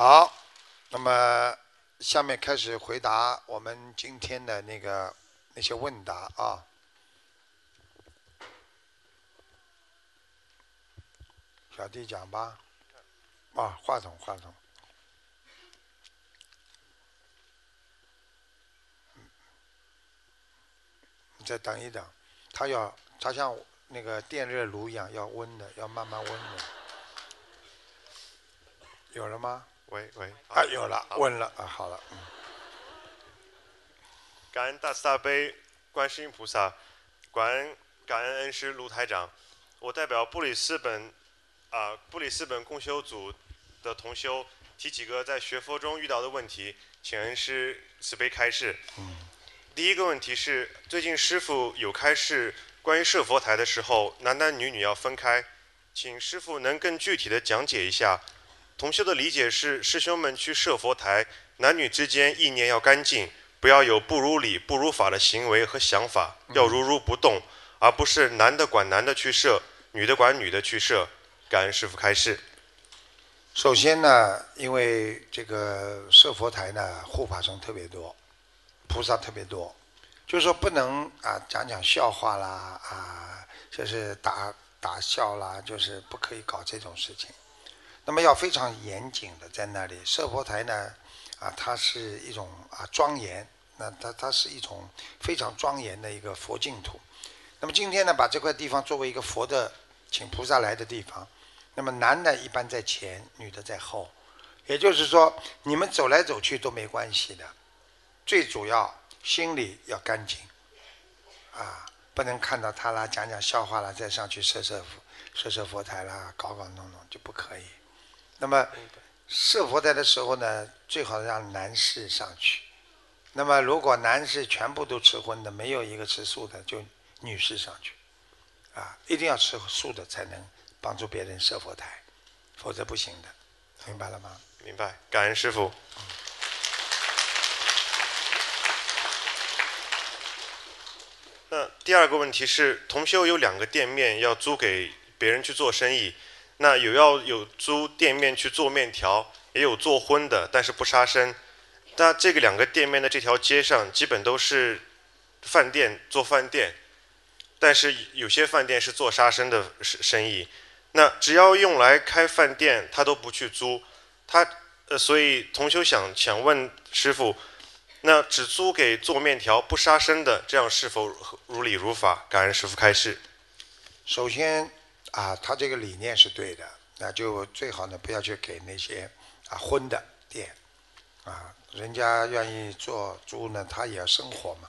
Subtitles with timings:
[0.00, 0.32] 好，
[0.90, 1.58] 那么
[1.98, 5.12] 下面开始回答我们今天的那个
[5.54, 6.64] 那些问答啊。
[11.76, 12.60] 小弟讲吧。
[13.56, 14.54] 啊，话筒，话筒。
[21.38, 22.08] 你再等一等，
[22.52, 23.52] 它要，它像
[23.88, 26.64] 那个电热炉一样，要温的，要慢慢温的。
[29.10, 29.66] 有了吗？
[29.88, 30.32] 喂喂。
[30.48, 32.00] 啊，有了，问了啊，好了。
[32.10, 32.18] 嗯。
[34.52, 35.54] 感恩大慈大悲
[35.92, 36.74] 观世音菩萨，
[37.32, 39.30] 感恩感恩恩师卢台长，
[39.78, 41.12] 我代表布里斯本
[41.70, 43.32] 啊布里斯本共修组
[43.82, 44.44] 的同修
[44.76, 48.76] 提几个在学佛中遇到的问题，请恩师慈悲开示。
[48.98, 49.16] 嗯。
[49.74, 55.44] 第一个问题是，最近师傅有开示关于设佛台的时候，男男女女要分开，
[55.94, 58.20] 请师傅能更具体的讲解一下。
[58.78, 61.26] 同修的理解是，师兄们去设佛台，
[61.56, 67.42] 男女之间意念要干净，不要有不如理、不如法的行为和想法，要如如不动，
[67.80, 71.08] 而不是男的管男的去设，女的管女的去设。
[71.50, 72.38] 感恩师傅开示。
[73.52, 78.14] 首先呢，因为这个设佛台呢，护法僧特别多。
[78.86, 79.74] 菩萨特别多，
[80.26, 87.28] 就是说不能啊讲讲笑话啦啊，就是打打笑啦，就是不可以搞这种事情。
[88.08, 90.94] 那么要非常严谨的在那里设佛台呢
[91.40, 94.88] 啊，它是一种啊庄严，那它它是一种
[95.20, 96.98] 非常庄严的一个佛净土。
[97.60, 99.70] 那么今天呢，把这块地方作为一个佛的
[100.10, 101.28] 请菩萨来的地方，
[101.74, 104.10] 那么男的一般在前，女的在后，
[104.64, 107.44] 也就是说你们走来走去都没关系的。
[108.24, 110.38] 最主要心里要干净，
[111.52, 115.02] 啊，不能看到他啦，讲讲笑话啦，再上去设设佛
[115.34, 117.64] 设设佛台啦，搞搞弄弄就不可以。
[118.38, 118.66] 那么
[119.26, 122.62] 设佛台的时候呢，最好让男士上去。
[123.32, 126.84] 那么如果男士全部都吃荤的，没有一个吃素的，就
[127.20, 127.92] 女士上去，
[128.74, 130.48] 啊，一定要吃素的才能
[130.80, 132.02] 帮助别人设佛台，
[132.56, 133.28] 否则不行的，
[133.86, 134.40] 明白了吗？
[134.64, 135.72] 明白，感恩师傅。
[141.50, 146.14] 那第二个问题是，同修有两个店面要租给别人去做生意，
[146.58, 151.34] 那有要有租店面去做面条，也有做荤的，但是不杀生。
[151.96, 154.80] 那这个两个店面的这条街上，基本都是
[155.42, 156.74] 饭店做饭店，
[157.58, 160.46] 但是有些饭店是做杀生的生生意。
[160.92, 163.82] 那只要用来开饭店，他都不去租，
[164.26, 164.48] 他
[164.88, 167.36] 呃，所以同修想想问师傅。
[168.02, 171.08] 那只租给做面条不杀生的，这样是否
[171.46, 172.26] 如理如法？
[172.30, 173.20] 感恩师傅开示。
[174.06, 174.70] 首先
[175.12, 179.10] 啊，他这个理念是对的，那就最好呢不要去给那些
[179.48, 180.54] 啊荤的店
[181.24, 184.68] 啊，人家愿意做猪呢，他也要生活嘛，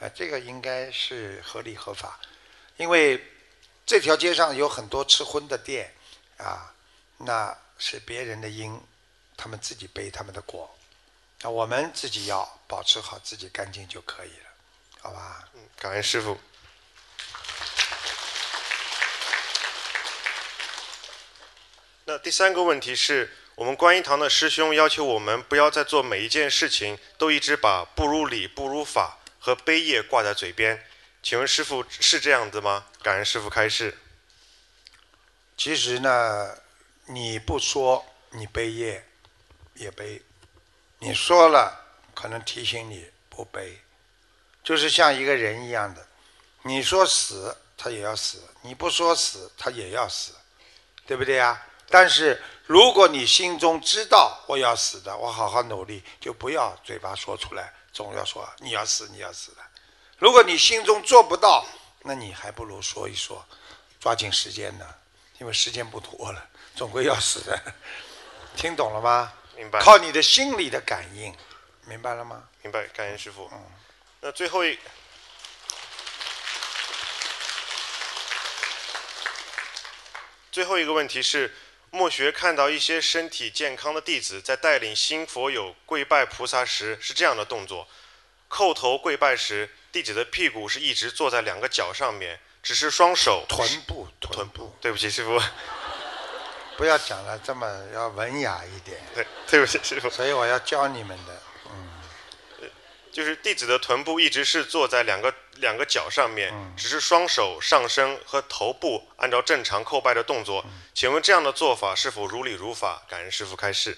[0.00, 2.18] 啊，这个应该是合理合法，
[2.76, 3.22] 因为
[3.86, 5.92] 这条街上有很多吃荤的店
[6.36, 6.74] 啊，
[7.16, 8.80] 那是别人的因，
[9.36, 10.68] 他们自己背他们的果。
[11.42, 14.46] 那我们自己要保持好自己干净就可以了，
[15.00, 15.48] 好吧？
[15.54, 16.38] 嗯，感恩师傅。
[22.10, 30.84] 那第三个问题是我们观音堂的师兄要求我们不要再做每一件事情都一直把不如理、不如法和悲业挂在嘴边，
[31.22, 32.86] 请问师傅是这样子吗？
[33.00, 33.96] 感恩师傅开示。
[35.56, 36.56] 其实呢，
[37.06, 39.06] 你不说，你悲业
[39.74, 40.20] 也悲。
[40.98, 43.78] 你说了，可能提醒你不悲，
[44.64, 46.08] 就是像一个人一样的。
[46.62, 50.32] 你说死，他也要死；你不说死，他也要死，
[51.06, 51.66] 对不对呀？
[51.90, 59.62] 但是如果你心中知道我要死的，我好好努力，就不要嘴巴说出来，总要说你要死，你要死的。
[60.18, 61.66] 如果你心中做不到，
[62.02, 63.44] 那你还不如说一说，
[63.98, 64.86] 抓紧时间呢，
[65.38, 67.60] 因为时间不多了，总归要死的。
[68.56, 69.32] 听懂了吗？
[69.56, 71.34] 明白靠你的心理的感应，
[71.86, 72.44] 明白了吗？
[72.62, 73.48] 明白，感恩师傅。
[73.52, 73.66] 嗯，
[74.20, 74.78] 那最后一，
[80.52, 81.54] 最后一个问题是，
[81.90, 87.88] 墨学看到一些身体健康的弟子在带领新佛友跪拜菩萨时是这样的动作：
[88.48, 94.72] 叩头跪拜时，弟子的屁股是一直坐在两个脚上面，只是双手臀部，臀部。
[94.80, 95.40] 对不起，师傅。
[96.78, 98.98] 不要讲了，这么要文雅一点。
[99.12, 100.08] 对，对不起，师傅。
[100.10, 102.70] 所以我要教你们的，嗯，
[103.10, 110.64] 就是弟子的臀部一直是坐在两个两个脚上面，只是双手上身和头部按照正常叩拜的动作。
[110.92, 113.02] 请问这样的做法是否如理如法？
[113.08, 113.96] 感恩师傅开示。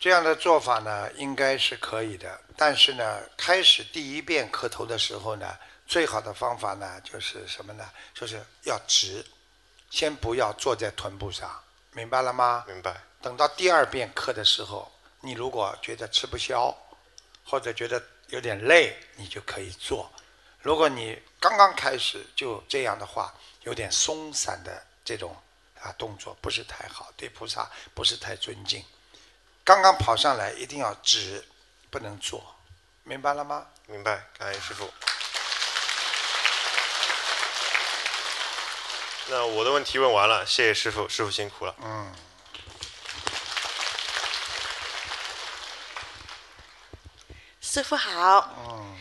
[0.00, 2.40] 这样的做法呢，应该是可以的。
[2.56, 5.56] 但是呢，开始第一遍磕头的时候呢，
[5.86, 7.88] 最好的方法呢，就是什么呢？
[8.12, 9.24] 就是要直，
[9.90, 11.48] 先不要坐在臀部上，
[11.92, 12.64] 明白了吗？
[12.66, 13.00] 明白。
[13.20, 16.76] 等到第二遍磕的时候，你如果觉得吃不消，
[17.44, 20.10] 或者觉得有点累，你就可以做。
[20.62, 25.36] 如果你刚刚开始就这样的话，有点松散的这种
[25.80, 28.84] 啊动作，不是太好，对菩萨不是太尊敬。
[29.64, 31.44] 刚刚跑上来一定要直，
[31.90, 32.54] 不能坐，
[33.02, 33.66] 明白了吗？
[33.86, 34.88] 明白，感恩师傅。
[39.28, 41.74] 那我的问题问完了，谢谢师傅，师傅辛苦了。
[41.80, 42.14] 嗯。
[47.60, 48.48] 师傅好。
[48.68, 49.00] 嗯。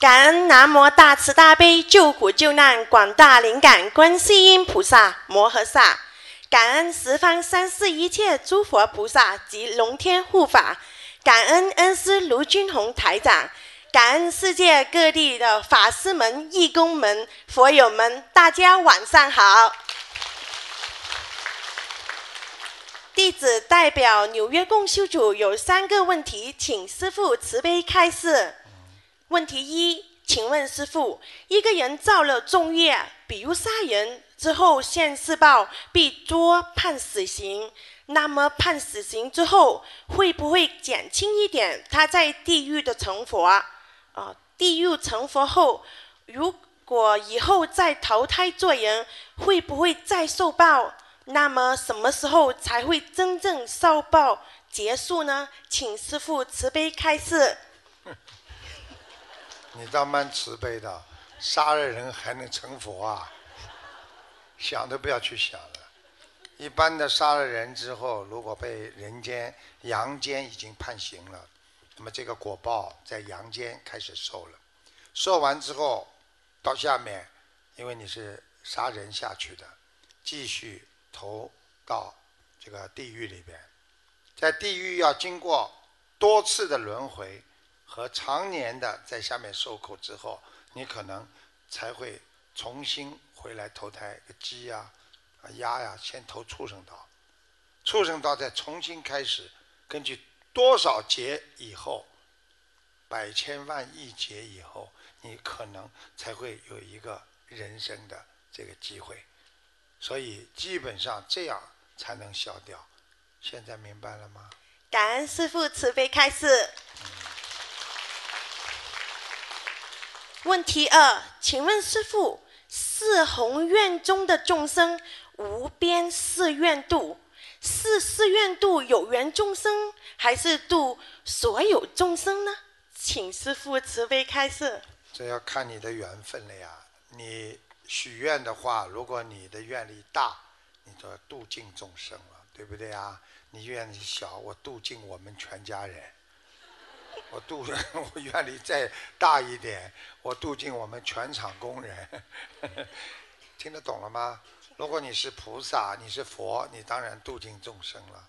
[0.00, 6.00] 感恩南无大慈大悲救苦救难广大灵感观世音菩萨摩诃萨。
[6.48, 10.78] 感恩十方三世一切诸佛菩萨及龙天护法，
[11.22, 13.50] 感恩恩师卢军宏台长，
[13.92, 19.70] 感恩世界各地的法师们、义工们、佛友们，大家晚上好。
[23.14, 28.54] 弟子代表纽约共修组有三个问题，请师父慈悲开示。
[29.30, 34.22] 问题一，请问师父，一个人造了重业，比如杀人。
[34.36, 37.70] 之后现世报被捉判死刑，
[38.06, 43.44] 那么判死刑之后会不会减轻一点他在地狱的成佛？
[43.44, 43.64] 啊，
[44.56, 45.84] 地狱成佛后，
[46.26, 46.52] 如
[46.84, 49.06] 果以后再投胎做人，
[49.36, 50.92] 会不会再受报？
[51.26, 54.42] 那么什么时候才会真正受报
[54.72, 55.48] 结束呢？
[55.68, 57.56] 请师父慈悲开示。
[59.74, 61.04] 你倒蛮慈悲的，
[61.38, 63.32] 杀了人还能成佛啊？
[64.58, 65.90] 想都不要去想了。
[66.58, 71.48] 一般的杀了人之后，如果被人间阳间已经判刑了，
[71.96, 74.58] 那么这个果报在阳间开始受了。
[75.14, 76.06] 受完之后，
[76.62, 77.26] 到下面，
[77.76, 79.66] 因为你是杀人下去的，
[80.22, 81.50] 继续投
[81.86, 82.14] 到
[82.58, 83.58] 这个地狱里边。
[84.36, 85.72] 在地狱要经过
[86.18, 87.42] 多次的轮回
[87.90, 90.40] 和常年的在下面受苦之后，
[90.74, 91.28] 你可能
[91.68, 92.22] 才会
[92.54, 93.20] 重新。
[93.40, 94.92] 回来投胎个鸡呀、
[95.40, 97.08] 啊鸭呀，先投畜生道，
[97.86, 99.50] 畜生道再重新开始，
[99.88, 100.22] 根据
[100.52, 102.06] 多少劫以后，
[103.08, 109.24] 百千万亿劫以后，你可能才会有一个人生的这个机会，
[109.98, 111.58] 所以基本上这样
[111.96, 112.86] 才能消掉。
[113.40, 114.50] 现在明白了吗？
[114.90, 116.68] 感恩师父慈悲开示。
[120.44, 122.40] 问题二，请问师父。
[122.72, 125.00] 四宏愿中的众生
[125.38, 127.18] 无边誓愿度，
[127.60, 132.56] 是誓愿度有缘众生，还是度所有众生呢？
[132.94, 134.80] 请师父慈悲开示。
[135.12, 136.70] 这要看你的缘分了呀。
[137.08, 137.58] 你
[137.88, 140.38] 许愿的话，如果你的愿力大，
[140.84, 143.20] 你就度尽众生了，对不对啊？
[143.50, 146.00] 你愿力小，我度尽我们全家人。
[147.30, 147.64] 我度
[147.94, 149.92] 我愿力再大一点，
[150.22, 152.08] 我度尽我们全场工人，
[153.58, 154.40] 听得懂了吗？
[154.76, 158.24] 如果你是菩萨，你是佛，你当然度尽众生了，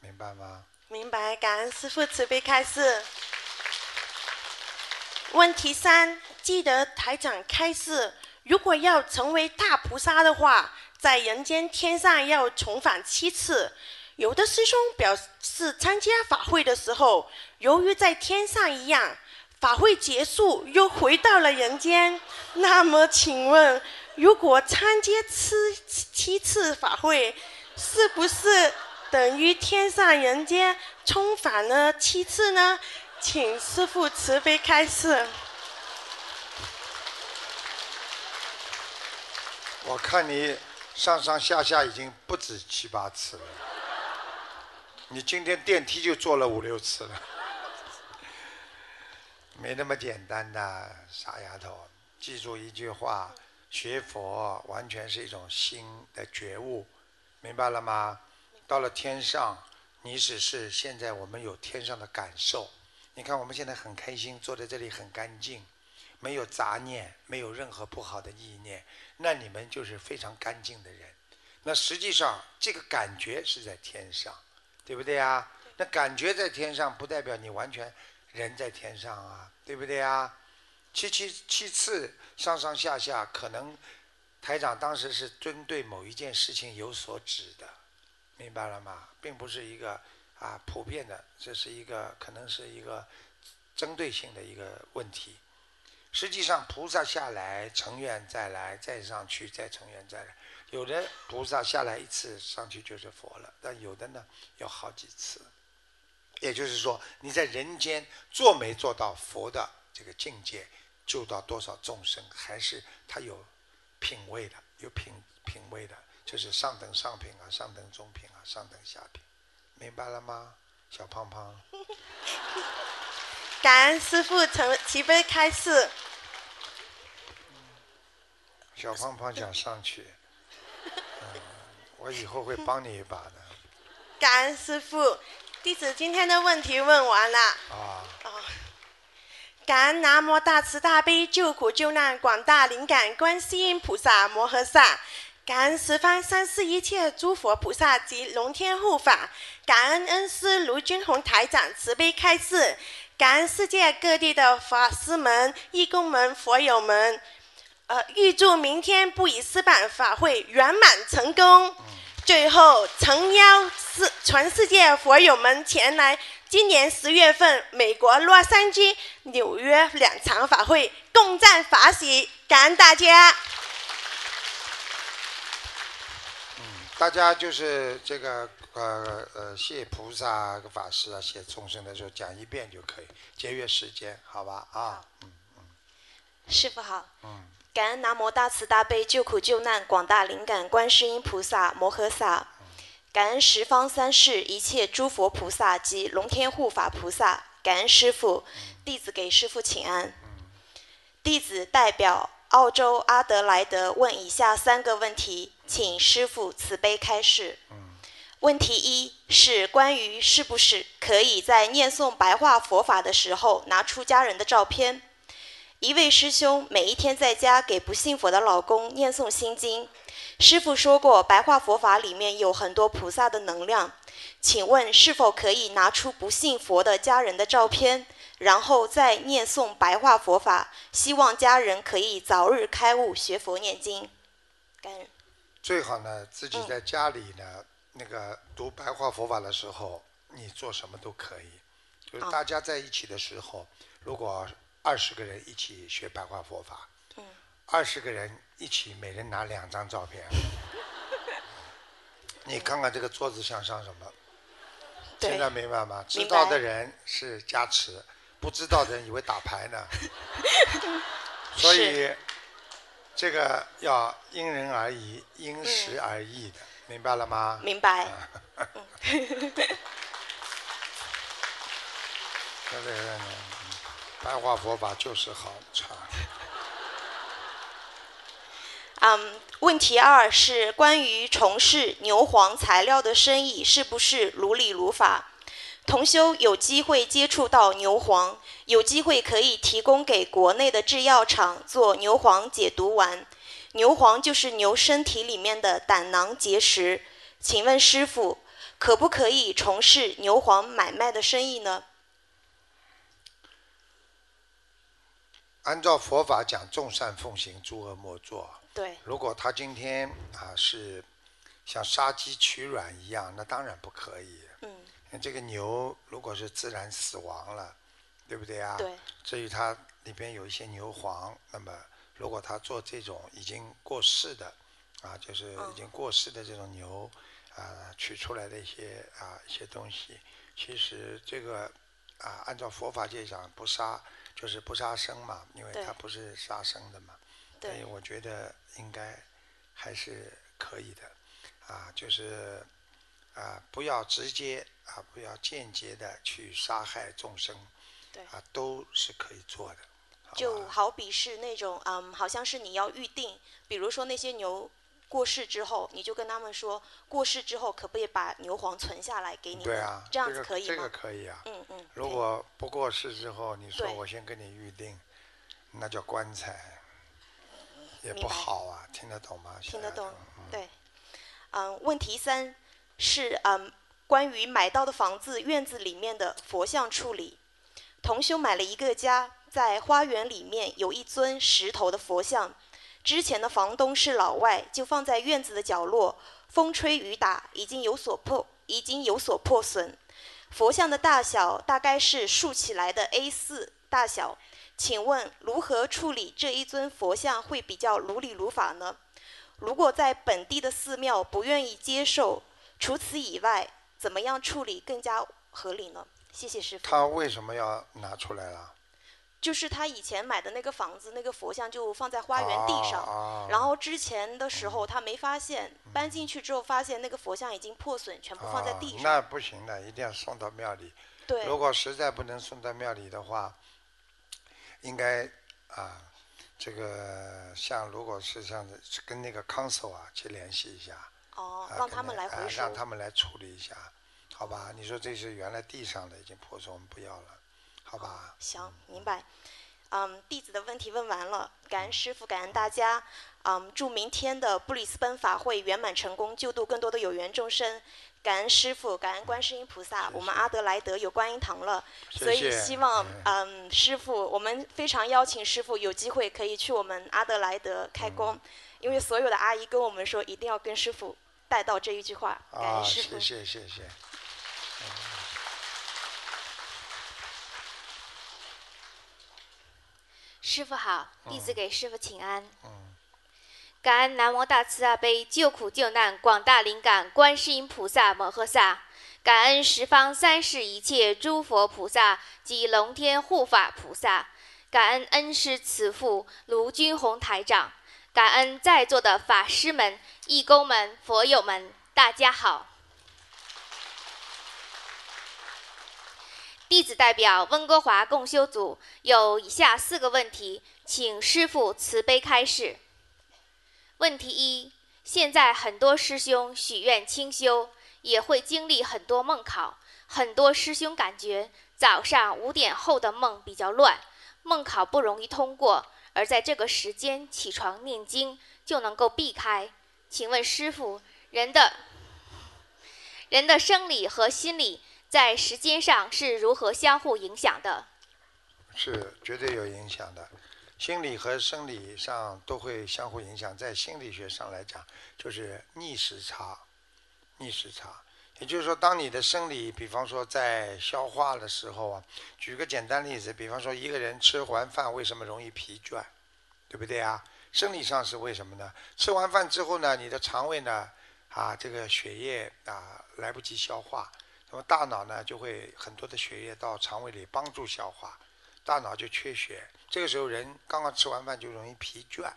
[0.00, 0.64] 明白吗？
[0.88, 3.02] 明白，感恩师父慈悲开示。
[5.32, 8.14] 问题三，记得台长开示，
[8.44, 13.74] 如果要成为大菩萨的话，在人间天上要重返七次。
[14.16, 17.28] 有的师兄表示，参加法会的时候，
[17.58, 19.16] 由于在天上一样，
[19.60, 22.20] 法会结束又回到了人间。
[22.54, 23.82] 那么，请问，
[24.14, 25.56] 如果参加七
[26.12, 27.34] 七次法会，
[27.76, 28.72] 是不是
[29.10, 32.78] 等于天上人间重返了七次呢？
[33.20, 35.26] 请师父慈悲开示。
[39.86, 40.56] 我看你
[40.94, 43.42] 上上下下已经不止七八次了。
[45.08, 47.22] 你今天电梯就坐了五六次了，
[49.60, 51.86] 没那么简单的傻丫头。
[52.18, 53.32] 记住一句话：
[53.70, 56.86] 学佛完全是一种心的觉悟，
[57.42, 58.18] 明白了吗？
[58.66, 59.62] 到了天上，
[60.00, 62.70] 你只是现在我们有天上的感受。
[63.12, 65.64] 你看我们现在很开心，坐在这里很干净，
[66.18, 68.82] 没有杂念，没有任何不好的意念，
[69.18, 71.14] 那你们就是非常干净的人。
[71.62, 74.34] 那实际上这个感觉是在天上。
[74.84, 75.50] 对不对啊？
[75.76, 77.92] 那感觉在天上，不代表你完全
[78.32, 80.32] 人在天上啊，对不对啊？
[80.92, 83.76] 其其其次上上下下，可能
[84.40, 87.68] 台长当时是针对某一件事情有所指的，
[88.36, 89.08] 明白了吗？
[89.20, 90.00] 并不是一个
[90.38, 93.04] 啊普遍的，这是一个可能是一个
[93.74, 95.36] 针对性的一个问题。
[96.12, 100.36] 实际上，菩萨下来成愿再来，再上去再成愿再来。
[100.74, 104.26] 有的菩萨下来一次上去就是佛了，但有的呢
[104.58, 105.40] 要好几次。
[106.40, 110.66] 也就是说，你在人间做没做到佛的这个境界，
[111.06, 113.46] 救到多少众生，还是他有
[114.00, 115.14] 品位的，有品
[115.44, 119.22] 品位的，就是上等上品啊，上等中品啊，上等下品，
[119.76, 120.56] 明白了吗，
[120.90, 121.60] 小胖胖？
[123.62, 125.88] 感恩师父慈慈悲开示。
[128.74, 130.14] 小胖胖想上去，嗯，
[132.04, 133.32] 我以后会帮你一把的。
[134.20, 135.16] 感恩师傅，
[135.62, 137.38] 弟子今天的问题问完了。
[137.38, 138.30] 啊，哦，
[139.64, 145.00] 感恩南无大慈大悲救苦救难广大灵感观世音菩萨摩诃萨，
[145.46, 149.30] 感恩十方三世一切诸佛菩萨及龙天护法，
[149.64, 152.76] 感恩恩师卢军宏台长慈悲开示，
[153.16, 157.18] 感恩世界各地的法师们、义工们、佛友们。
[157.86, 161.76] 呃，预祝明天布以斯办法会圆满成功。
[162.24, 173.36] 最后，诚邀世全世界佛友们前来今年十月份美国洛杉矶、纽约两场法会，共赞法喜，感恩大家。
[176.96, 184.66] 大家就是这个呃呃，谢菩萨、法师啊，谢众生的时候讲一遍就可以，节约时间，好吧？
[184.72, 185.30] 啊，嗯
[186.48, 187.50] 师傅好，嗯。
[187.74, 192.46] 感恩南无大慈大悲救苦救难广大灵感观世音菩萨摩诃萨，
[193.12, 198.44] 感恩十方三世一切诸佛菩萨及龙天护法菩萨，感恩师父，
[198.84, 200.14] 弟子给师父请安。
[201.24, 207.58] 弟子代表澳洲阿德莱德问以下三个问题，请师父慈悲开示。
[208.38, 215.02] 问题一是关于是不是可以在念诵白话佛法的时候拿出家人的照片。
[215.84, 219.86] 一位师兄每一天在家给不信佛的老公念诵心经。
[220.40, 223.92] 师傅说过，白话佛法里面有很多菩萨的能量，
[224.40, 228.06] 请问是否可以拿出不信佛的家人的照片，
[228.38, 234.08] 然后再念诵白话佛法，希望家人可以早日开悟学佛念经。
[234.80, 235.06] 感恩。
[235.62, 237.62] 最好呢，自己在家里呢，
[237.92, 241.60] 那个读白话佛法的时候，你做什么都可以。
[242.10, 243.66] 就是大家在一起的时候，
[244.00, 244.46] 如果
[244.84, 246.86] 二十个人一起学白话佛法，
[247.68, 250.22] 二十个人一起，每人拿两张照片。
[252.44, 254.12] 你看看这个桌子像上什么？
[255.18, 256.04] 对现在明白吗？
[256.06, 258.04] 知道的人是加持，
[258.40, 259.82] 不知道的人以为打牌呢。
[261.56, 262.14] 所以
[263.16, 267.58] 这个要因人而异，因时而异的，明白了吗？
[267.64, 268.06] 明白。
[274.24, 275.84] 白话佛法就是好差。
[279.00, 285.26] 嗯，问题二是关于从事牛黄材料的生意是不是如理如法？
[285.86, 293.26] 同修有机会接触到牛黄，有机会可以提供给国内的制药厂做牛黄解毒丸。
[293.72, 297.02] 牛黄就是牛身体里面的胆囊结石，
[297.38, 298.38] 请问师傅，
[298.78, 301.84] 可不可以从事牛黄买卖的生意呢？
[305.64, 308.54] 按照佛法讲，众善奉行，诸恶莫作。
[308.74, 311.02] 对，如果他今天啊是
[311.64, 314.40] 像杀鸡取卵一样，那当然不可以。
[314.60, 317.74] 嗯，这个牛如果是自然死亡了，
[318.28, 318.76] 对不对啊？
[318.76, 318.94] 对。
[319.22, 321.72] 至于它里边有一些牛黄，那么
[322.14, 324.52] 如果他做这种已经过世的，
[325.00, 327.10] 啊，就是已经过世的这种牛，
[327.54, 330.20] 啊，取出来的一些啊一些东西，
[330.54, 331.70] 其实这个
[332.18, 333.98] 啊，按照佛法界讲，不杀
[334.34, 337.14] 就是不杀生嘛，因为对它不是杀生的嘛。
[337.60, 339.18] 所以，我觉得应该
[339.72, 341.10] 还是可以的，
[341.66, 342.62] 啊，就是
[343.32, 347.56] 啊，不要直接啊，不要间接的去杀害众生，
[348.12, 349.78] 对啊，都是可以做的。
[350.24, 354.70] 好就好比是那种嗯，好像是你要预定，比如说那些牛
[355.14, 359.62] 过世之后，你就跟他们说，过世之后可不可以把牛黄存下来给你？
[359.62, 360.74] 对啊，这样个子可以吗？
[360.74, 361.40] 这个可以啊。
[361.44, 361.86] 嗯嗯。
[361.94, 364.98] 如果不过世之后，你说我先跟你预定，
[365.70, 366.82] 那叫棺材，
[368.02, 369.54] 也不好啊，听得懂吗？
[369.62, 370.12] 听得懂
[370.50, 370.68] 对。
[371.52, 372.52] 嗯，问题三
[372.98, 373.72] 是嗯，
[374.08, 377.38] 关于买到的房子院子里面的佛像处理。
[378.02, 382.52] 同修买了一个家，在花园里面有一尊石头的佛像，
[383.04, 386.18] 之前的房东是老外，就放在院子的角落。
[386.48, 389.96] 风吹雨打，已经有所破，已经有所破损。
[390.50, 394.38] 佛像的大小大概是竖起来的 A4 大小，
[394.78, 398.96] 请问如何处理这一尊佛像会比较如理如法呢？
[399.58, 402.42] 如果在本地的寺庙不愿意接受，
[402.78, 403.68] 除此以外，
[403.98, 406.06] 怎么样处理更加合理呢？
[406.32, 406.84] 谢谢师傅。
[406.84, 408.73] 他为什么要拿出来了？
[409.44, 419.00] 就是他以前买的那个房子，那个佛像就放在花园地上，哦然后之前的时候他没发现，搬进去之后发现那个佛像已经破损，全部放在地上。
[419.00, 420.90] 哦那不行的，一定要送到庙里。
[421.26, 423.54] 对，如果实在不能送到庙里的话，
[424.80, 425.28] 应该
[425.68, 426.00] 啊，
[426.58, 428.66] 这个像如果是像
[429.04, 430.96] 跟那个 council 啊去联系一下，
[431.36, 432.62] 哦，啊让他们来回收。
[432.62, 433.76] 让他们来处理一下，
[434.32, 434.72] 好吧？
[434.74, 437.28] 你说这是原来地上的已经破损，我们不要了，
[437.94, 438.34] 好吧？
[438.40, 439.22] 行，明白。
[439.90, 443.02] 嗯，弟子的问题问完了，感恩师傅，感恩大家。
[443.44, 447.80] 嗯，祝明天的布里斯本法会圆满成功，救度更多的有缘众生。
[448.22, 458.40] 感恩师傅，感恩观世音菩萨，我们阿德莱德有观音堂了，谢所以希望嗯师傅，我们非常邀请师傅有机会可以去我们阿德莱德开嗯工，
[458.80, 461.14] 因为所有的阿姨跟我们说一定要跟师傅
[461.46, 463.44] 带到这一句话，感啊，恩师傅谢。
[463.44, 463.82] 谢谢谢。
[470.46, 472.44] 师傅好，弟子给师傅请安。
[472.64, 472.70] 嗯
[473.80, 478.82] 感恩南无大慈大悲救苦救难广大灵感观世音菩萨摩诃萨，
[479.22, 484.28] 感恩十方三世一切诸佛菩萨及龙天护法菩萨，
[484.70, 487.72] 感恩恩师慈父卢军宏台长，
[488.12, 492.66] 感恩在座的法师们、义工们、佛友们，大家好。
[496.74, 502.76] 弟子代表温哥华共修组有以下四个问题，请师父慈悲开示。
[503.98, 504.72] 问题一：
[505.04, 507.70] 现在很多师兄许愿清修，
[508.02, 509.78] 也会经历很多梦考。
[510.08, 514.00] 很多师兄感觉早上五点后的梦比较乱，
[514.42, 519.70] 梦考不容易通过，而在这个时间起床念经就能够避开。
[520.10, 521.72] 请问师傅，人的
[523.28, 524.82] 人的生理和心理
[525.14, 527.86] 在时间上是如何相互影响的？
[528.74, 530.28] 是绝对有影响的，
[530.76, 533.56] 心理和生理上都会相互影响。
[533.56, 534.84] 在心理学上来讲，
[535.16, 536.58] 就是逆时差，
[537.38, 538.02] 逆时差。
[538.40, 542.04] 也就是说，当你的生理，比方说在消化的时候啊，
[542.36, 546.02] 举个简单例子，比方说一个人吃完饭为什么容易疲倦，
[546.68, 547.22] 对不对啊？
[547.52, 548.74] 生理上是为什么呢？
[548.96, 550.90] 吃完饭之后呢，你的肠胃呢，
[551.28, 554.10] 啊，这个血液啊来不及消化，
[554.54, 558.16] 那么大脑呢就会很多的血液到肠胃里帮助消化。
[558.62, 562.32] 大脑就缺血，这个时候人刚刚吃完饭就容易疲倦，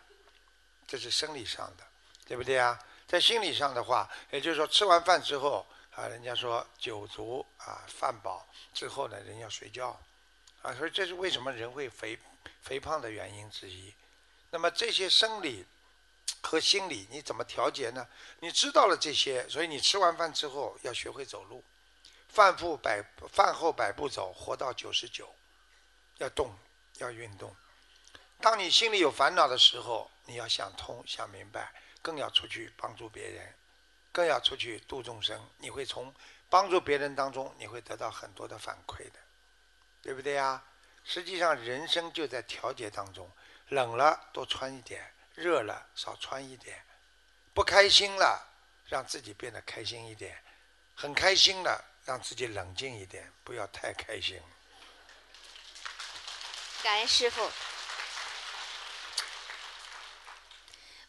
[0.88, 1.84] 这是生理上的，
[2.25, 2.77] 对不对啊？
[3.08, 9.95] 在心理上的话，也就是说吃完饭之后啊，人家说酒足啊饭饱之后呢，人要睡觉
[10.63, 12.17] 啊，所以这是为什么人会肥
[12.63, 13.93] 肥胖的原因之一。
[14.49, 15.63] 那么这些生理
[16.41, 18.08] 和心理你怎么调节呢？
[18.39, 21.63] 你知道了这些，所以你吃完饭之后要学会走路，
[22.38, 25.28] 饭后百饭后百步走，活到九十九。
[26.19, 26.56] 要动，
[27.00, 27.56] 要运动。
[28.39, 33.56] 当你心里有烦恼的时候，你要想通、想明白，更要出去帮助别人，
[34.12, 35.50] 更要出去度众生。
[35.58, 36.13] 你会从
[36.47, 39.19] 帮助别人当中，你会得到很多的反馈的，
[40.04, 40.63] 对不对呀？
[41.04, 43.28] 实际上，人生就在调节当中。
[43.69, 46.86] 冷了多穿一点，热了少穿一点。
[47.56, 48.47] 不开心了，
[48.86, 50.32] 让自己变得开心一点；
[50.93, 54.39] 很开心了，让自己冷静一点，不要太开心。
[56.81, 57.51] 感恩师傅。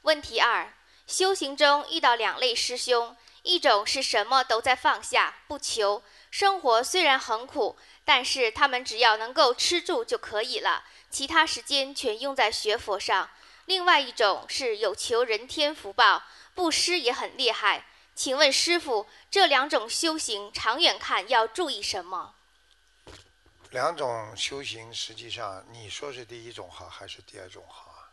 [0.02, 0.72] 问题二：
[1.06, 13.30] 修行中遇到两类师兄，一种是什么都在放下，不求，生活虽然很苦，但是他们只要能够吃住就可以了，其他时间全用在学佛上；
[13.66, 16.24] 另外一种是有求人天福报，
[16.56, 17.84] 布施也很厉害。
[18.18, 22.34] 请问师傅，这两种修行长远看要注意什么？
[23.70, 28.10] 两种修行，实际上你说是第一种好还是第二种好啊？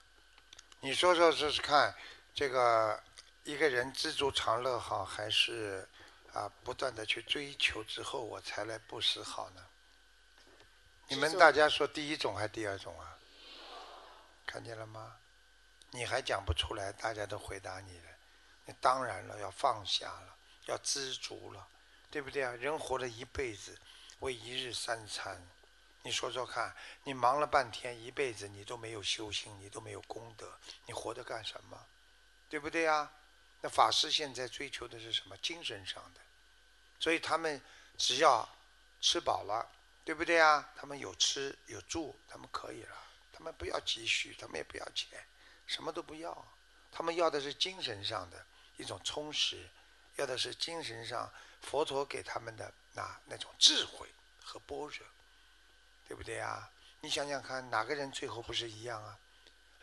[0.81, 1.91] 你说说试试看，
[2.35, 3.01] 这个
[3.45, 5.89] 一个人知足常乐好，还是
[6.33, 9.65] 啊不断的去追求之后我才来布施好呢？
[11.07, 13.17] 你们大家说第一种还是第二种啊？
[14.45, 15.15] 看见了吗？
[15.89, 18.14] 你还讲不出来，大家都回答你了。
[18.65, 21.67] 那当然了，要放下了，要知足了，
[22.10, 22.51] 对不对啊？
[22.54, 23.78] 人活了一辈子。
[24.19, 25.45] 为一日三餐，
[26.01, 26.73] 你说说看，
[27.04, 31.86] 你忙了半天，一辈子你都没有修行，你都没有功德，你活着干什么？
[32.49, 33.12] 对不对啊？
[33.62, 35.36] 那法师现在追求的是什么？
[35.38, 36.21] 精神上的，
[36.97, 37.62] 所以他们
[37.97, 38.47] 只要
[39.01, 39.69] 吃饱了，
[40.06, 40.71] 对不对啊？
[40.78, 42.95] 他们有吃有住，他们可以了。
[43.34, 45.21] 他们不要积蓄，他们也不要钱，
[45.67, 46.47] 什么都不要。
[46.89, 48.45] 他们要的是精神上的
[48.77, 49.67] 一种充实，
[50.15, 54.07] 要的是精神上佛陀给他们的那那种智慧
[54.43, 55.05] 和般若，
[56.07, 56.69] 对不对啊？
[57.01, 59.17] 你想想看，哪个人最后不是一样啊？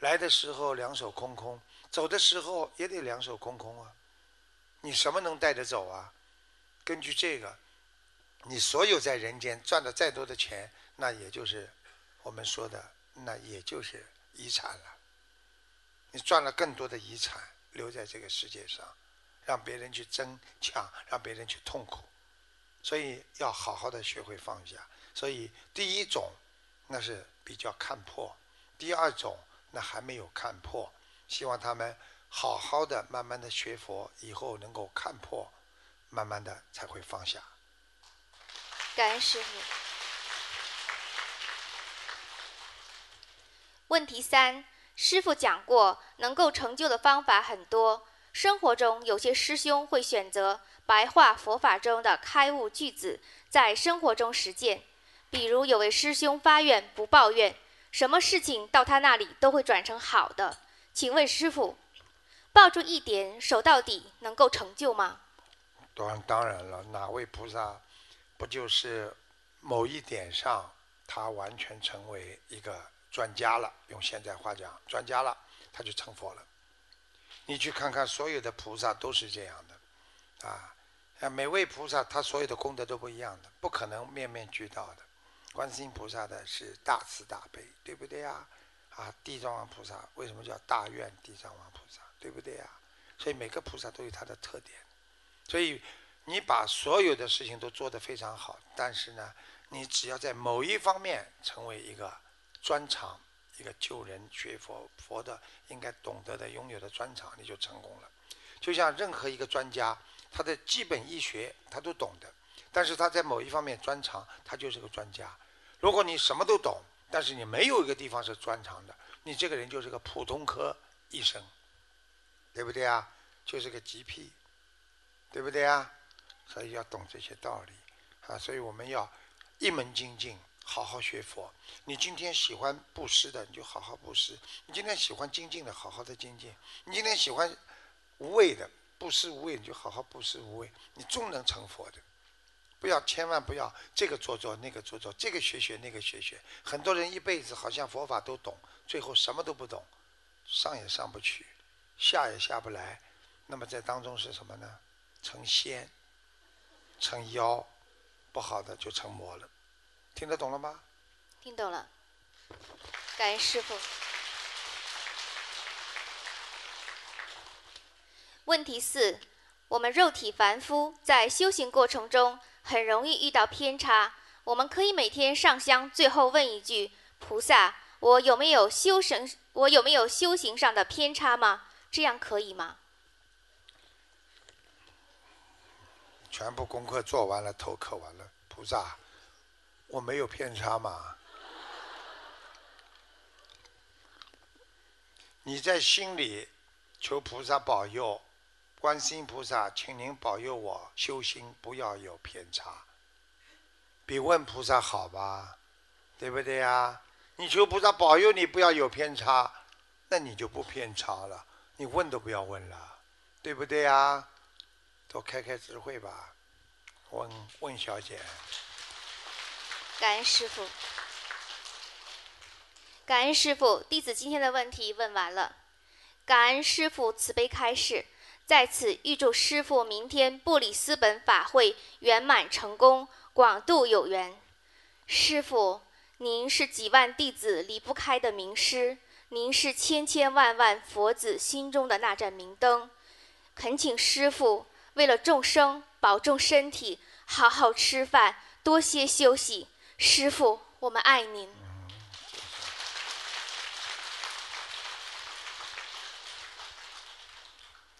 [0.00, 3.92] 来的时候两手空空，走的时候也得两手空空啊。
[4.80, 6.12] 你什么能带着走啊？
[6.82, 7.56] 根据这个，
[8.42, 11.70] 你所有在人间赚的再多的钱，那也就是
[12.22, 14.96] 我们说的，那也就是遗产了。
[16.10, 17.40] 你赚了更多的遗产
[17.72, 18.86] 留在这个世界上，
[19.44, 22.04] 让别人去争抢，让别人去痛苦。
[22.82, 24.76] 所以要好好的学会放下。
[25.14, 26.32] 所以第一种
[26.88, 28.36] 那是比较看破，
[28.78, 29.38] 第二种
[29.70, 30.92] 那还没有看破。
[31.28, 31.96] 希望他们
[32.28, 35.52] 好好的、慢慢的学佛，以后能够看破，
[36.10, 37.42] 慢慢的才会放下。
[38.94, 39.58] 感恩师傅。
[43.88, 48.06] 问题三：师傅讲过，能够成就的方法很多。
[48.32, 54.82] 生活中有些师兄会选择白话佛法中的开悟句子，在生活中实践。
[55.30, 57.56] 比如有位师兄发愿不抱怨，
[57.90, 60.58] 什么事情到他那里都会转成好的。
[60.92, 61.78] 请问师傅，
[62.52, 65.20] 抱住一点，守到底，能够成就吗？
[65.94, 67.80] 当当然了，哪位菩萨
[68.36, 69.14] 不就是
[69.60, 70.70] 某一点上，
[71.06, 73.72] 他完全成为一个专家了？
[73.88, 75.36] 用现在话讲，专家了，
[75.72, 76.42] 他就成佛了。
[77.44, 80.74] 你去看看，所有的菩萨都是这样的，啊，
[81.20, 85.02] 啊，每位菩萨他所有的功德都不一样的，不可能面面俱到的。
[85.52, 88.46] 观世音菩萨的是大慈大悲，对不对呀？
[88.96, 92.70] 啊，地藏王菩萨为什么叫大愿地藏王菩萨，对不对呀？
[93.18, 94.78] 所以每个菩萨都有他的特点。
[95.48, 95.82] 所以
[96.24, 99.34] 你把所有的事情都做得非常好，但是呢，
[99.68, 102.16] 你只要在某一方面成为一个
[102.62, 103.18] 专长。
[103.58, 108.10] 一个救人学佛佛的应该懂得的拥有的专长，你就成功了。
[108.60, 109.96] 就像任何一个专家，
[110.32, 112.32] 他的基本医学他都懂的，
[112.72, 115.30] 但是他在某一方面专长，他就是个专家。
[115.80, 120.74] 如果你什么都懂，但是你没有一个地方是专长的，你这个人就是个普通科
[121.10, 121.44] 医生，
[122.54, 123.06] 对不对啊？
[123.44, 124.30] 就是个 GP，
[125.30, 125.92] 对不对啊？
[126.46, 127.72] 所以要懂这些道理
[128.26, 128.38] 啊！
[128.38, 129.08] 所以我们要
[129.58, 130.38] 一门精进。
[130.64, 131.52] 好好学佛，
[131.84, 136.50] 你今天喜欢布施的，你就好好布施；你今天喜欢精进的，好好的精进；
[136.84, 137.54] 你今天喜欢
[138.18, 141.98] 无畏的布施无畏，你就好好布施无畏，你终能成佛的。
[142.78, 146.40] 不要，千万不要这个做做那个做做，这个学学那个学学。
[146.64, 149.84] 很多人一辈子好像佛法都懂，最后什么都不懂，
[150.46, 151.46] 上也上不去，
[151.98, 153.00] 下也下不来。
[153.46, 154.78] 那么在当中是什么呢？
[155.22, 155.88] 成仙，
[156.98, 157.64] 成妖，
[158.32, 159.48] 不好的就成魔了。
[160.14, 160.80] 听得懂了吗？
[161.40, 161.88] 听懂了，
[163.16, 163.74] 感恩师傅。
[168.44, 169.18] 问题四：
[169.68, 179.36] 我们肉体凡夫在修行过程中很容易遇到偏差，我们可以每天上香，最后问一句：“菩萨，我有没有修行？
[179.54, 182.78] 我有没有修行上的偏差吗？”这样可以吗？
[186.30, 188.96] 全部功课做完了，头磕完了，菩萨。
[189.92, 191.16] 我没有偏差嘛？
[195.42, 196.48] 你在心里
[196.98, 198.22] 求菩萨保佑，
[198.80, 202.84] 观世音菩萨，请您保佑我修心不要有偏差，
[204.06, 205.58] 比问菩萨好吧？
[206.16, 207.02] 对不对呀？
[207.36, 209.52] 你求菩萨保佑你不要有偏差，
[210.08, 211.44] 那你就不偏差了。
[211.76, 212.98] 你问都不要问了，
[213.42, 214.26] 对不对呀？
[215.06, 216.34] 多开开智慧吧，
[217.10, 218.18] 问问小姐。
[220.02, 220.66] 感恩师傅，
[223.06, 225.54] 感恩师傅，弟子今天的问题问完了。
[226.26, 228.04] 感恩师傅慈悲开示，
[228.44, 234.36] 在此预祝师傅明天布里斯本法会圆满成功，广度有缘。
[235.06, 235.82] 师傅，
[236.16, 242.90] 您是几万弟子离不开的名师，您是千千万万佛子心中的那盏明灯。
[243.54, 248.34] 恳请师傅为了众生保重身体，好好吃饭，
[248.64, 249.68] 多些休息。
[250.04, 251.48] 师傅，我们爱您。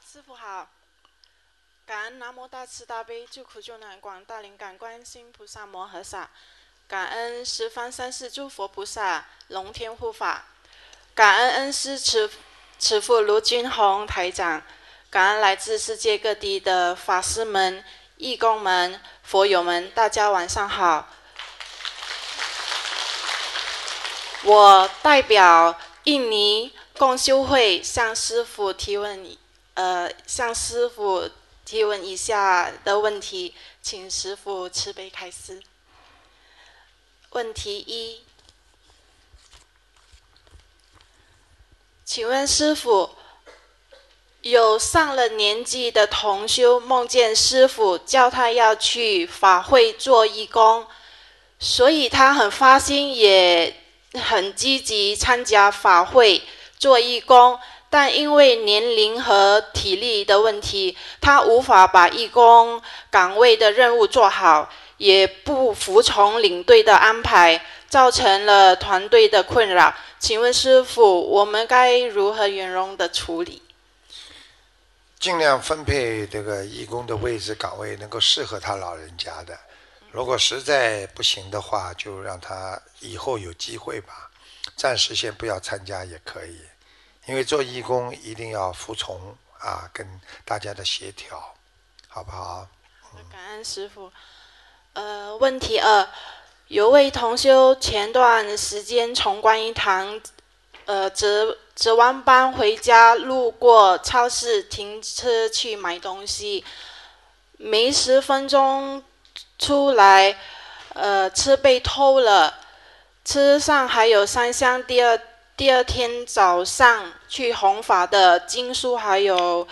[0.05, 0.69] 师傅好，
[1.87, 6.29] 感恩南无大慈大悲救苦救难广大灵感观世音菩萨摩诃萨，
[6.89, 10.47] 感恩十方三世诸佛菩萨龙天护法，
[11.15, 12.29] 感恩恩师慈
[12.81, 14.61] 慈父卢军宏台长，
[15.09, 17.85] 感恩来自世界各地的法师们、
[18.17, 21.09] 义工们、佛友们，大家晚上好。
[24.45, 29.37] 我代表印尼共修会向师傅提问，
[29.75, 31.31] 呃，向师傅
[31.65, 35.63] 提问以下的问题，请师傅慈悲开示。
[37.31, 38.25] 问题一，
[42.05, 43.11] 请问师傅，
[44.41, 50.85] 有上了年纪的同修梦见师傅叫他要去法会做义工，
[51.61, 53.82] 所以他很发心也。
[54.21, 56.43] 很积极参加法会
[56.79, 69.95] 做义工，但因为年龄和体力的问题，他无法把义工岗位的任务做好，也不服从领队的安排，造成了团队的困扰。
[70.19, 73.63] 请问师傅，我们该如何圆融的处理？
[75.19, 79.59] 尽量分配这个义工的位置岗位，能够适合他老人家的。
[80.13, 84.31] 如果实在不行的话，就让他以后有机会吧，
[84.77, 86.61] 暂时先不要参加也可以，
[87.27, 91.55] 因为做义工一定要服从啊，跟大家的协调，
[92.09, 92.69] 好不好？
[93.31, 94.13] 感恩师傅。
[94.93, 96.07] 呃，问题二，
[96.69, 100.21] 有位同修前段时间从观音堂，
[100.85, 106.63] 呃，值值完班回家，路过超市停车去买东西，
[107.57, 109.03] 没十分钟。
[109.63, 110.37] 出来，
[110.95, 112.53] 呃，车被偷了，
[113.25, 115.17] 车上还有三箱第二
[115.57, 119.69] 第二天早上去弘法的经书，还有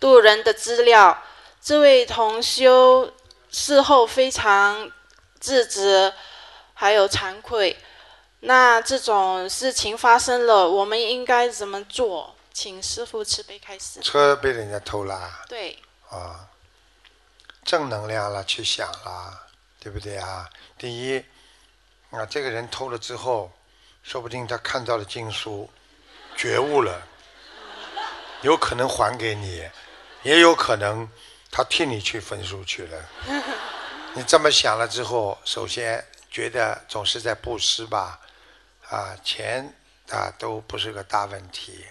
[0.00, 1.16] 渡人的资料。
[1.62, 3.12] 这位同修
[3.48, 4.90] 事后非常
[5.38, 6.12] 自责，
[6.74, 7.78] 还有惭愧。
[8.40, 12.34] 那这种事情发生了，我们应该怎么做？
[12.52, 14.00] 请师傅慈悲开始。
[14.00, 15.30] 车被人家偷了。
[15.48, 15.78] 对。
[16.10, 16.47] 啊。
[17.68, 19.46] 正能量了，去想了，
[19.78, 20.48] 对不对啊？
[20.78, 21.22] 第一，
[22.08, 23.52] 啊，这个人偷了之后，
[24.02, 25.70] 说不定他看到了经书，
[26.34, 27.06] 觉悟了，
[28.40, 29.68] 有可能还给你，
[30.22, 31.06] 也有可能
[31.50, 33.04] 他替你去焚书去了。
[34.14, 38.18] 你这么想了之后，首先觉得总是在布施吧，
[38.88, 39.70] 啊，钱
[40.08, 41.84] 啊都不是个大问题，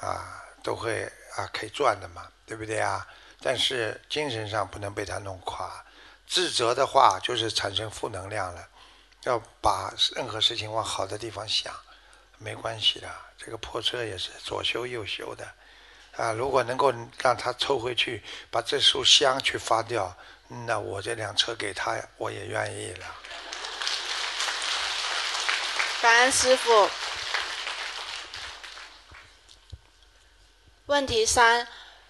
[0.00, 1.04] 啊，都会
[1.36, 3.06] 啊可以赚的嘛，对不对啊？
[3.40, 5.84] 但是精神上不能被他弄垮，
[6.26, 8.68] 自责的话就是产生负能量了。
[9.24, 11.74] 要把任何事情往好的地方想，
[12.38, 13.08] 没关系的。
[13.36, 15.46] 这个破车也是左修右修的，
[16.16, 20.16] 啊，如果能够让他抽回去，把这束香去发掉，
[20.66, 23.06] 那我这辆车给他，我也愿意了。
[26.00, 26.88] 感恩师傅。
[30.86, 31.68] 问题三。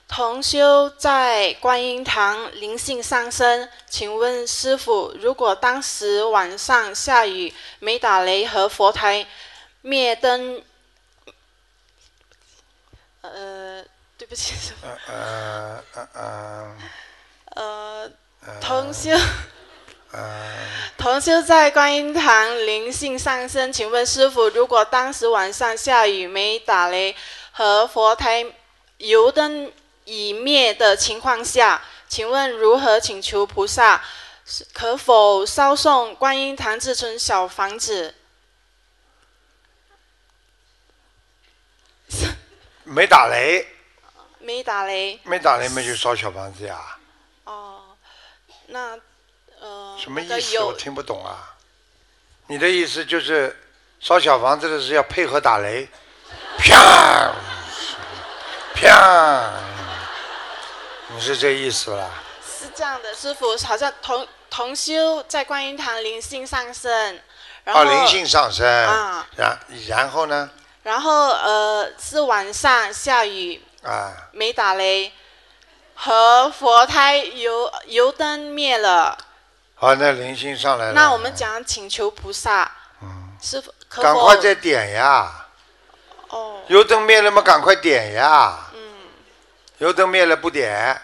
[0.08, 9.26] 同修在观音堂灵性上升，请问师傅，如果当时晚上下雨没打雷和佛台
[9.82, 10.62] 灭灯，
[13.20, 13.84] 呃，
[14.16, 14.86] 对不起，师傅。
[15.12, 16.76] 呃呃呃
[17.54, 18.10] 呃。
[18.62, 19.10] 同修。
[20.10, 20.52] 呃。
[20.96, 27.14] 同修在观音堂灵性上升，请问师傅，如果当时晚上下雨没打雷
[27.52, 28.46] 和佛台
[28.96, 29.70] 油灯。
[30.08, 34.02] 已灭的情况下，请问如何请求菩萨？
[34.72, 38.14] 可否烧送观音堂自存小房子？
[42.84, 43.68] 没打雷。
[44.38, 45.20] 没打雷。
[45.24, 46.80] 没打雷，没就烧小房子呀？
[47.44, 47.94] 哦，
[48.68, 48.98] 那
[49.60, 49.94] 呃。
[50.00, 50.58] 什么意思？
[50.60, 51.54] 我听不懂啊。
[52.46, 53.54] 你的意思就是
[54.00, 55.86] 烧小房子的是要配合打雷？
[56.56, 57.34] 啪！
[58.74, 59.52] 啪！
[61.10, 62.10] 你是这意思啦？
[62.44, 67.18] 是这样的，师傅，好像同同修在观音堂灵性上升，
[67.64, 70.50] 然后灵性上升啊，然然后呢？
[70.82, 75.12] 然后呃，是晚上下雨啊，没打雷，
[75.94, 79.16] 和佛台油油灯灭了。
[79.76, 80.92] 好，那灵性上来了。
[80.92, 85.46] 那我们讲请求菩萨，嗯，师傅，赶快再点呀！
[86.28, 88.58] 哦，油灯灭了嘛，赶快点呀！
[89.78, 91.00] 油灯灭了不点，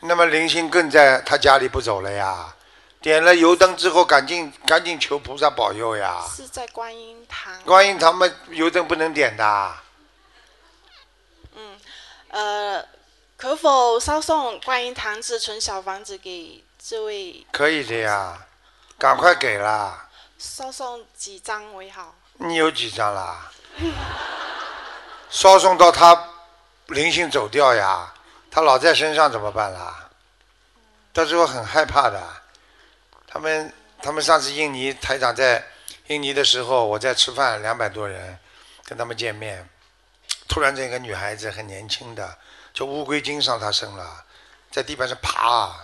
[0.00, 2.54] 那么灵性更在他家里不走了呀。
[3.00, 6.24] 点了油灯之后，赶紧赶紧求菩萨保佑呀。
[6.34, 7.62] 是在观音堂。
[7.62, 9.74] 观音堂嘛，油灯不能点的。
[11.54, 11.78] 嗯，
[12.28, 12.84] 呃，
[13.36, 17.46] 可否稍送观音堂至存小房子给这位？
[17.52, 18.38] 可以的呀，
[18.98, 20.08] 赶快给啦。
[20.38, 22.14] 稍送几张为好？
[22.38, 23.52] 你有几张啦？
[25.28, 26.30] 稍送到他。
[26.88, 28.12] 灵性走掉呀，
[28.50, 30.08] 他老在身上怎么办啦？
[31.12, 32.22] 到时候很害怕的。
[33.26, 33.72] 他们
[34.02, 35.62] 他们上次印尼台长在
[36.06, 38.38] 印尼的时候，我在吃饭，两百多人
[38.84, 39.68] 跟他们见面，
[40.48, 42.38] 突然这个女孩子很年轻的，
[42.72, 44.24] 就乌龟精上她身了，
[44.70, 45.74] 在地板上爬。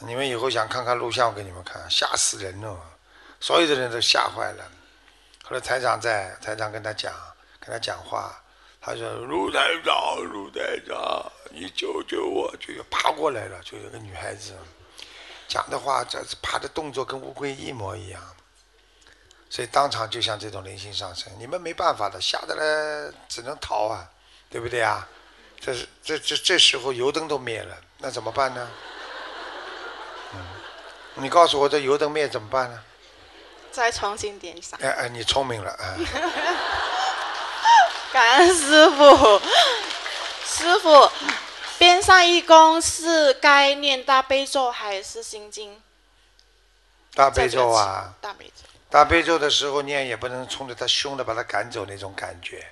[0.00, 2.78] 你们以后想看看录像，我给你们看，吓死人了，
[3.40, 4.70] 所有的人都吓坏了。
[5.42, 7.14] 后来台长在，台长跟他讲，
[7.58, 8.38] 跟他讲话，
[8.86, 14.54] 他说：“卢台长，卢台长，你救救我！”就爬过来了，就有个女孩子
[15.48, 18.22] 讲的话，这爬的动作跟乌龟一模一样，
[19.50, 24.08] 所以当场就像这种灵性上升，你们没办法的，吓得嘞只能逃啊，
[24.48, 25.04] 对不对啊？
[25.58, 28.70] 这是这这这时候油灯都灭了，那怎么办呢？
[30.32, 30.38] 嗯，
[31.14, 32.80] 你告诉我这油灯灭怎么办呢？
[33.72, 34.78] 再重新点上。
[34.80, 35.96] 哎哎，你聪明了啊！
[38.12, 39.40] 感恩师傅，
[40.44, 41.10] 师傅，
[41.78, 45.80] 边上一公是该念大悲咒还是心经？
[47.14, 48.68] 大悲咒啊，大悲咒。
[48.88, 52.64] 大悲咒的时候念也不能冲着他凶的把他赶走那种感觉，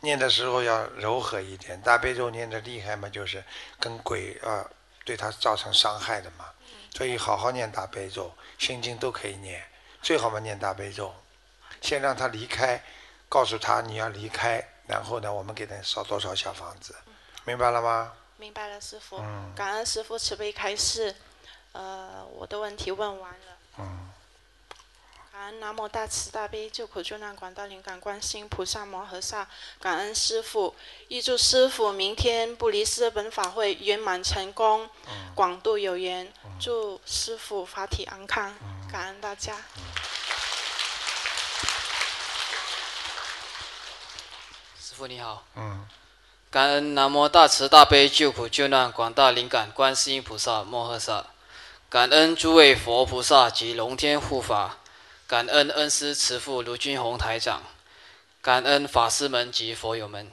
[0.00, 1.80] 念的时候要柔和一点。
[1.80, 3.42] 大悲咒念的厉害嘛，就是
[3.78, 4.64] 跟鬼啊
[5.04, 6.46] 对他造成伤害的嘛，
[6.94, 9.62] 所以好好念大悲咒，心经都可以念。
[10.02, 11.14] 最好嘛，念大悲咒，
[11.80, 12.82] 先让他离开，
[13.34, 16.94] 告诉他你要离开，然后呢，我们给他烧多少小房子，
[17.42, 18.12] 明白了吗？
[18.36, 19.16] 明白了，师傅。
[19.56, 21.12] 感恩师傅慈悲开示，
[21.72, 23.58] 呃，我的问题问完了。
[23.78, 24.08] 嗯。
[25.32, 29.48] 感恩南无大慈大悲救苦救难广大灵感观世音菩萨摩诃萨，
[29.80, 30.72] 感恩师傅，
[31.08, 34.88] 预祝师傅明天布离斯本法会圆满成功，
[35.34, 38.54] 广度有缘，祝师傅法体安康。
[38.92, 39.56] 感恩大家。
[44.94, 45.44] 师傅你好。
[45.56, 45.84] 嗯。
[46.52, 51.26] 感恩南无大慈大悲救苦救难广大灵感观世音菩萨摩诃萨，
[51.88, 54.78] 感恩诸位佛菩萨及龙天护法，
[55.26, 57.64] 感恩恩师慈父卢军宏台长，
[58.40, 60.30] 感恩法师们及佛友们。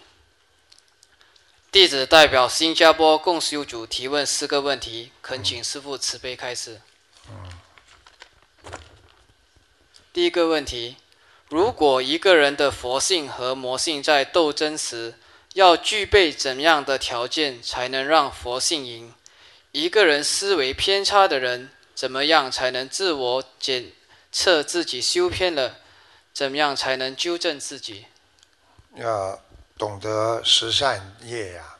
[1.72, 6.82] 弟子代表新加坡共修组提问四个问题，恳请师父慈悲开示。
[7.28, 7.50] 嗯
[10.14, 10.98] 第一个问题：
[11.52, 15.16] 如果一个人的佛性和魔性在斗争时，
[15.54, 19.14] 要具备怎样的条件才能让佛性赢？
[19.74, 23.92] 一个人思维偏差的人，怎么样才能自我检
[24.32, 25.80] 测自己修偏了？
[26.34, 28.06] 怎么样才能纠正自己？
[28.96, 29.38] 要
[29.78, 31.76] 懂得十善业呀，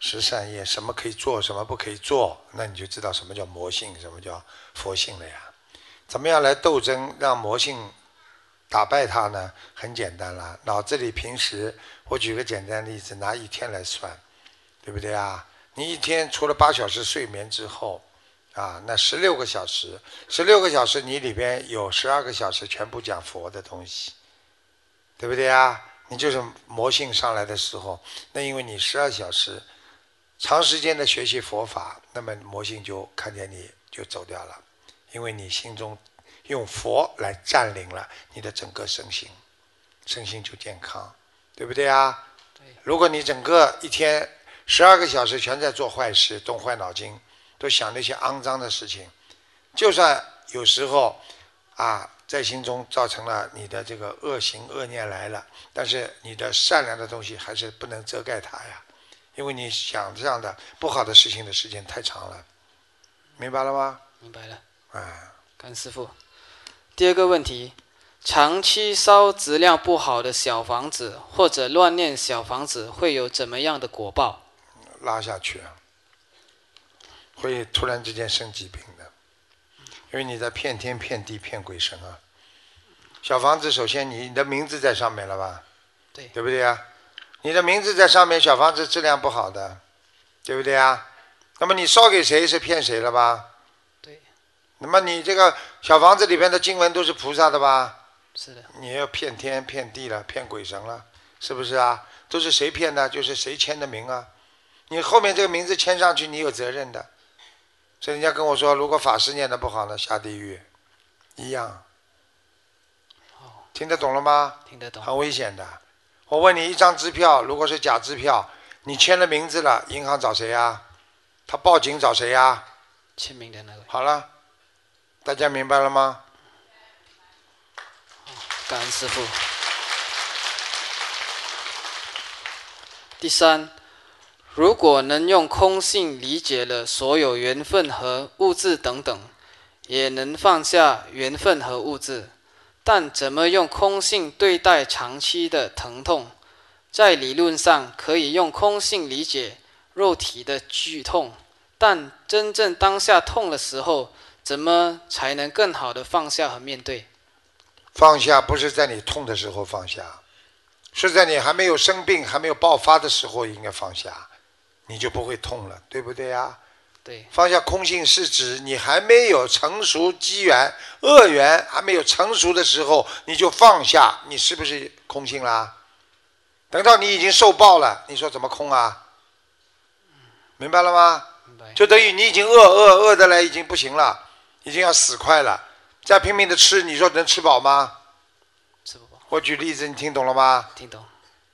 [0.00, 5.52] 十善业什么可以做，什么不可以做，那你就知道什么叫魔性，什么叫佛性了呀。
[6.08, 7.78] 怎么样来斗争，让魔性
[8.72, 9.52] 打败他呢？
[9.74, 14.10] 很简单了，脑子里平时我举个简单的例子，拿一天来算，
[14.82, 15.46] 对不对啊？
[15.74, 18.02] 你一天除了八小时睡眠之后，
[18.54, 24.12] 啊，那十六个小时，十六个小时你里边有十二个小时全部讲佛的东西，
[25.18, 25.78] 对不对啊？
[26.08, 29.62] 你就是魔性上来的时候，那因为你十二小时
[30.38, 34.58] 长时间的学习佛法，那么魔性就看见你就走掉了。
[35.12, 35.98] 因为你心中
[36.52, 39.28] 用佛来占领了你的整个身心，
[40.04, 41.12] 身心就健康，
[41.56, 42.26] 对不对啊？
[42.54, 42.64] 对。
[42.82, 44.28] 如果你整个一天
[44.66, 47.18] 十二个小时全在做坏事，动坏脑筋，
[47.58, 49.10] 都想那些肮脏的事情，
[49.74, 51.18] 就算有时候
[51.76, 58.84] 啊在心中造成了你的这个恶行恶念来了，但是你的善良的东西还是不能遮盖它呀，
[59.36, 62.44] 因为你想这样的不好的事情的时间太长了，
[63.38, 63.98] 明白了吗？
[64.20, 64.60] 明白了。
[64.92, 66.08] 啊，甘师傅。
[67.02, 67.72] 第二个问题，
[68.22, 74.42] 长期烧质量不好的小房子，或者乱念小房子，会有怎么样的果报？
[75.00, 75.74] 拉下去啊，
[77.34, 79.10] 会突然之间生疾病的，
[80.12, 82.20] 因为你在骗天骗地骗鬼神啊。
[83.20, 85.64] 小房子首先你的名字在上面了吧？
[86.12, 86.80] 对，对不对啊？
[87.40, 89.80] 你的名字在上面，小房子质量不好的，
[90.44, 91.08] 对不对啊？
[91.58, 93.51] 那么你烧给谁是骗谁了吧？
[94.82, 98.00] 那么你这个小房子里边的经文都是菩萨的吧？
[98.34, 98.64] 是的。
[98.80, 101.04] 你要骗天骗地了，骗鬼神了，
[101.38, 102.04] 是不是啊？
[102.28, 103.08] 都是谁骗的？
[103.08, 104.26] 就是谁签的名啊？
[104.88, 107.06] 你后面这个名字签上去，你有责任的。
[108.00, 110.60] 所以人家跟我说，如果法师念的不好呢，下地狱，
[111.36, 111.84] 一样。
[113.72, 114.56] 听得懂了吗？
[114.68, 115.02] 听得懂。
[115.02, 115.64] 很危险的。
[116.26, 118.50] 我问你，一张支票如果是假支票，
[118.82, 120.82] 你签了名字了，银行找谁呀？
[121.46, 122.64] 他报警找谁呀？
[123.16, 123.82] 签名的那个。
[123.86, 124.30] 好了。
[125.24, 126.20] 大家明白了吗？
[128.68, 129.22] 感恩师傅。
[133.20, 133.70] 第三，
[134.52, 139.16] 如果能用空性理解了所有缘分和物质等等，
[139.86, 142.28] 也能放下缘分和物质，
[142.82, 146.32] 但怎么用空性对待长期的疼痛？
[146.90, 149.58] 在理论上可以用空性理解
[149.94, 151.32] 肉体的剧痛，
[151.78, 154.12] 但真正当下痛的时候，
[154.42, 157.06] 怎么才能更好的放下和面对？
[157.94, 160.20] 放下不是在你痛的时候放下，
[160.92, 164.28] 是在你还没有生病、还没有爆发的时候应该放下，
[164.86, 166.58] 你就不会痛了，对不对呀？
[167.04, 175.76] 对，放下空性是指你还没有成熟机缘、恶缘还没有成熟的时候，你就放下，你是不是空性啦？
[176.70, 179.06] 等到你已经受报了，你说怎么空啊？
[180.56, 181.26] 明白了吗？
[181.74, 184.30] 就等于你已经饿饿饿的来，已经不行了，
[184.64, 185.62] 已经要死快了，
[186.04, 187.98] 再拼命的吃，你说能吃饱吗？
[188.84, 190.70] 吃不饱，我举例子，你听懂了吗？
[190.74, 191.04] 听懂？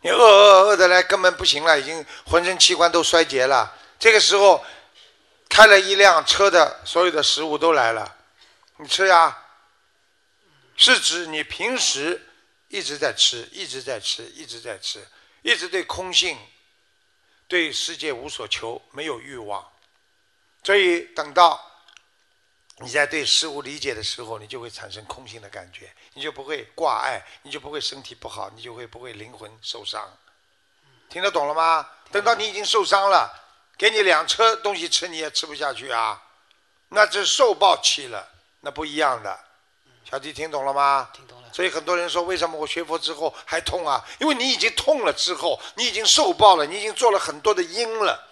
[0.01, 3.75] 你饿饿饿的来，根本不行了，已经浑身器官都衰竭了。
[3.99, 4.65] 这个时候，
[5.49, 8.17] 开了一辆车的所有的食物都来了，
[8.77, 9.37] 你吃呀？
[10.77, 12.25] 是指你平时
[12.69, 15.05] 一直在吃，一直在吃，一直在吃，
[15.43, 16.39] 一直对空性、
[17.49, 19.67] 对世界无所求，没有欲望。
[20.63, 21.61] 所以等到
[22.81, 30.09] 你在对事物理解的时候，你就会产生空性的感觉，你就不会挂碍，你就不会身体不好，你就会不会灵魂受伤。
[31.09, 31.89] 听得懂了吗？
[32.13, 33.31] 等到你已经受伤了，
[33.77, 36.23] 给你两车东西吃，你也吃不下去啊，
[36.89, 38.29] 那这受报期了，
[38.61, 39.39] 那不一样的。
[40.09, 41.11] 小弟听懂了吗？
[41.13, 41.49] 听懂了。
[41.53, 44.05] 所以很多人说，为什么我学佛之后还痛啊？
[44.21, 48.27] 因为你已经痛了之后，你已经受报了，你已经做了很多的因了。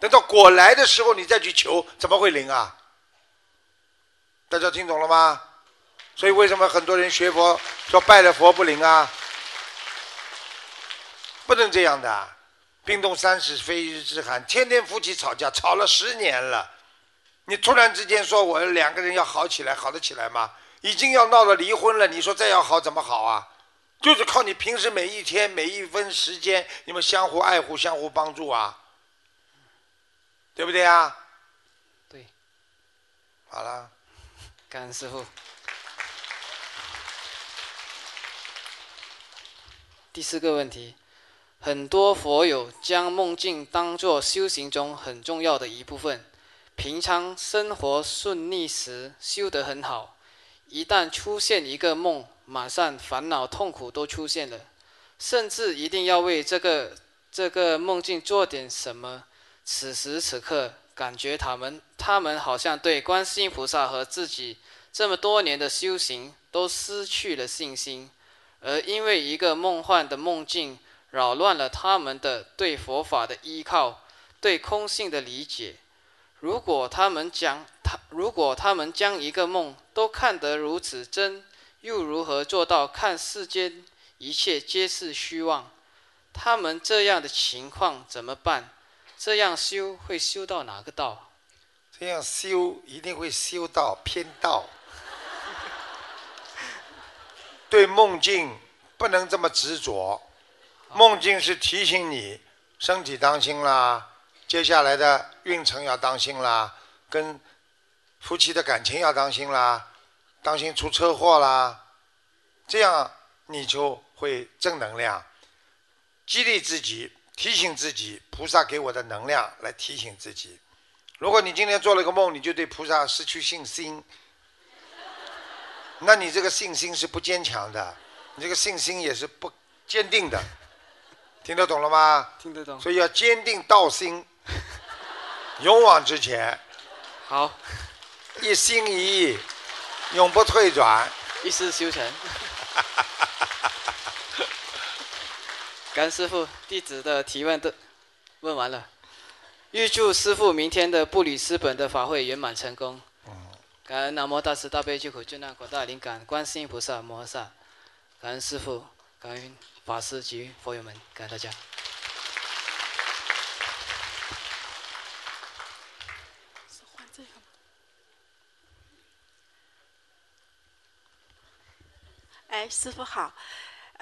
[0.00, 2.76] 等到果来的时候，你再去求，怎么会灵啊？
[4.52, 5.42] 大家听懂了吗？
[6.14, 9.10] 所以为什么很多人学佛说拜了佛不灵啊？
[11.46, 12.28] 不能这样的。
[12.84, 16.70] 冰冻三尺非一日之寒，天天夫妻吵架，吵了十年了，
[17.46, 20.50] 你突然之间说我两个人要好起来，好得起来吗？
[20.82, 23.48] 已经要闹了离婚了，你说再要好怎么好啊？
[24.02, 28.78] 就是靠你平时每一天每一分时间，你们相互爱护、相互帮助啊，
[30.54, 31.16] 对不对啊？
[32.10, 32.26] 对。
[33.48, 33.88] 好了。
[34.72, 35.22] 感恩师傅。
[40.14, 40.94] 第四个问题，
[41.60, 46.24] 很多佛友将梦境当作修行中很重要的一部分，
[46.74, 50.16] 平常生活顺利时修得很好，
[50.68, 54.58] 一旦出现一个梦，马上烦恼痛苦都出现了，
[55.18, 56.96] 甚至一定要为这个
[57.30, 59.24] 这个梦境做点什么。
[59.66, 64.58] 此时此刻，感觉他们他们好像对观世音菩萨和自己
[64.92, 68.10] 这么多年的修行都失去了信心，
[68.60, 70.78] 而因为一个梦幻的梦境
[71.10, 74.02] 扰乱了他们的对佛法的依靠，
[74.40, 75.76] 对空性的理解。
[76.40, 81.44] 如果他们将他如果他们将一个梦都看得如此真，
[81.80, 83.84] 又如何做到看世间
[84.18, 85.70] 一切皆是虚妄？
[86.32, 88.70] 他们这样的情况怎么办？
[89.24, 91.30] 这样修会修到哪个道？
[91.96, 94.64] 这样修一定会修到偏道。
[97.70, 98.58] 对梦境
[98.98, 100.20] 不能这么执着，
[100.94, 102.40] 梦境是提醒你
[102.80, 104.10] 身体当心啦，
[104.48, 106.76] 接下来的运程要当心啦，
[107.08, 107.40] 跟
[108.18, 109.88] 夫妻的感情要当心啦，
[110.42, 111.84] 当心出车祸啦，
[112.66, 113.08] 这样
[113.46, 115.24] 你就会正能量，
[116.26, 117.12] 激励自己。
[117.36, 120.58] 提醒自己，菩萨给我的能量来提醒自己。
[121.18, 124.02] 如果你今天做了个梦，你就对菩萨失去信心，
[126.00, 127.96] 那你这个信心是不坚强的，
[128.34, 129.52] 你这个信心也是不
[129.86, 130.42] 坚定的。
[131.44, 132.28] 听得懂了吗？
[132.40, 132.80] 听得懂。
[132.80, 134.24] 所以要坚定道心，
[135.60, 136.58] 勇往直前。
[137.28, 137.52] 好。
[138.40, 139.38] 一心一意，
[140.14, 141.06] 永不退转，
[141.44, 142.02] 一世修成。
[145.94, 147.70] 甘师傅，弟子的提问都
[148.40, 148.88] 问完了，
[149.72, 153.00] 预祝师傅明天的布里斯本的法会圆满成功。
[153.84, 157.52] 感恩南无大慈大悲救苦救难广大灵感观世音菩萨摩诃萨，
[158.22, 158.86] 感恩师傅，
[159.20, 161.50] 感恩法师及佛友们，感恩大家。
[172.48, 173.34] 哎，师傅好。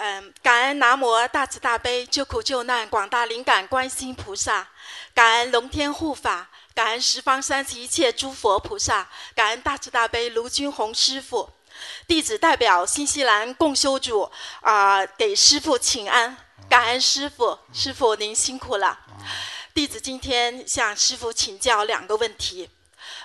[0.03, 4.67] 嗯，感恩南无大慈大悲救苦救难广大灵感观世音菩萨，
[5.13, 11.51] 感恩龙天护法，感恩十方三世一切诸佛菩萨，感恩大慈大悲卢军宏师傅。
[12.07, 14.33] 弟子代表新西兰共修组
[14.63, 16.35] 啊，给师傅请安，
[16.67, 18.99] 感恩师傅，师傅您辛苦了。
[19.75, 22.71] 弟子今天向师傅请教两个问题。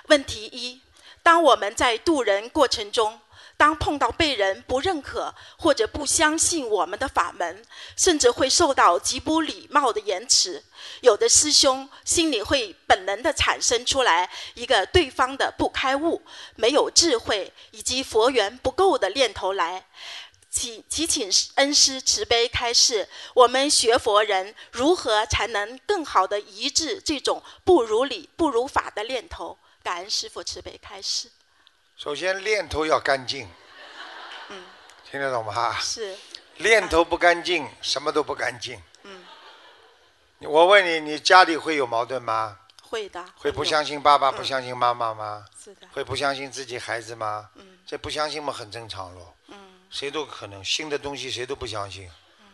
[0.08, 0.82] 问题一：
[1.24, 3.22] 当我们在渡人过程中，
[3.58, 10.64] 当碰到被人不认可或者不相信我们的法门，甚至会受到极不礼貌的言辞，
[11.02, 16.22] 有的师兄心里会本能的产生出来一个对方的不开悟、
[16.56, 19.86] 没有智慧以及佛缘不够的念头来。
[20.50, 29.58] 请祈请恩师慈悲开示，我们学佛人如何才能更好的抑制这种不如理、不如法的念头？
[29.84, 31.30] 感恩师父慈悲开示。
[31.98, 33.50] 首先念头要干净，
[34.50, 34.64] 嗯，
[35.10, 35.80] 听得懂吗？
[35.80, 36.16] 是，
[36.58, 38.82] 念头不干净，什么都不干净。
[39.04, 39.24] 嗯，
[40.42, 42.60] 我问你，你家里会有矛盾吗？
[42.84, 43.26] 会的。
[43.38, 45.46] 会不相信爸爸，不嗯相信妈妈吗？
[45.58, 45.88] 是的。
[45.94, 47.50] 会不相信自己孩子吗？
[47.56, 49.34] 嗯这不相信嘛，很正常喽。
[49.48, 49.56] 嗯，
[49.90, 52.12] 谁都可能新的东西谁都不相信，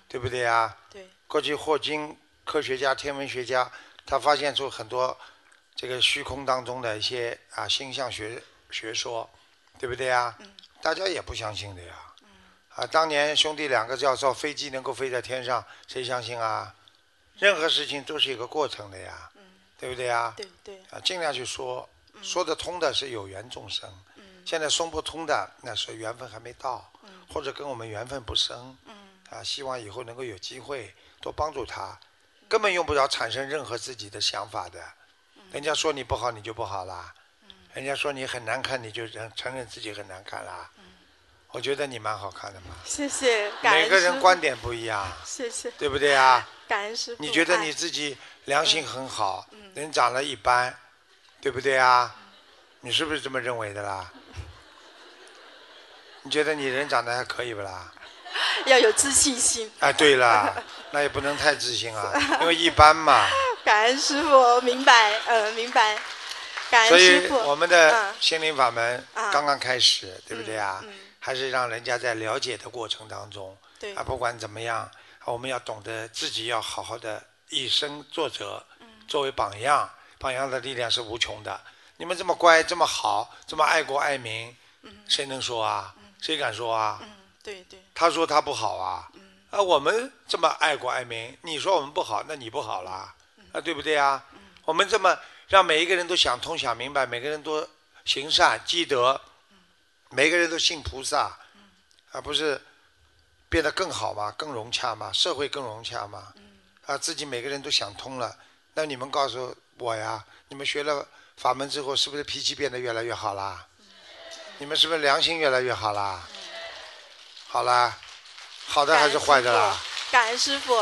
[0.07, 0.77] 对不对呀？
[0.91, 1.09] 对。
[1.25, 3.71] 过去霍金科学家、天文学家，
[4.05, 5.17] 他发现出很多
[5.75, 9.29] 这个虚空当中的一些啊星象学学说，
[9.77, 10.35] 对不对呀？
[10.39, 10.51] 嗯。
[10.81, 11.93] 大家也不相信的呀。
[12.75, 16.73] 啊，当年兄弟两个教授飞机能够飞在天上，谁相信啊？
[17.37, 19.29] 任何事情都是一个过程的呀，
[19.77, 20.33] 对不对呀？
[20.37, 20.81] 对对。
[20.89, 21.87] 啊，尽量去说，
[22.21, 23.91] 说得通的是有缘众生，
[24.45, 26.91] 现在说不通的那是缘分还没到，
[27.29, 28.77] 或者跟我们缘分不深，
[29.29, 31.99] 啊，希望以后能够有机会多帮助他，
[32.47, 34.81] 根本用不着产生任何自己的想法的，
[35.51, 37.13] 人家说你不好你就不好啦，
[37.73, 40.69] 人家说你很难看你就承承认自己很难看啦，
[41.51, 46.47] 我觉得你蛮好看的嘛，谢谢，感恩每个人观点不一样，谢谢，对不对啊？
[46.67, 47.23] 感恩师傅。
[47.23, 50.73] 你觉得哎你自己良心很好，人长得一般，
[51.39, 52.13] 对不对啊？
[52.81, 54.11] 你是不是这么认为的啦？
[56.23, 57.91] 你觉得你人长得还可以不啦？
[58.65, 59.71] 要有自信心。
[59.79, 63.27] 哎，对了， 那也不能太自信啊，因为一般嘛。
[63.63, 65.97] 感恩师傅，明白，呃，明白。
[66.71, 67.35] 感所以恩师傅。
[67.35, 70.79] 我们的嗯心灵法门啊刚刚开始，对不对啊？
[70.83, 70.93] 嗯
[71.23, 74.89] 还是让人家在了解的过程当中，对啊，不管怎么样，
[75.25, 81.61] 我们要懂得自己要好好的以身作则，嗯作为榜样，榜样的力量是无穷的。
[81.97, 84.57] 你们这么乖，这么好，这么爱国爱民，
[85.07, 85.93] 谁能说啊？
[86.19, 86.97] 谁敢说啊？
[87.03, 87.09] 嗯，
[87.43, 87.79] 对对。
[87.93, 94.25] 他说他不好啊，嗯啊，我们这么爱国爱民，你说我们不好，那你不好啦，嗯啊，对不对啊？
[94.65, 95.15] 我们这么
[95.51, 97.67] 让每一个人都想通想明白，每个人都
[98.05, 99.19] 行善积德，
[100.09, 101.37] 每个人都信菩萨，
[102.13, 102.59] 而不是
[103.49, 106.33] 变得更好嘛，更融洽嘛，社会更融洽嘛，
[106.85, 108.33] 啊，自己每个人都想通了，
[108.75, 113.67] 那你们告诉我呀，你们学了法门之后，是不是脾气变得越来越好啦？
[114.57, 116.25] 你们是不是良心越来越好啦？
[117.49, 117.97] 好啦，
[118.67, 119.77] 好的还是坏的啦？
[120.11, 120.73] 感恩师傅，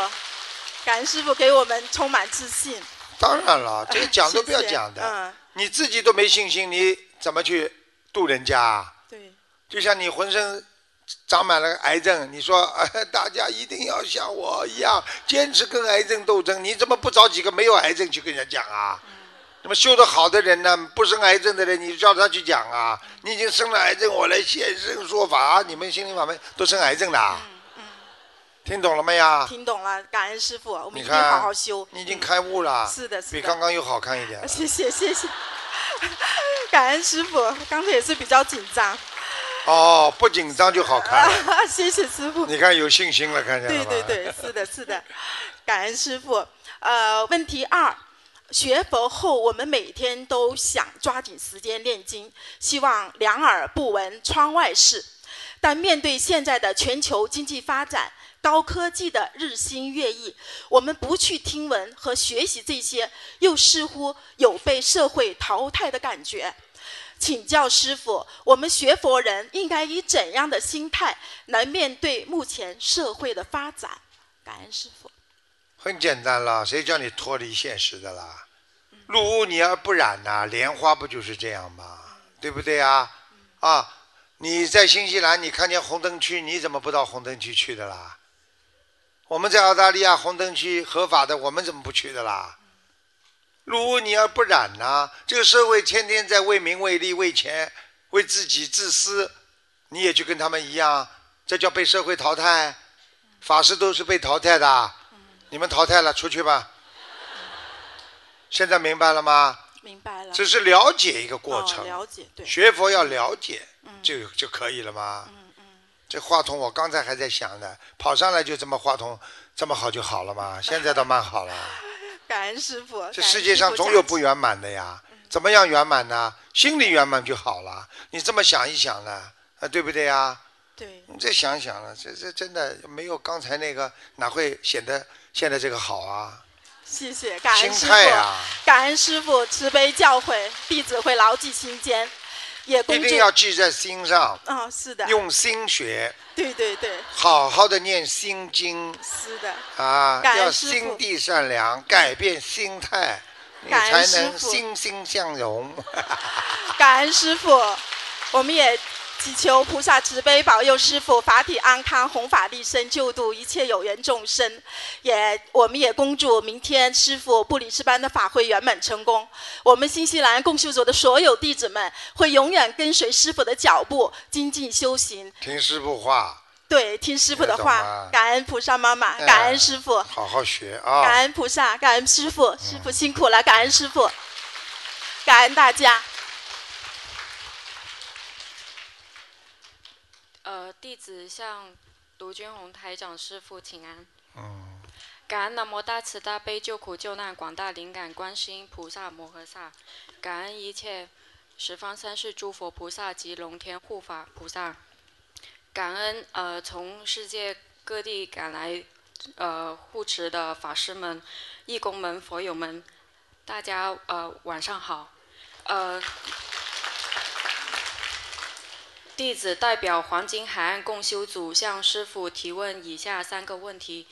[0.85, 2.79] 感恩师傅给我们充满自信。
[3.19, 7.71] 当然了， 这个讲都不要讲的，嗯，你自己都没信心，你怎么去
[8.13, 8.93] 度人家啊？
[9.09, 9.33] 对，
[9.67, 10.65] 就像你浑身
[11.27, 18.99] 长满了癌症，你说、呃、 大家一定要像我一样坚持跟癌症斗争，你怎么不找几个没有癌症去跟人家讲啊？
[19.61, 22.97] 那么修得好的人呢，不生癌症的人，你叫他去讲啊？
[23.23, 27.41] 你已经生了癌症，我来现身说法，你们心灵法门都生癌症的啊？
[28.69, 29.47] 听懂了没呀？
[29.49, 31.87] 听懂了，感恩师傅，我们一定好好修。
[31.89, 33.31] 你已经开悟了，是的，是的。
[33.31, 34.39] 比刚刚又好看一点。
[34.47, 35.27] 谢谢谢谢，
[36.69, 38.95] 感恩师傅，刚才也是比较紧张，
[39.65, 41.33] 哦，不紧张就好看了。
[41.67, 42.45] 谢谢师傅。
[42.45, 43.89] 你看有信心了，看见了吗？
[43.89, 45.03] 对对对，是的，是的，
[45.65, 46.45] 感恩师傅。
[46.81, 47.95] 呃，问题二，
[48.51, 55.03] 学佛后，我们每天都想抓紧时间念经，希望两耳不闻窗外事。
[55.59, 58.09] 但面对现在的全球经济发展、
[58.41, 60.35] 高科技的日新月异，
[60.69, 66.55] 我们不去听闻和学习这些，又似乎有被社会淘汰的感觉。
[67.19, 71.17] 请教师傅，我们学佛人应该以怎样的心态
[71.47, 73.91] 来面对目前社会的发展？
[74.43, 75.11] 感恩师傅。
[75.75, 78.45] 很简单啦，谁叫你脱离现实的啦？
[79.07, 81.99] 入污泥而不染呐、莲花不就是这样吗？
[82.39, 83.11] 对不对啊？
[83.59, 83.93] 啊，
[84.37, 88.18] 你在新西兰，你看见红灯区，你怎么不到红灯区去的啦？
[89.29, 92.57] 我们在澳大利亚红灯区合法的，我们怎么不去的啦？
[93.63, 97.71] 入污泥而不染呐、这个社会天天在为名为利为钱
[98.09, 99.31] 为自己自私，
[99.89, 101.07] 你也去跟他们一样，
[101.45, 102.75] 这叫被社会淘汰。
[103.39, 104.91] 法师都是被淘汰的，
[105.49, 106.71] 你们淘汰了，出去吧。
[108.49, 109.59] 现在明白了吗？
[109.83, 110.33] 明白了。
[110.33, 112.43] 只是了解一个过程，哦、了解对。
[112.43, 115.29] 学佛要了解，嗯就就可以了吗？
[116.09, 119.17] 这话筒我刚才还在想呢，跑上来就这么话筒
[119.55, 121.53] 这么好就好了嘛，现在倒蛮好了。
[122.27, 123.07] 感恩师傅。
[123.11, 124.99] 这世界上总有不圆满的呀，
[125.29, 126.33] 怎么样圆满呢？
[126.51, 127.87] 心里圆满就好了。
[128.09, 130.35] 你这么想一想呢，啊，对不对呀？
[130.75, 136.41] 对，你再想想了，这这真的没有刚才那个哪会显得现在这个好啊？
[136.85, 138.35] 谢谢感恩师傅，啊，
[138.65, 142.09] 感恩师傅慈悲教诲，弟子会牢记心间，
[142.65, 148.93] 也一定要记在心上，哦，是的，用心学，对对对，好好的念心经。
[149.01, 149.53] 是的，
[149.83, 153.19] 啊，要心地善良，改变心态，
[153.61, 154.51] 你才能师父。
[154.51, 155.73] 心心相融。
[156.77, 157.49] 感恩师傅，
[158.31, 158.79] 我们也
[159.19, 164.61] 祈求菩萨慈悲保佑师傅法体安康，弘法利生，救度一切有缘众生。
[165.01, 169.27] 也，我们也恭祝明天师傅布里斯班的法会圆满成功。
[169.63, 175.29] 我们新西兰共修组的所有弟子们会永远跟随师傅的脚步，精进修行。
[175.41, 180.01] 听师傅话，对，听师傅的话，感恩菩萨妈妈，哎感恩师傅。
[180.03, 181.17] 好好学啊感啊。
[181.19, 184.09] 恩菩萨，感恩师傅，师傅辛苦了，感恩师傅，
[185.25, 186.01] 感恩大家。
[190.41, 191.75] 呃，弟子向
[192.19, 194.05] 卢军宏台长师傅请安。
[194.33, 194.79] 哦，
[195.27, 199.71] 感恩南无大慈大悲救苦救难广大灵感观世音菩萨摩诃萨，
[200.21, 201.09] 感恩一切
[201.57, 204.77] 十方三世诸佛菩萨及龙天护法菩萨，
[205.73, 208.81] 感恩呃从世界各地赶来
[209.35, 211.21] 呃护持的法师们、
[211.65, 212.81] 义工们、佛友们，
[213.43, 215.11] 大家呃晚上好，
[215.65, 216.01] 呃。
[219.19, 224.07] 弟子代表黄金海岸共修组向师傅提问以下三个问题。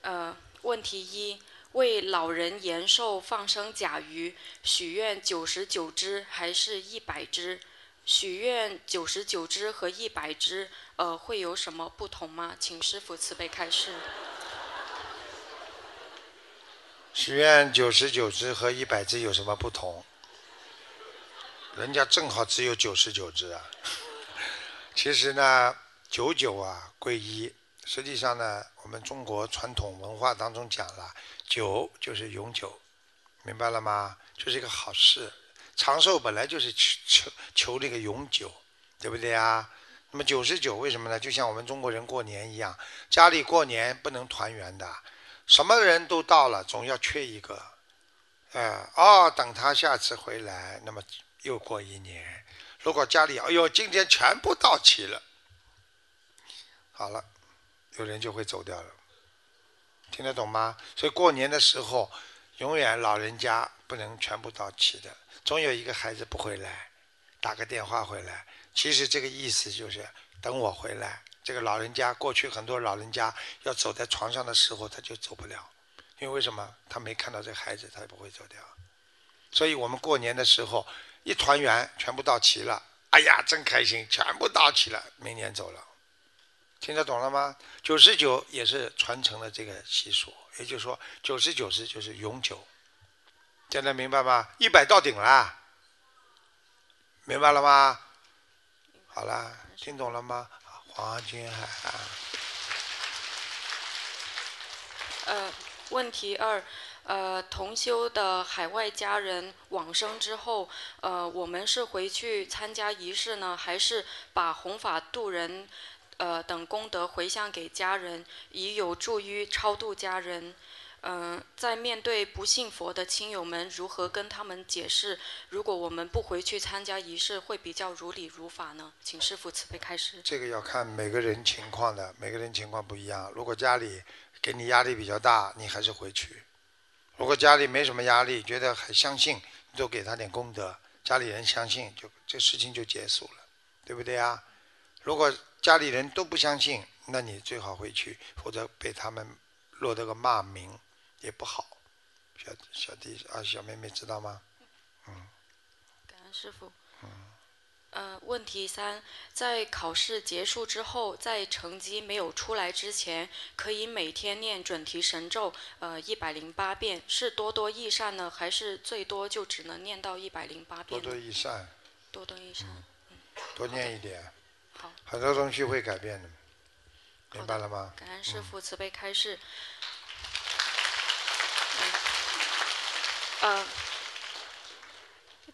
[0.00, 1.40] 呃，问题一：
[1.74, 7.60] 为老人延寿放生甲鱼，许愿九十九只还是一百只？
[8.04, 12.56] 许愿九十九只和一百只，呃，会有什么不同吗？
[12.58, 13.92] 请师傅慈悲开示。
[17.14, 20.04] 许愿九十九只和一百只有什么不同？
[21.76, 23.70] 人家正好只有九十九只啊。
[24.94, 25.76] 其实呢，
[26.08, 27.52] 九九啊归一。
[27.84, 31.12] 实际上呢，我们中国传统文化当中讲了，
[31.44, 32.80] 九就是永久，
[33.42, 34.16] 明白了吗？
[34.36, 35.32] 就是一个好事。
[35.74, 38.52] 长寿本来就是求求求这个永久，
[39.00, 39.68] 对不对啊？
[40.12, 41.18] 那么九十九为什么呢？
[41.18, 42.78] 就像我们中国人过年一样，
[43.10, 44.88] 家里过年不能团圆的，
[45.46, 47.60] 什么人都到了，总要缺一个。
[48.52, 51.02] 哎、哦，等他下次回来，那么
[51.42, 52.41] 又过一年。
[52.82, 55.22] 如果家里哎呦今天全部到齐了，
[56.92, 57.24] 好了，
[57.96, 58.90] 有人就会走掉了，
[60.10, 60.76] 听得懂吗？
[60.96, 62.10] 所以过年的时候，
[62.58, 66.90] 永远老人家不能全部到齐的，总有一个孩子不回来，
[67.40, 68.46] 打个电话回来。
[68.74, 70.06] 其实这个意思就是
[70.40, 71.22] 等我回来。
[71.44, 75.70] 这个老人家过去很多老人家要走在床上的时候，他就走不了，
[76.18, 76.74] 因为为什么？
[76.88, 78.60] 他没看到这孩子，他也不会走掉。
[79.50, 80.86] 所以我们过年的时候
[81.24, 85.84] 一团圆，全部到齐了，哎呀，真开心，全部到齐了，明年走了。
[86.80, 87.56] 听得懂了吗？
[87.82, 92.66] 九十九也是传承了这个习俗，也就是说，九十九是就是永久。
[93.70, 94.48] 现在明白吗？
[94.58, 95.58] 一百到顶了，
[97.24, 98.00] 明白了吗？
[99.06, 100.50] 好了，听懂了吗？
[100.88, 101.94] 黄金海岸。
[105.26, 105.52] 呃，
[105.90, 106.62] 问题二，
[107.04, 110.68] 呃，同修的海外家人往生之后，
[111.00, 115.68] 呃，我们是回去参加仪式呢，还是把弘法度人，
[116.18, 120.54] 呃等功德回向给家人，以有助于超度家人？
[121.04, 125.18] 嗯、在面对不信佛的亲友们，如何跟他们解释？
[125.48, 128.92] 如果我们不回去参加仪式，会比较如理如法呢？
[129.02, 130.20] 请师傅慈悲开示。
[130.22, 133.32] 这个要看每个人情况的，每个人情况不一样。
[133.34, 134.00] 如果家里
[134.40, 136.28] 给你压力比较大，你还是回去；
[137.16, 139.36] 如果家里没什么压力，觉得还相信，
[139.70, 143.46] 你多给他点功德，家里人相信，就这事情就结束了，
[143.84, 144.42] 对不对啊？
[145.02, 149.26] 如果家里人都不相信，那你最好回去，否则被他们
[149.72, 150.78] 落得个骂名
[151.20, 151.78] 也不好。
[152.36, 154.42] 小小弟啊，小妹妹知道吗？
[155.06, 155.28] 嗯
[156.06, 156.72] 感恩师傅。
[157.92, 171.12] 呃，问题三，在考试结束之后，在成绩没有出来之前，可以每天念准提神咒，呃，一百零八遍，是多多益善呢，还是最多就只能念到一百零八遍多？
[171.12, 171.68] 多益善，
[172.10, 172.66] 多多益善。
[172.68, 172.84] 嗯
[173.54, 174.30] 多念一点，
[174.78, 176.28] 好，很多东西会改变的，
[177.32, 177.94] 明白了吗？
[177.96, 179.38] 感恩师父慈悲开示。
[181.80, 181.92] 嗯
[183.40, 183.66] 呃，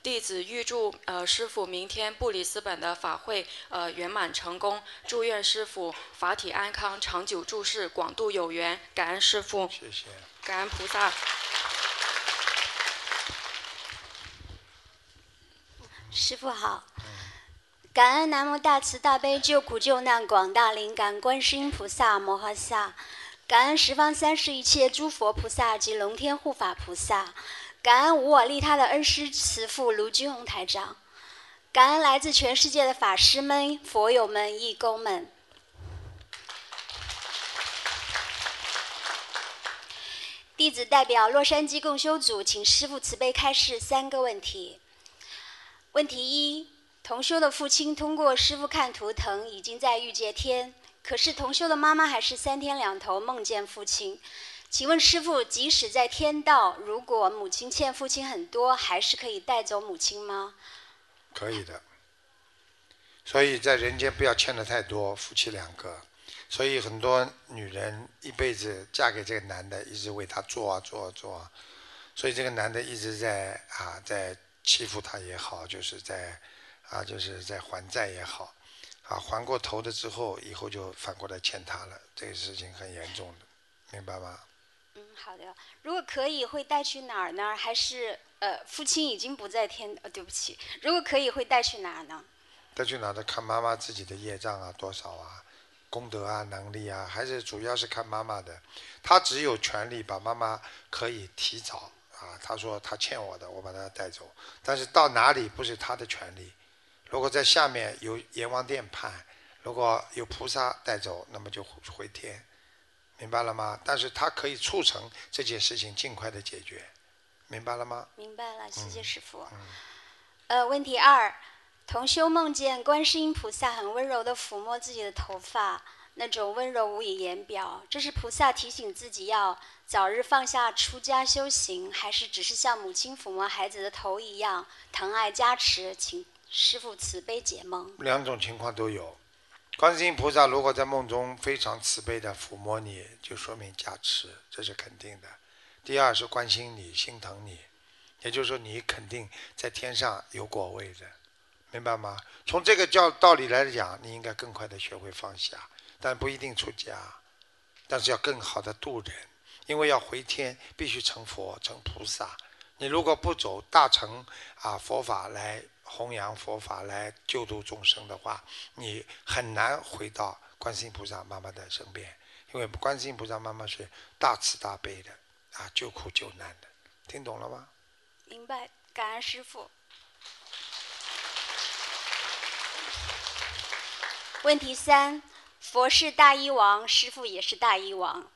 [0.08, 10.06] 弟子预祝呃师傅明天布里斯本的法会呃圆满成功，祝愿师傅法体安康，长久住世，广度有缘，感恩师傅，谢谢，
[10.42, 11.12] 感恩菩萨。
[16.10, 16.84] 师傅好，
[17.92, 22.94] 感恩南无大慈大悲救苦救难广大灵感观世音菩萨摩诃萨，
[23.46, 27.34] 感恩十方三世一切诸佛菩萨及龙天护法菩萨。
[27.80, 30.96] 感恩无我利他的恩师慈父卢军宏台长，
[31.72, 35.30] 感恩来自全世界的法师们、佛友们、义工们。
[40.56, 44.80] 弟子代表洛杉矶共修组，请师父慈悲开示三个问题。
[45.92, 46.68] 问题一：
[47.04, 50.74] 同修的父亲通过师傅看图腾，已经在欲界天，
[51.04, 54.20] 可是同修的妈妈还是三天两头梦见父亲。
[54.70, 60.54] 请问师傅，即使在天道，如果母亲欠父亲很多，还是可以带走母亲吗？
[61.34, 61.82] 可以的。
[63.24, 66.02] 所以在人间不要欠的太多，夫妻两个。
[66.50, 71.50] 所以很多女人一辈子嫁给这个男的，一直为他做啊做啊做啊，
[72.14, 76.40] 所以这个男的一直在啊在欺负她也好，就是在
[76.88, 78.54] 啊就是在还债也好，
[79.02, 83.46] 啊还过头的之后，以后就反过来欠他了，这个事情很严重的，
[83.92, 84.38] 明白吗？
[85.18, 85.54] 好的。
[85.82, 87.56] 如果可以，会带去哪儿呢？
[87.56, 89.96] 还是呃，父亲已经不在天？
[90.02, 92.24] 呃，对不起，如果可以，会带去哪儿呢？
[92.74, 95.42] 带去哪儿的看妈妈自己的业障啊多少啊。
[95.90, 98.60] 功德啊，能力啊，还是主要是看妈妈的。
[99.02, 100.60] 他只有权利把妈妈
[100.90, 102.38] 可以提早啊。
[102.42, 104.30] 他说他欠我的，我把他带走。
[104.62, 106.52] 但是到哪里不是他的权利。
[107.08, 109.10] 如果在下面有阎王殿判，
[109.62, 112.44] 如果有菩萨带走，那么就回天，
[113.18, 113.78] 明白了吗？
[113.84, 116.88] 但是它可以促成这件事情尽快的解决，
[117.48, 118.08] 明白了吗？
[118.16, 119.46] 明白了，谢谢师傅。
[120.46, 121.34] 呃，问题二。
[121.86, 125.82] 同修梦见观世音菩萨很温柔地抚摸自己的头发，
[126.14, 127.82] 那种温柔无以言表。
[127.88, 135.94] 这是菩萨提醒自己要早日放下出家修行，还是只是像母亲抚摸孩子的头一样疼爱加持？
[135.94, 137.90] 请师傅慈悲解梦。
[138.00, 139.16] 两种情况都有。
[139.78, 145.28] 观世音菩萨如果在梦中非常慈悲地抚摸你，就说明加持，这是肯定的。
[145.84, 147.60] 第二是关心你、心疼你，
[148.22, 151.06] 也就是说你肯定在天上有果位的。
[151.70, 152.16] 明白吗？
[152.44, 155.56] 从这个教道理来讲，你应该更快的学会放下，
[156.00, 156.98] 但不一定出家，
[157.86, 159.14] 但是要更好的度人，
[159.66, 162.36] 因为要回天必须成佛成菩萨。
[162.78, 164.26] 你如果不走大乘
[164.56, 172.16] 啊佛法来弘扬佛法来救度众生的话，你很难回到观世音菩萨妈妈的身边，
[172.52, 175.10] 因为观世音菩萨妈妈是大慈大悲的
[175.54, 176.68] 啊，救苦救难的，
[177.06, 177.68] 听懂了吗？
[178.26, 179.70] 明白，感恩师父。
[184.42, 185.20] 问题三：
[185.60, 188.30] 佛是大医王，师傅也是大医王。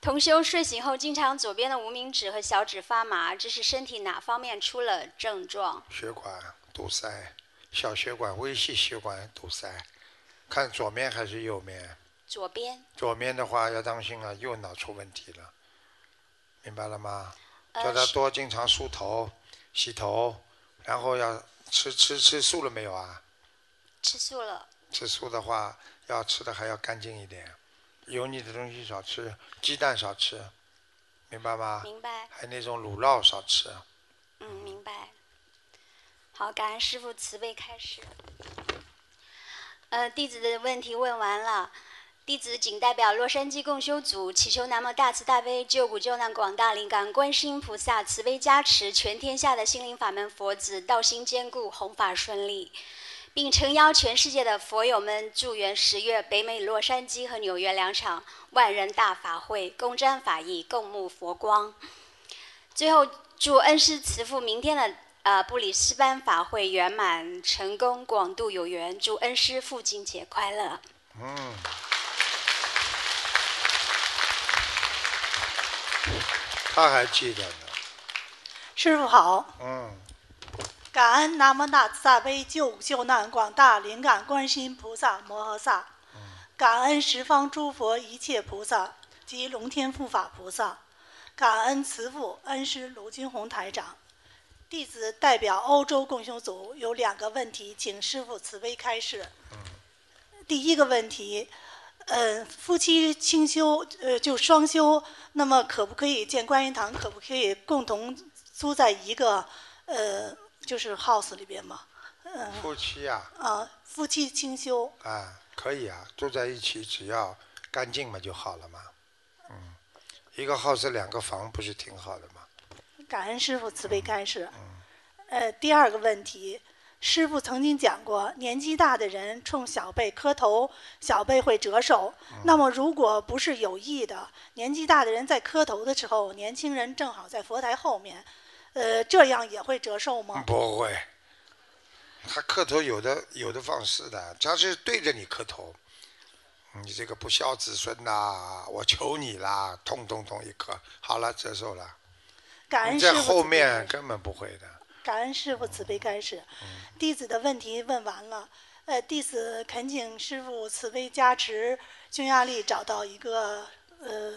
[0.00, 5.84] 同修睡醒后，经常左边的无名指和小指发麻，这是身体哪方面出了症状？
[5.90, 6.32] 血管
[6.76, 7.34] 堵塞，
[7.72, 9.82] 小血管、微细血管堵塞。
[10.46, 11.96] 看左面还是右面？
[12.26, 12.84] 左边。
[12.94, 15.54] 左面的话要当心啊，右脑出问题了，
[16.64, 17.34] 明白了吗？
[17.72, 19.30] 叫他多经常梳头、
[19.72, 20.44] 洗头，
[20.84, 23.22] 然后要吃吃吃素了没有啊？
[24.02, 24.68] 吃素了。
[24.92, 27.56] 吃素的话，要吃的还要干净一点，
[28.04, 30.44] 油腻的东西少吃，鸡蛋少吃，
[31.30, 31.80] 明白吗？
[31.84, 32.28] 明白。
[32.30, 33.74] 还有那种卤肉少吃。
[34.40, 35.08] 嗯，明白。
[36.38, 38.02] 好，感恩师傅慈悲开示。
[39.88, 41.70] 呃，弟子的问题问完了，
[42.26, 52.70] 弟子仅代表洛杉矶共修组祈求南无大慈大悲救苦救难广大灵感观世音菩萨慈悲加持全天下的心灵法门佛子道心坚固弘法顺利。
[53.32, 61.74] 并诚邀全世界的佛友们助缘十月北美洛杉矶和纽约两场万人大法会，共沾法益，共沐佛光。
[62.74, 63.06] 最后
[63.38, 64.94] 祝恩师慈父明天的
[65.26, 68.96] 呃布里斯班法会圆满成功，广度有缘。
[68.96, 70.78] 祝恩师父亲节快乐。
[71.20, 71.52] 嗯，
[76.72, 77.54] 他还记得呢。
[78.76, 79.56] 师傅好。
[79.60, 79.98] 嗯。
[80.92, 85.86] 感恩南无大慈大悲救苦救难广大灵感观世音菩萨摩诃萨，
[86.56, 88.92] 感恩十方诸佛一切菩萨
[89.26, 90.78] 及龙天护法菩萨，
[91.34, 93.96] 感恩慈父恩师卢军宏台长。
[94.68, 99.26] 弟子代表欧洲共修组有两个问题，请师傅慈悲开示。
[100.46, 101.48] 第一个问题，
[102.06, 105.02] 呃，夫妻清修，呃，就双修，
[105.32, 106.92] 那么可不可以建观音堂？
[106.92, 108.16] 可不可以共同
[108.52, 109.46] 租在一个，
[109.86, 110.36] 呃？
[110.64, 111.82] 就是 house 里边嘛，
[112.24, 117.38] 嗯，夫妻呀，啊，夫妻清修，啊，可以啊，住在一起只要
[117.70, 118.80] 干净嘛就好了嘛，
[119.48, 119.76] 嗯，
[120.34, 122.35] 一个 house 两个房不是挺好的吗？
[123.08, 124.48] 感恩师傅慈悲开示。
[125.28, 126.60] 呃，第二个问题，
[127.00, 132.12] 师傅曾经讲过，年纪大的人冲小辈磕头，小辈会折寿。
[132.44, 138.24] 那么，如果不是有意的，年纪大的人在磕头的时候，年轻人正好在佛台后面，
[138.74, 140.44] 呃，这样也会折寿吗？
[140.46, 140.96] 不会，
[142.28, 145.74] 他磕头有的有的放肆的，他是对着你磕头，
[146.84, 151.96] 你这个不孝子孙呐，我求你啦，痛痛痛一磕，好了，折寿了。
[152.68, 154.68] 感恩师傅在后面根本不会的。
[155.02, 156.42] 感恩师傅慈悲开示，
[156.98, 158.48] 弟子的问题问完了。
[158.86, 161.78] 呃，弟子恳请师傅慈悲加持，
[162.10, 163.66] 匈牙利找到一个
[164.00, 164.34] 呃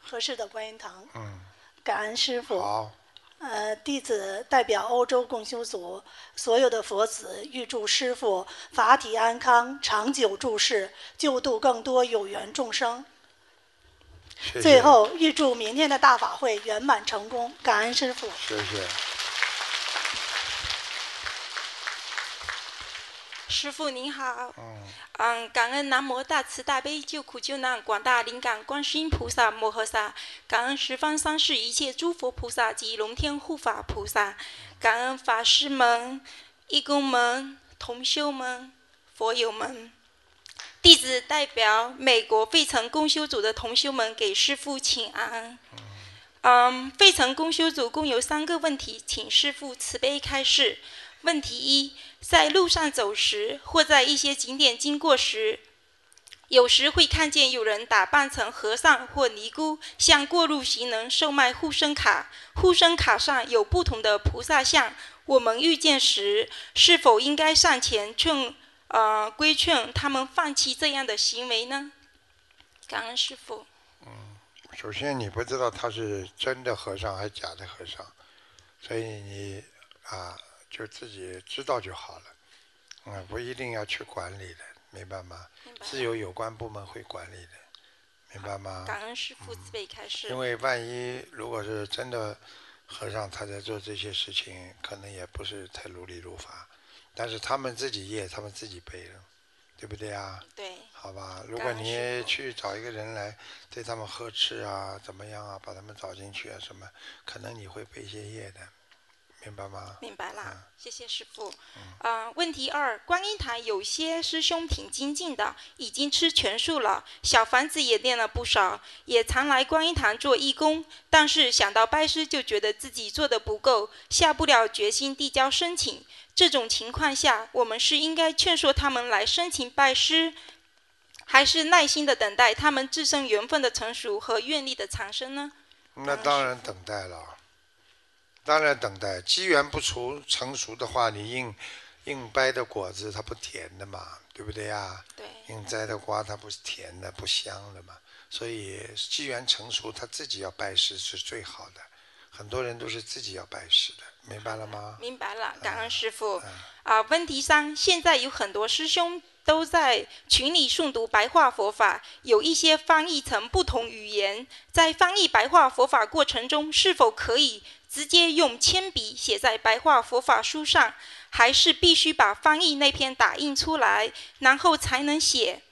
[0.00, 1.06] 合适的观音堂。
[1.14, 1.40] 嗯，
[1.82, 2.60] 感恩师傅。
[2.60, 2.92] 好。
[3.38, 6.02] 呃，弟子代表欧洲共修组
[6.34, 13.04] 所有的佛子，预祝师傅法体安康，长久住世，救度更多有缘众生。
[14.40, 17.52] 谢谢最后，预祝明天的大法会圆满成功。
[17.62, 18.30] 感恩师傅。
[18.46, 18.86] 谢谢。
[23.48, 24.82] 师傅您好，嗯，
[25.18, 30.14] 嗯，感恩南无大慈大悲救苦救难广大灵感观世音菩萨摩诃萨，
[30.46, 34.36] 感恩十方三世一切诸佛菩萨及龙天护法菩萨，
[34.78, 36.20] 感恩法师们、
[36.68, 38.70] 义工们、同修们、
[39.14, 39.90] 佛友们。
[40.86, 45.58] 弟子代表美国费城公修组的同修们给师父请安。
[46.42, 50.78] 嗯，费城公修组共有三个问题，请师父慈悲开示。
[51.22, 55.58] 问题一：在路上走时，或在一些景点经过时，
[56.46, 62.30] 有时会看见有人打扮成和尚或尼姑，向过路行人售卖护身卡。
[62.54, 68.54] 护身卡上有不同的菩萨像，我们遇见时，是否应该上前劝
[68.88, 71.92] 呃规劝他们放弃这样的行为呢？
[72.86, 73.66] 感恩师傅。
[74.06, 74.36] 嗯。
[74.74, 78.04] 首先你不知道他是真的和尚还是假的和尚，
[78.78, 79.64] 所以你
[80.04, 80.36] 啊
[80.68, 82.24] 就自己知道就好了，
[83.06, 84.60] 嗯，不一定要去管理的，
[84.90, 85.46] 明白吗？
[85.82, 87.52] 是由有关部门会管理的，
[88.34, 88.84] 明白吗？
[88.86, 90.28] 感恩师父慈悲开示。
[90.28, 92.36] 因为万一如果是真的
[92.84, 96.65] 和尚，他在做这些事情，可能也不是太如理如法，
[97.16, 99.20] 但是他们自己业，他们自己背了，
[99.78, 100.44] 对不对啊？
[100.54, 100.70] 对。
[100.92, 103.36] 好吧，如果你去找一个人来
[103.70, 106.86] 对他们呵斥啊，怎么样啊，把他们找进去啊，什么，
[107.24, 108.60] 可能你会背一些业的，
[109.46, 109.96] 明白吗？
[110.00, 111.54] 明白了，谢谢师傅。
[111.98, 126.04] 啊、问题二，观音堂有些师兄挺精进的，已经吃全素了，小房子也练了不少，也常来观音堂做义工，但是想到拜师就觉得自己做的不够，下不了决心递交申请。
[126.34, 130.34] 这种情况下，我们是应该劝说他们来申请拜师，
[131.24, 135.52] 还是耐心的等待他们自身缘分的成熟和愿力的产生呢？
[135.94, 137.35] 那当然等待了，
[138.46, 141.54] 当然等待，机缘不熟成熟的话，你硬
[142.04, 145.04] 硬掰的果子它不甜的嘛，对不对呀？
[145.16, 145.26] 对。
[145.48, 147.94] 硬摘的瓜它不是甜的，不香的嘛，
[148.30, 151.80] 所以机缘成熟，他自己要拜师是最好的。
[152.30, 154.98] 很多人都是自己要拜师的，明白了吗？
[155.00, 156.40] 明白了，感恩师傅。
[156.82, 170.94] 啊，问题三，现在有很多师兄都在群里诵读白话佛法，有一些翻译成不同语言，在翻译白话佛法过程中，是否可以直接用铅笔写在白话佛法书上，
[171.30, 175.62] 还是必须把翻译那篇打印出来，然后才能写？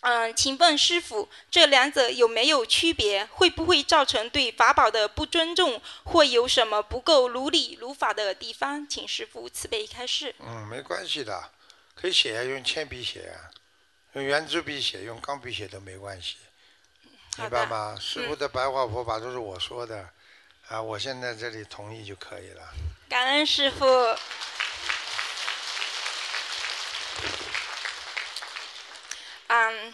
[0.00, 3.24] 嗯，请问师傅，这两者有没有区别？
[3.26, 8.84] 会不会造成对法宝的不尊重，或有什么不够如理如法的地方？
[8.88, 10.34] 请师傅慈悲开示。
[10.40, 11.50] 嗯，没关系的，
[11.94, 13.46] 可以写啊，用铅笔写啊，
[14.14, 16.34] 用圆珠笔写，用钢笔写都没关系，
[17.38, 17.96] 明白吗？
[18.00, 20.10] 师傅的白话佛法都是我说的，
[20.72, 22.62] 啊，我现在这里同意就可以了。
[23.06, 23.84] 感恩师傅。
[29.48, 29.92] 嗯，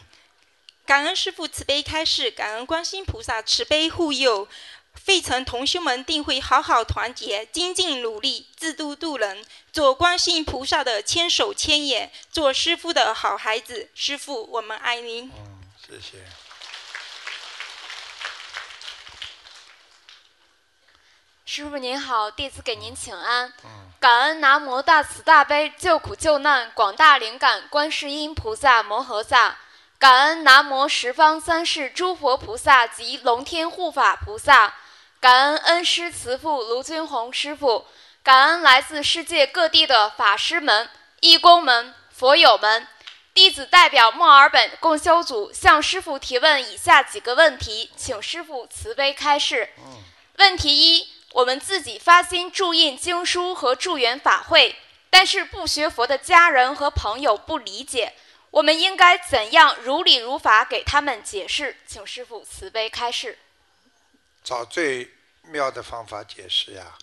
[0.87, 4.47] 感恩师傅慈悲开示，感恩观世音菩萨慈悲护佑。
[4.95, 13.91] 费城同修们定会好好团结，精进努力，自度度人，做观世音菩萨的千手千眼，做师傅的好孩子。
[13.95, 15.29] 师傅，我们爱您。
[15.29, 16.25] 嗯，谢谢。
[21.51, 23.51] 师傅您好，弟子给您请安。
[23.65, 29.57] 嗯感恩南无大慈大悲救苦救难广大灵感观世音菩萨摩诃萨，
[29.99, 34.75] 感恩南无十方三世诸佛菩萨及龙天护法菩萨，
[35.21, 37.87] 感恩恩师慈父卢军宏师傅，
[38.23, 40.91] 感恩来自世界各地的法师们、
[41.21, 42.87] 义工们、佛友们。
[43.33, 49.71] 弟子代表墨尔本共修组向师傅提问以下几个问题，请师傅慈悲开示。
[50.37, 54.77] 问题一：我们自己发心注印经书和助缘法会，
[55.11, 58.15] 但是不学佛的家人和朋友不理解，
[58.51, 61.77] 我们应该怎样如理如法给他们解释？
[61.87, 63.39] 请师傅慈悲开示。
[64.43, 65.13] 找最
[65.43, 66.97] 妙的方法解释呀。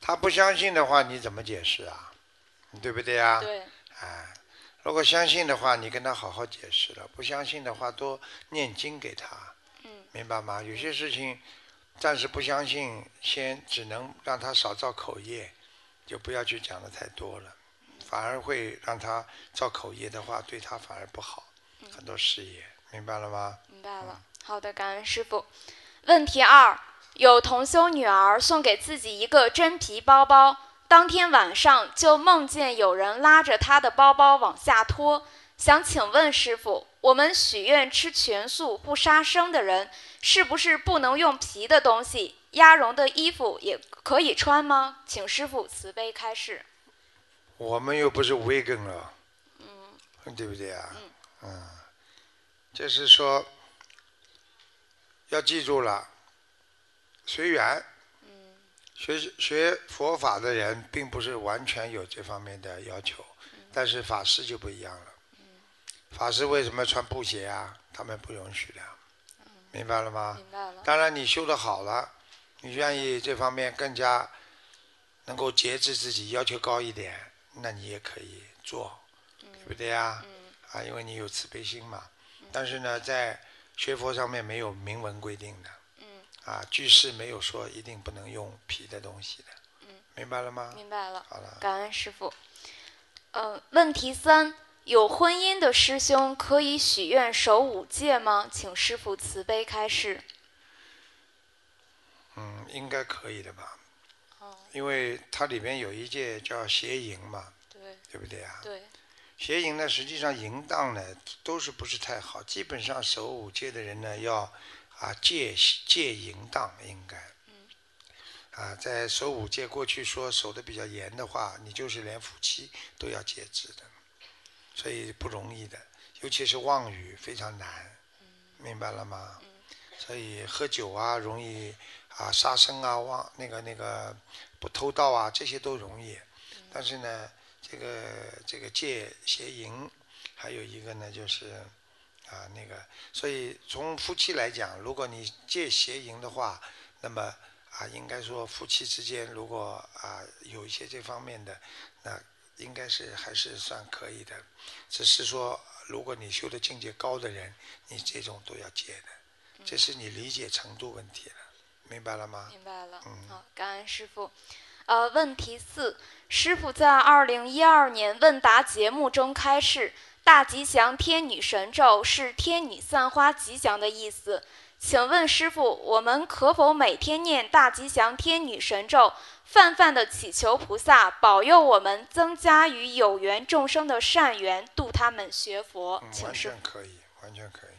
[0.00, 2.12] 他不相信的话，你怎么解释啊？
[2.82, 3.38] 对不对呀？
[3.40, 3.60] 对。
[4.00, 4.34] 哎，
[4.82, 9.28] 如果相信的话，你跟他好好解释了；不相信的话，多念经给他。
[9.84, 9.90] 嗯。
[10.10, 10.60] 明白吗？
[10.60, 11.40] 有些事情
[12.02, 15.48] 暂时不相信，先只能让他少造口业，
[16.04, 17.54] 就不要去讲的太多了，
[18.04, 19.24] 反而会让他
[19.54, 21.44] 造口业的话，对他反而不好，
[21.94, 23.56] 很多事业，明白了吗？
[23.68, 24.20] 明白了。
[24.42, 25.46] 好的，感恩师傅。
[26.06, 26.76] 问题二：
[27.14, 30.56] 有同修女儿送给自己一个真皮包包，
[30.88, 35.24] 当天晚上就梦见有人拉着她的包包往下拖。
[35.56, 39.88] 想请问师傅，我们许愿吃全素不杀生的人，
[40.22, 42.36] 是不是不能用皮的东西？
[42.52, 45.02] 鸭绒的衣服也可以穿吗？
[45.06, 46.64] 请师傅慈悲开示。
[47.58, 49.12] 我们又不是 vegan 了，
[50.24, 50.90] 嗯，对不对啊？
[50.94, 51.10] 嗯，
[51.42, 51.68] 嗯，
[52.72, 53.44] 就是说。
[55.28, 56.06] 要记住了，
[57.24, 57.82] 随缘。
[58.24, 58.54] 嗯
[58.94, 63.24] 学学佛法的人，并不是完全有这方面的要求，
[63.72, 65.06] 但是法师就不一样了。
[65.38, 65.46] 嗯
[66.10, 67.74] 法师为什么穿布鞋啊？
[67.94, 68.80] 他们不允许的，
[69.72, 70.34] 明白了吗？
[70.36, 70.82] 明白了。
[70.84, 72.12] 当然，你修得好了，
[72.60, 74.30] 你愿意这方面更加
[75.24, 79.00] 能够节制自己，要求高一点，那你也可以做，
[79.40, 80.22] 对不对呀？
[80.72, 82.04] 啊，因为你有慈悲心嘛。
[82.52, 83.40] 但是呢，在
[83.76, 86.06] 学佛上面没有明文规定的，嗯，
[86.44, 89.48] 啊，居士没有说一定不能用皮的东西的，
[89.88, 90.72] 嗯，明白了吗？
[90.76, 91.24] 明白了。
[91.28, 91.56] 好了。
[91.60, 92.32] 感恩师傅。
[93.32, 94.54] 嗯，问题三：
[94.84, 98.48] 有婚姻的师兄可以许愿守五戒吗？
[98.52, 100.22] 请师傅慈悲开示。
[102.36, 103.78] 嗯，应该可以的吧？
[104.40, 104.58] 哦。
[104.72, 108.60] 因为它里面有一戒叫邪淫嘛，对，对不对啊？
[108.62, 108.82] 对。
[109.38, 112.42] 邪淫呢，实际上淫荡呢，都是不是太好。
[112.42, 114.52] 基本上守五戒的人呢，要
[114.98, 115.54] 啊戒
[115.86, 117.16] 戒淫荡，应该。
[118.52, 123.82] 啊，在守五戒过去说守的比较严的话，你就是连夫妻都要戒制的，
[124.74, 125.78] 所以不容易的，
[126.20, 127.68] 尤其是妄语非常难，
[128.58, 129.40] 明白了吗？
[129.98, 131.74] 所以喝酒啊，容易
[132.16, 134.16] 啊杀生啊，妄那个那个
[134.58, 136.18] 不偷盗啊，这些都容易，
[136.72, 137.30] 但是呢。
[137.64, 138.02] 这个
[138.44, 139.88] 这个戒邪淫，
[140.34, 141.46] 还有一个呢，就是
[142.28, 146.60] 啊那个，所以从夫妻来讲，如果你戒邪淫的话，
[147.00, 147.22] 那么
[147.70, 151.58] 啊应该说夫妻之间如果啊有一些这方面的，
[152.02, 152.20] 那
[152.56, 154.34] 应该是还是算可以的。
[154.88, 157.54] 只是说，如果你修的境界高的人，
[157.88, 161.36] 你这种都要戒的，这是你理解程度问题了，
[161.88, 162.48] 明白了吗？
[162.50, 163.00] 明白了。
[163.06, 163.28] 嗯。
[163.28, 164.30] 好，感恩师傅。
[164.86, 165.96] 呃，问题四，
[166.28, 169.94] 师傅在二零一二年问答节目中开示，
[170.24, 174.42] 大吉祥天女神咒是天女散花吉祥的意思。
[174.80, 179.12] 请问师傅，我们可否每天念大吉祥天女神咒，
[179.52, 186.02] 泛泛的祈求菩萨保佑我们增加与有缘众生的善缘，度他们学佛？
[186.02, 187.70] 嗯，完全可以，完全可以。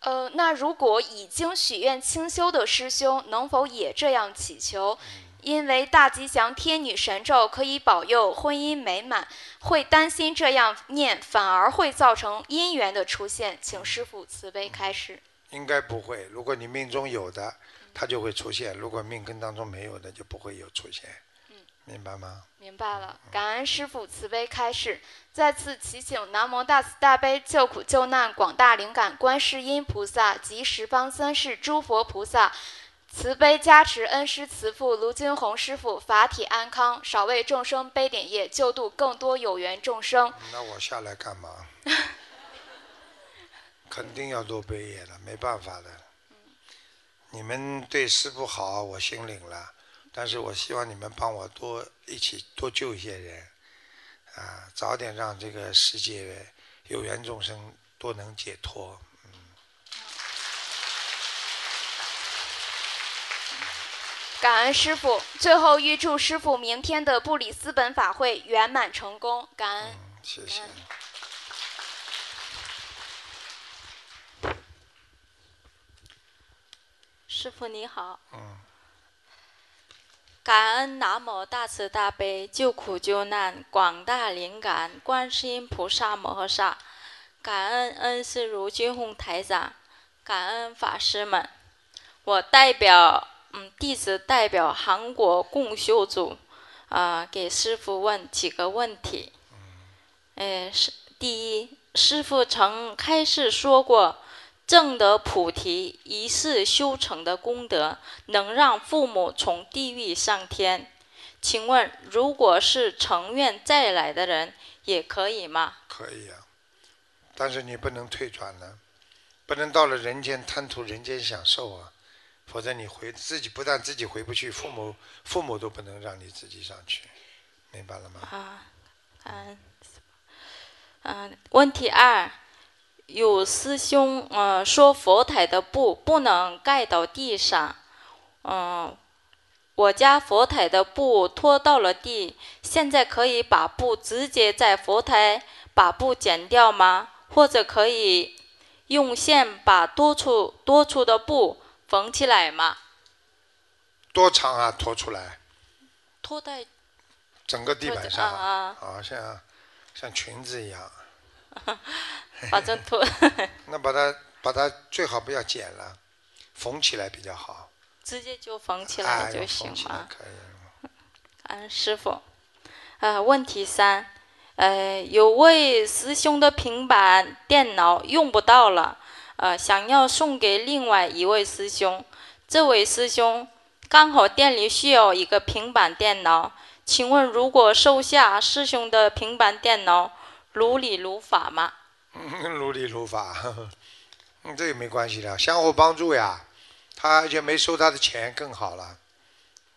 [0.00, 4.98] 呃，那如果已经许愿清修的师兄，能否也这样祈求？
[5.40, 9.28] 因为大吉祥天女神咒可以保佑婚姻美满，
[9.60, 15.20] 会担心这样念反而会造成姻缘的出现，请师傅慈悲开示。
[15.50, 17.54] 应该不会，如果你命中有的，
[17.94, 21.08] 它就会出现；如果命根当中没有的，就不会有出现。
[21.50, 22.42] 嗯，明白吗？
[22.58, 25.00] 明白了，感恩师傅慈悲开示。
[25.32, 32.52] 再次祈请南无大慈大悲救苦救难广大灵感观世音菩萨及十方三世诸佛菩萨。
[33.08, 40.32] 慈悲加持恩师慈父卢金红师傅法体安康，少为众生悲点业，救度更多有缘众生。
[40.50, 41.64] 那我下来干嘛？
[43.88, 46.03] 肯定要多悲业的，没办法的。
[47.34, 49.74] 你们对师傅好，我心领了，
[50.12, 53.48] 但是我希望你们帮我多一起多救一些人，
[54.36, 56.54] 啊，早点让这个世界
[56.86, 59.00] 有缘众生多能解脱。
[64.40, 69.48] 感恩师傅，最后预祝师傅明天的布里斯本法会圆满成功。
[69.56, 70.62] 感恩，谢谢。
[77.36, 78.20] 师傅你好。
[78.32, 78.38] 嗯。
[80.44, 86.78] 感恩南无大慈大悲救苦救难广大灵感观世音菩萨摩诃萨，
[87.42, 89.72] 感恩恩师如金红台长，
[90.22, 91.48] 感恩法师们，
[92.22, 93.26] 我代表。
[93.52, 96.36] 嗯，弟子代表韩国共修组
[96.88, 99.32] 啊，给师傅问几个问题。
[100.36, 104.18] 呃，是第一，师傅曾开示说过，
[104.66, 110.90] 正得菩提一世修成的功德，能让父母从地狱上天。
[111.42, 114.54] 请问，如果是成愿再来的人，
[114.84, 115.76] 也可以吗？
[115.88, 116.46] 可以啊，
[117.34, 118.78] 但是你不能退转呢，
[119.44, 121.92] 不能到了人间贪图人间享受啊，
[122.46, 127.02] 否则你回自己不但自己回不去，父母父母都不能让你自己上去，
[127.72, 128.20] 明白了吗？
[128.30, 128.66] 啊，
[129.24, 129.58] 嗯，
[131.02, 132.30] 嗯，问题二，
[133.06, 137.76] 有师兄呃说佛台的布不能盖到地上，
[138.42, 138.96] 嗯。
[139.76, 145.42] 我家佛台的布拖到了地，现在可以把布直接在佛台
[145.74, 147.08] 把布剪掉吗？
[147.30, 148.36] 或者可以
[148.86, 152.76] 用线把多出多出的布缝起来吗？
[154.12, 154.70] 多长啊？
[154.70, 155.40] 拖出来？
[156.22, 156.64] 拖在
[157.44, 159.40] 整个地板上啊，啊，像
[159.92, 160.80] 像裙子一样。
[162.50, 163.04] 反正脱。
[163.66, 165.96] 那把它把它最好不要剪了，
[166.54, 167.70] 缝起来比较好。
[168.02, 170.08] 直接就缝起来就行了。
[171.44, 172.20] 嗯，师傅，
[173.00, 174.06] 呃，问题三，
[174.56, 178.98] 呃，有位师兄的平板电脑用不到了，
[179.36, 182.04] 呃，想要送给另外一位师兄。
[182.46, 183.48] 这位师兄
[183.88, 186.52] 刚好店里需要一个平板电脑，
[186.84, 190.12] 请问如果收下师兄的平板电脑，
[190.54, 191.72] 如理如法吗？
[192.14, 193.36] 如理如法，
[194.44, 196.40] 嗯， 这也没关系的，相互帮助呀。
[196.96, 198.96] 他而且没收他的钱更好了，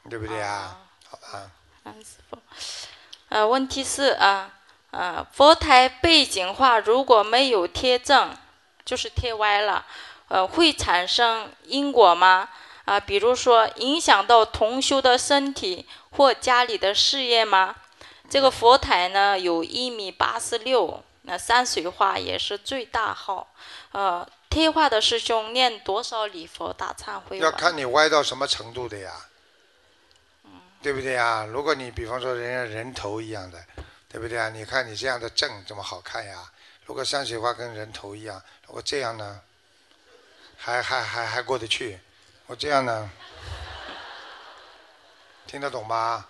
[0.09, 0.78] 对不对啊？
[1.09, 1.51] 好吧。
[1.84, 2.38] 嗯，师傅。
[3.30, 4.51] 呃，问题是啊，
[4.91, 8.38] 呃，佛台背景画如果没有贴正，
[8.86, 9.86] 就是贴歪了，
[10.28, 12.49] 呃，会产生因果吗？
[12.86, 17.75] 啊，比如说影响到同修的身体或家里的事业吗？
[18.30, 23.47] 这个佛台呢，有一米八十六，那山水画也是最大号，
[23.91, 24.28] 呃。
[24.49, 29.13] 贴画的师兄念多少礼佛大忏悔要看你歪到什么程度的呀，
[30.82, 31.45] 对不对呀？
[31.45, 33.63] 如果你比方说人家人头一样的，
[34.09, 34.49] 对不对啊？
[34.49, 36.49] 你看你这样的正这么好看呀？
[36.86, 39.41] 如果山水画跟人头一样，如果这样呢，
[40.57, 41.99] 还还还还过得去。
[42.47, 43.11] 我这样呢，
[45.45, 46.25] 听得懂吗？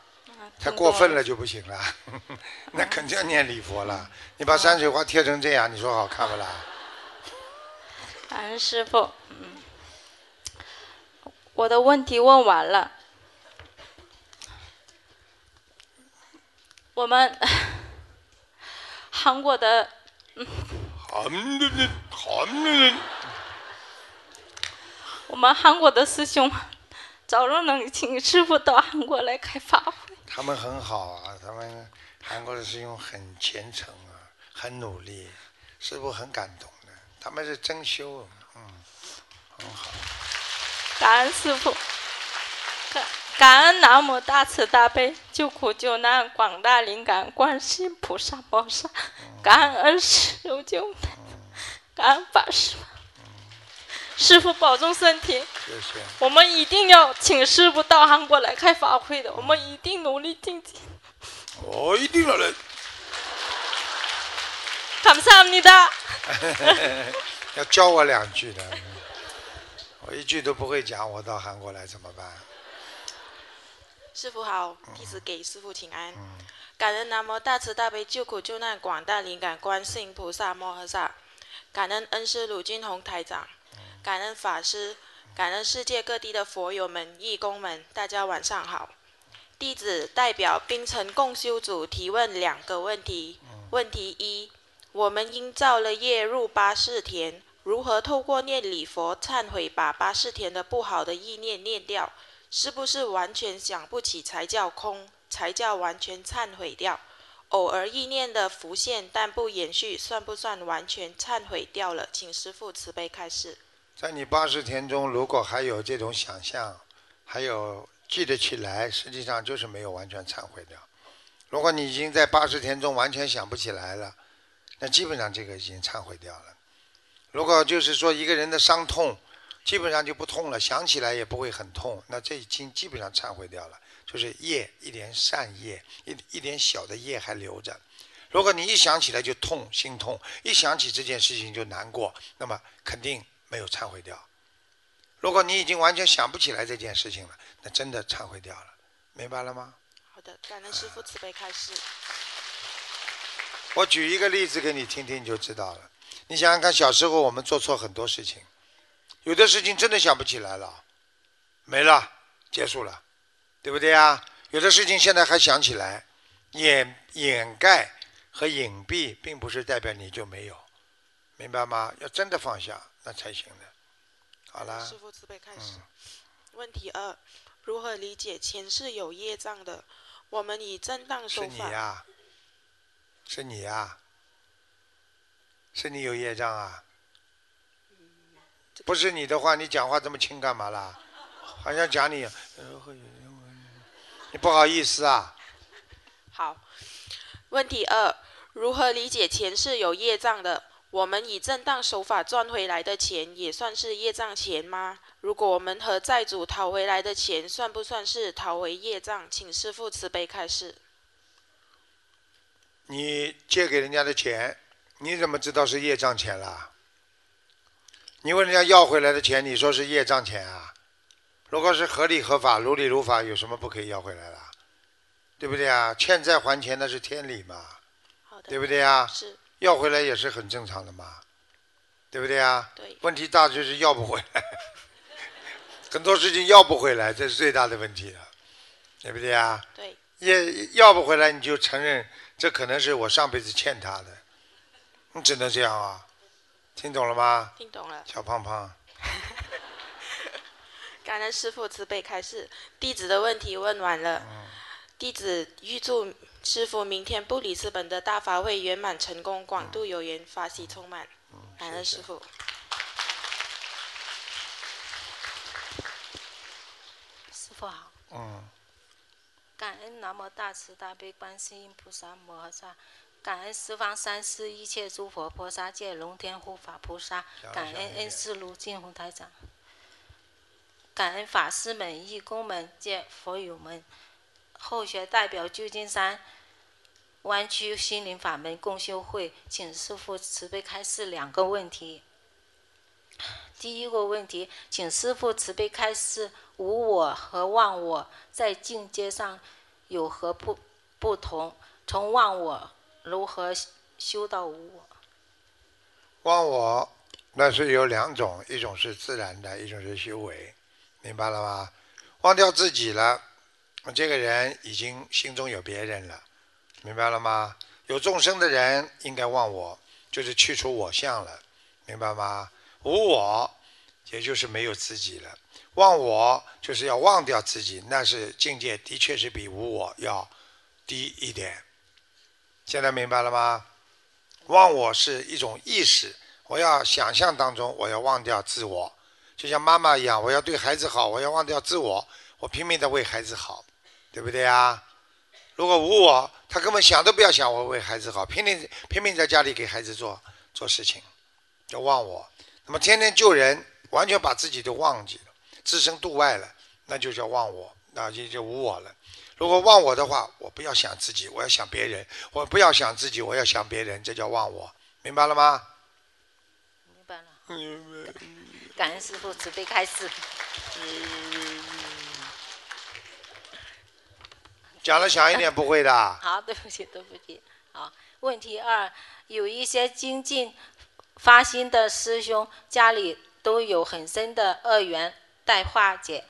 [0.60, 1.80] 太过分了就不行了，
[2.74, 4.10] 那肯定要念礼佛了。
[4.38, 6.48] 你把山水画贴成这样，你说好看不啦？
[8.30, 9.58] 感恩师傅，嗯，
[11.54, 12.92] 我的问题问完了。
[16.94, 17.40] 我们
[19.12, 19.88] 韩国的，
[21.08, 21.24] 韩
[21.60, 22.98] 的韩的，
[25.28, 26.52] 我们韩国的师兄，
[27.28, 30.17] 早日能请师傅到韩国来开法会。
[30.38, 31.92] 他们很好啊，他们
[32.24, 34.22] 韩国的师兄很虔诚啊，
[34.54, 35.28] 很努力，
[35.80, 36.94] 师傅很感动的。
[37.20, 38.62] 他们是真修，嗯，
[39.58, 39.90] 很好。
[41.00, 41.76] 感恩师傅，
[42.94, 43.04] 感
[43.40, 48.88] 感恩南无大慈大悲救苦救难广大灵感观世音菩萨摩萨，
[49.42, 51.12] 感恩师有救难，
[51.96, 52.76] 感恩法师。
[54.17, 55.43] 师傅保重身体。
[55.67, 56.01] 谢谢。
[56.19, 60.81] 我们一定要请师傅到韩国来开法会的，我们一定努力精进。
[61.63, 62.53] 我一定要来。
[65.03, 65.89] 감사합니다
[67.57, 68.63] 要教我两句的，
[70.07, 72.25] 我一句都不会讲，我到韩国来怎么办？
[74.15, 76.15] 师傅好，弟子给师傅请安。
[76.79, 81.11] 感恩南无大慈大悲救苦救难广大灵感观世音菩萨摩诃萨，
[81.73, 83.47] 感恩恩师鲁金红台长，
[84.08, 84.96] 感恩法师，
[85.36, 88.88] 感恩世界各地的佛友们、义工们，大家晚上好。
[89.60, 93.38] 弟子代表冰城共修组提问两个问题。
[93.72, 94.50] 问题一。
[94.94, 102.10] 我们因造了业入八世田，如何透过念礼佛忏悔，把八世田的不好的意念念掉？
[102.50, 106.98] 是不是完全想不起才叫空，才叫完全忏悔掉？
[107.50, 112.08] 偶尔意念的浮现但不延续，算不算完全忏悔掉了？
[112.14, 113.58] 请师父慈悲开示。
[114.00, 116.80] 在你八十天中，如果还有这种想象，
[117.26, 120.78] 还有记得起来，实际上就是没有完全忏悔掉。
[121.50, 124.16] 如果你已经在八十天中完全想不起来了。
[124.78, 126.56] 那基本上这个已经忏悔掉了。
[127.32, 129.18] 如果就是说一个人的伤痛，
[129.66, 137.76] 基本上就不痛了，想起来也不会很痛，那这已经基本上忏悔掉了，就是业一点善业，一一点小的业还留着。
[138.30, 144.28] 如果你一想起来就痛，心痛，一想起这件事情就难过，那么肯定没有忏悔掉。
[145.20, 148.68] 如果你已经完全想不起来这件事情了，那真的忏悔掉了，
[149.14, 149.74] 明白了吗？
[150.14, 151.74] 好的，感恩师傅慈悲开示。
[153.74, 155.92] 我举一个例子给你听听，你就知道了。
[156.28, 158.42] 你想想看，小时候我们做错很多事情，
[159.24, 160.84] 有的事情真的想不起来了，
[161.66, 162.12] 没了，
[162.52, 163.04] 结束了，
[163.62, 164.24] 对不对啊？
[164.52, 166.06] 有的事情现在还想起来，
[166.52, 167.92] 掩掩盖
[168.32, 170.58] 和隐蔽，并不是代表你就没有，
[171.36, 171.94] 明白吗？
[172.00, 173.66] 要真的放下，那才行的。
[174.52, 174.86] 好了。
[174.86, 175.80] 师傅慈悲开始。
[176.52, 177.18] 问题二：
[177.64, 179.86] 如何理解前世有业障的？
[180.30, 181.48] 我们以正当手法。
[181.48, 182.06] 是你呀。
[183.30, 183.98] 是你呀，
[185.74, 186.84] 是你有业障啊！
[188.86, 191.00] 不是你的话，你讲话这么轻干嘛啦？
[191.42, 192.28] 好像讲你，
[194.32, 195.34] 你不好意思啊。
[196.32, 196.58] 好，
[197.50, 198.16] 问题二：
[198.52, 200.64] 如何理解前世有业障的？
[200.98, 204.98] 我们以正当手法赚回来的钱，也算是业障钱吗？
[205.22, 209.28] 如果我们和债主讨回来的钱，算不算是讨回业障？
[209.30, 210.74] 请师父慈悲开示。
[212.88, 214.58] 你借给人家的钱，
[214.98, 216.72] 你怎么知道是业障钱啦？
[218.24, 220.74] 你问人家要回来的钱，你说是业障钱啊？
[221.50, 224.38] 如果是合理合法、如理如法，有什么不可以要回来的？
[225.38, 225.94] 对不对啊？
[225.94, 227.64] 欠债还钱那是天理嘛？
[228.46, 229.06] 对不对啊？
[229.06, 229.38] 是。
[229.60, 231.20] 要回来也是很正常的嘛？
[232.10, 232.72] 对不对啊？
[232.76, 232.98] 对。
[233.02, 234.44] 问题大就是要不回来，
[235.92, 238.28] 很多事情要不回来，这是最大的问题了，
[239.02, 239.62] 对不对啊？
[239.76, 239.98] 对。
[240.20, 242.08] 也要不回来，你就承认。
[242.38, 244.18] 这可能是我上辈子欠他的，
[245.14, 246.06] 你只能这样啊，
[246.76, 247.54] 听懂了吗？
[247.58, 248.04] 听懂了。
[248.06, 248.72] 小胖胖。
[251.04, 254.22] 感恩师父慈悲开示，弟子的问题问完了。
[255.00, 256.12] 弟子预祝
[256.44, 261.08] 师傅明天布里斯本的大法会圆满成功，广度有缘，法喜充满。
[261.60, 262.20] 感恩师傅。
[267.32, 267.92] 师傅好。
[268.10, 268.44] 嗯。
[269.56, 272.76] 感恩南无大慈大悲观世音菩萨摩诃萨，
[273.22, 279.32] 感恩十方三世一切诸佛菩萨界龙天护法菩萨，感恩恩师卢金红台长，
[280.94, 283.84] 感恩法师们、义工们、见佛友们，
[284.58, 286.20] 后学代表旧金山
[287.24, 292.02] 湾区心灵法门共修会，请师父慈悲开示两个问题。
[293.60, 296.32] 第一个问题，请师父慈悲开示。
[296.58, 299.40] 无我和忘我在境界上
[299.90, 300.58] 有何不
[300.98, 301.56] 不同？
[301.86, 302.72] 从忘我
[303.04, 303.54] 如何
[304.00, 304.90] 修到无我？
[306.24, 306.92] 忘我
[307.34, 310.56] 那是有两种，一种是自然的，一种是修为，
[311.02, 311.72] 明白了吗？
[312.22, 313.22] 忘掉自己了，
[313.94, 316.22] 这个人已经心中有别人了，
[316.84, 317.56] 明白了吗？
[317.88, 319.80] 有众生的人应该忘我，
[320.12, 321.40] 就是去除我相了，
[321.86, 322.52] 明白吗？
[322.84, 323.50] 无我，
[324.12, 325.38] 也就是没有自己了。
[325.76, 330.30] 忘我就是要忘掉自己，那是境界，的确是比无我要
[330.86, 331.64] 低一点。
[332.66, 333.66] 现在明白了吗？
[334.48, 336.16] 忘我是一种意识，
[336.46, 338.92] 我要想象当中，我要忘掉自我，
[339.36, 342.08] 就像妈妈一样，我要对孩子好，我要忘掉自我，
[342.40, 343.64] 我拼命的为孩子好，
[344.18, 344.84] 对不对啊？
[345.54, 350.20] 如果无我，他根本想都不要想，我为孩子好，拼命拼命在家里给孩子做
[350.56, 351.04] 做事情，
[351.68, 352.28] 叫忘我。
[352.66, 355.32] 那么天天救人，完全把自己都忘记了。
[355.64, 356.52] 置身度外了，
[356.88, 358.92] 那就叫忘我，那就就无我了。
[359.36, 364.74] 如果忘我的话，我不要想自己，我要想别人；我不要想自己，我要想别人，这叫忘我，
[365.04, 365.62] 明白了吗？
[366.88, 367.24] 明白了。
[368.76, 370.10] 感恩师父慈悲开示。
[374.88, 375.92] 讲的响一点，不会的。
[376.24, 377.42] 好，对不起，对不起。
[377.74, 377.92] 好，
[378.22, 378.90] 问题二，
[379.28, 380.56] 有一些精进
[381.18, 385.14] 发心的师兄，家里都有很深的恶缘。
[385.44, 386.24] 待化解，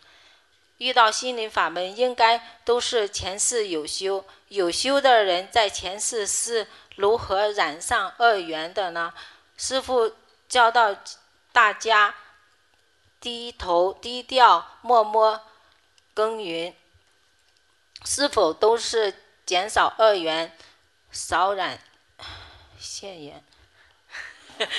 [0.79, 4.25] 遇到心灵法门，应该都是前世有修。
[4.47, 9.13] 有修的人在前世是如何染上恶缘的呢？
[9.55, 10.15] 师父
[10.49, 10.95] 教导
[11.51, 12.15] 大家
[13.19, 15.41] 低头低调，默默
[16.15, 16.75] 耕耘，
[18.05, 19.13] 是否都是
[19.45, 20.55] 减少二元，
[21.11, 21.79] 少染
[22.79, 23.43] 现眼？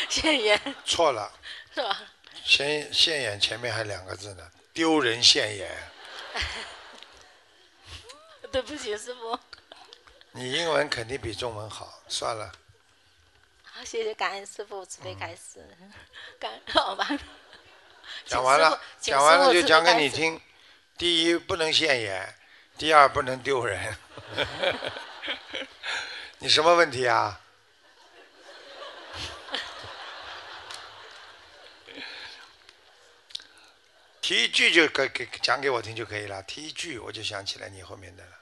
[0.08, 1.32] 现眼 错了，
[1.74, 2.00] 是吧？
[2.44, 5.70] 现现眼前面还两个字呢，丢人现眼。
[8.50, 9.38] 对不起，师傅。
[10.32, 12.50] 你英文肯定比中文好，算了。
[13.64, 15.64] 好，谢谢感恩师傅慈悲开示，
[16.40, 17.06] 感好吧。
[18.24, 20.40] 讲完了，讲完了就讲给你听。
[20.96, 22.34] 第一不能现眼，
[22.78, 23.96] 第二不能丢人。
[26.38, 27.40] 你什么问题啊？
[34.20, 38.32] 提一句就给给讲给我听就可以了，提一句我就想起来你后面的了。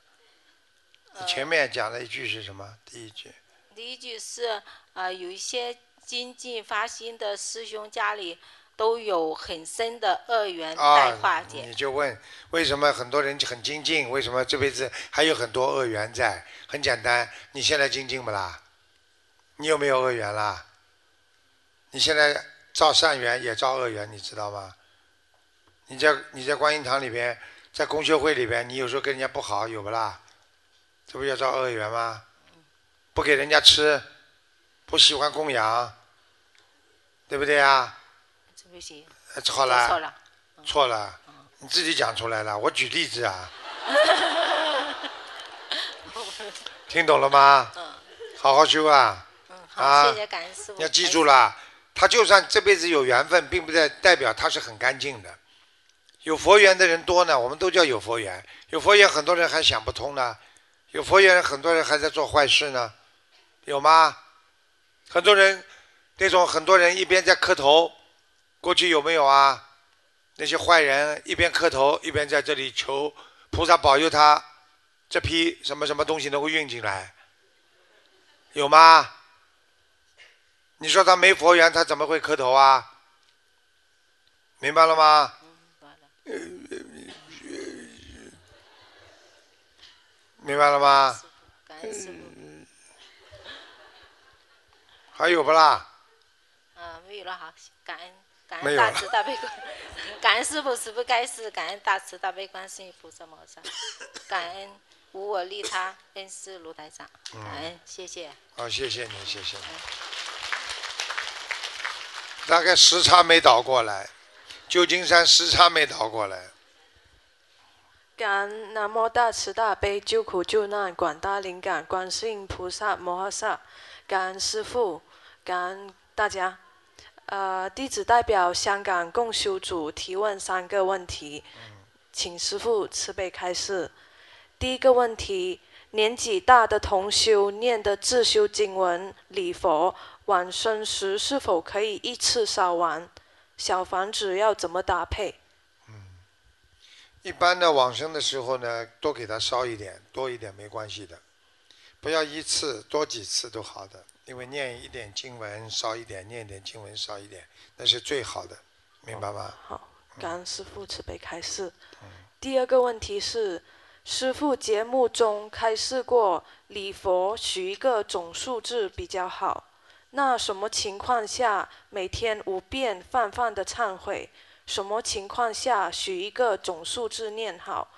[1.18, 2.76] 你前面讲了一句是什么？
[2.84, 3.32] 第一句。
[3.74, 8.38] 第一句是呃，有一些经济发心的师兄家里
[8.76, 11.64] 都有很深的恶缘在化解。
[11.66, 12.16] 你就问
[12.50, 16.44] 为什么很多人很精进，为什么这辈子还有很多恶缘在？
[16.68, 18.60] 很简单，你现在精进不啦？
[19.56, 20.66] 你有没有恶缘啦？
[21.92, 22.44] 你现在
[22.74, 24.74] 造善缘也造恶缘，你知道吗？
[25.86, 27.40] 你在你在观音堂里边，
[27.72, 30.20] 在公修会里边，你有时候跟人家不好，有不啦？
[31.06, 32.24] 这不叫造恶缘吗？
[33.14, 34.02] 不给人家吃，
[34.84, 35.94] 不喜欢供养，
[37.28, 37.96] 对不对呀？
[38.76, 39.06] 对不起，
[39.42, 40.14] 错了，错了，
[40.62, 41.18] 错了，
[41.60, 42.58] 你自己讲出来了。
[42.58, 43.50] 我举例子啊，
[46.86, 47.72] 听懂了吗？
[48.36, 49.26] 好好修啊！
[49.70, 50.82] 好，谢谢感恩师傅。
[50.82, 51.56] 要记住了，
[51.94, 55.34] 他就算这辈子有缘分，并不代代表他是很干净的。
[56.24, 58.44] 有佛缘的人多呢，我们都叫有佛缘。
[58.68, 60.36] 有佛缘，很多人还想不通呢。
[60.90, 62.92] 有佛缘，很多人还在做坏事呢。
[63.64, 64.14] 有吗？
[65.08, 65.64] 很多人，
[66.18, 67.90] 那种很多人一边在磕头，
[68.66, 69.64] 过去有没有啊？
[70.34, 73.14] 那些坏人一边磕头，一边在这里求
[73.48, 74.44] 菩萨保佑他
[75.08, 77.14] 这批什么什么东西能够运进来，
[78.54, 79.08] 有吗？
[80.78, 82.92] 你说他没佛缘，他怎么会磕头啊？
[84.58, 85.32] 明白了吗？
[90.38, 91.22] 明白了吗？
[95.12, 95.88] 还有不啦？
[96.74, 98.12] 嗯，没有了哈，感恩
[98.48, 99.52] 感恩大慈大悲观，
[100.20, 103.60] 感恩师傅慈悲开示，感恩大慈大悲观世音菩萨摩诃萨，
[104.28, 104.70] 感恩
[105.12, 108.30] 无我利他恩师卢台长，嗯感恩谢谢。
[108.56, 109.64] 好，谢谢你，谢谢你。
[112.46, 114.08] 大概时差没倒过来，
[114.68, 116.50] 旧金山时差没倒过来。
[118.16, 123.60] 感恩南无大慈大悲救苦救难广大灵感观世音菩萨摩诃萨，
[124.06, 125.02] 感恩师父，
[125.44, 126.58] 感恩大家。
[127.26, 131.42] 呃，弟子代表香港共修组提问三个问题，
[132.12, 133.90] 请师父慈悲开示。
[134.60, 139.92] 第一个问题：年纪大的同修念的自修经文礼佛，
[140.26, 143.08] 往生时是否可以一次烧完？
[143.56, 145.34] 小房子要怎么搭配？
[145.88, 145.94] 嗯
[147.22, 151.18] 一般的往生的时候呢，多给他烧一点，多一点没关系的，
[152.00, 154.04] 不要一次，多几次都好的。
[154.26, 157.46] 因为念一点经文烧一点，念一点经文烧一点，
[157.76, 158.58] 那是最好的，
[159.02, 159.54] 明白吗？
[159.62, 159.88] 好，
[160.18, 161.72] 感恩师父慈悲开示。
[162.40, 163.62] 第二个问题是，
[164.04, 169.68] 师父节目中开示过礼佛许一个总数字比较好。
[170.10, 174.28] 那什么情况下每天五遍泛泛的忏悔？
[174.66, 177.88] 什么情况下许一个总数字念好？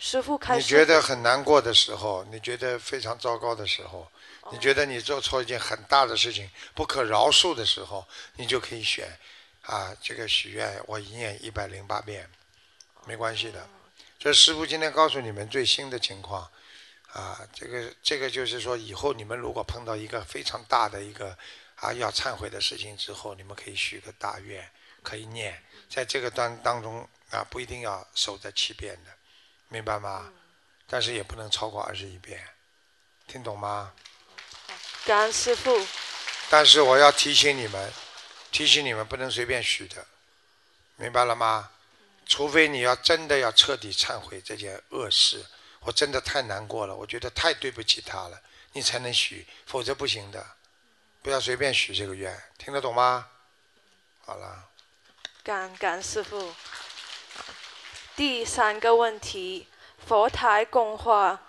[0.00, 0.40] 师傅。
[0.56, 4.10] 你觉得很难过的时候，你觉得非常糟糕的时候，
[4.50, 9.06] 你觉得你做错一件很大的事情，不可饶恕的时候，你就可以选
[9.62, 12.28] 啊，这个许愿我一念一百零八遍，
[13.04, 13.68] 没关系的。
[14.18, 16.50] 这师傅今天告诉你们最新的情况
[17.12, 21.36] 啊，这个这个就是说，以后你们如果碰到一个非常大的一个
[21.76, 24.66] 啊要忏悔的事情之后，你们可以许个大愿，
[25.02, 29.10] 可以念，在这个当当中啊，不一定要守在七遍的，
[29.70, 30.30] 明白吗？
[30.86, 32.44] 但是也不能超过二十一遍，
[33.26, 33.92] 听懂吗？
[35.06, 35.86] 感恩师傅。
[36.50, 37.92] 但是我要提醒你们，
[38.50, 40.04] 提醒你们不能随便许的，
[40.96, 41.70] 明白了吗？
[42.26, 45.46] 除非你要真的要彻底忏悔这件恶事，
[45.80, 48.42] 我真的太难过了，我觉得太对不起他了，
[48.72, 50.44] 你才能许，否则不行的。
[51.22, 53.28] 不要随便许这个愿，听得懂吗？
[54.24, 54.68] 好了，
[55.44, 56.52] 感恩感恩师父。
[58.20, 59.66] 第三个问题，
[59.96, 61.40] 佛台供花，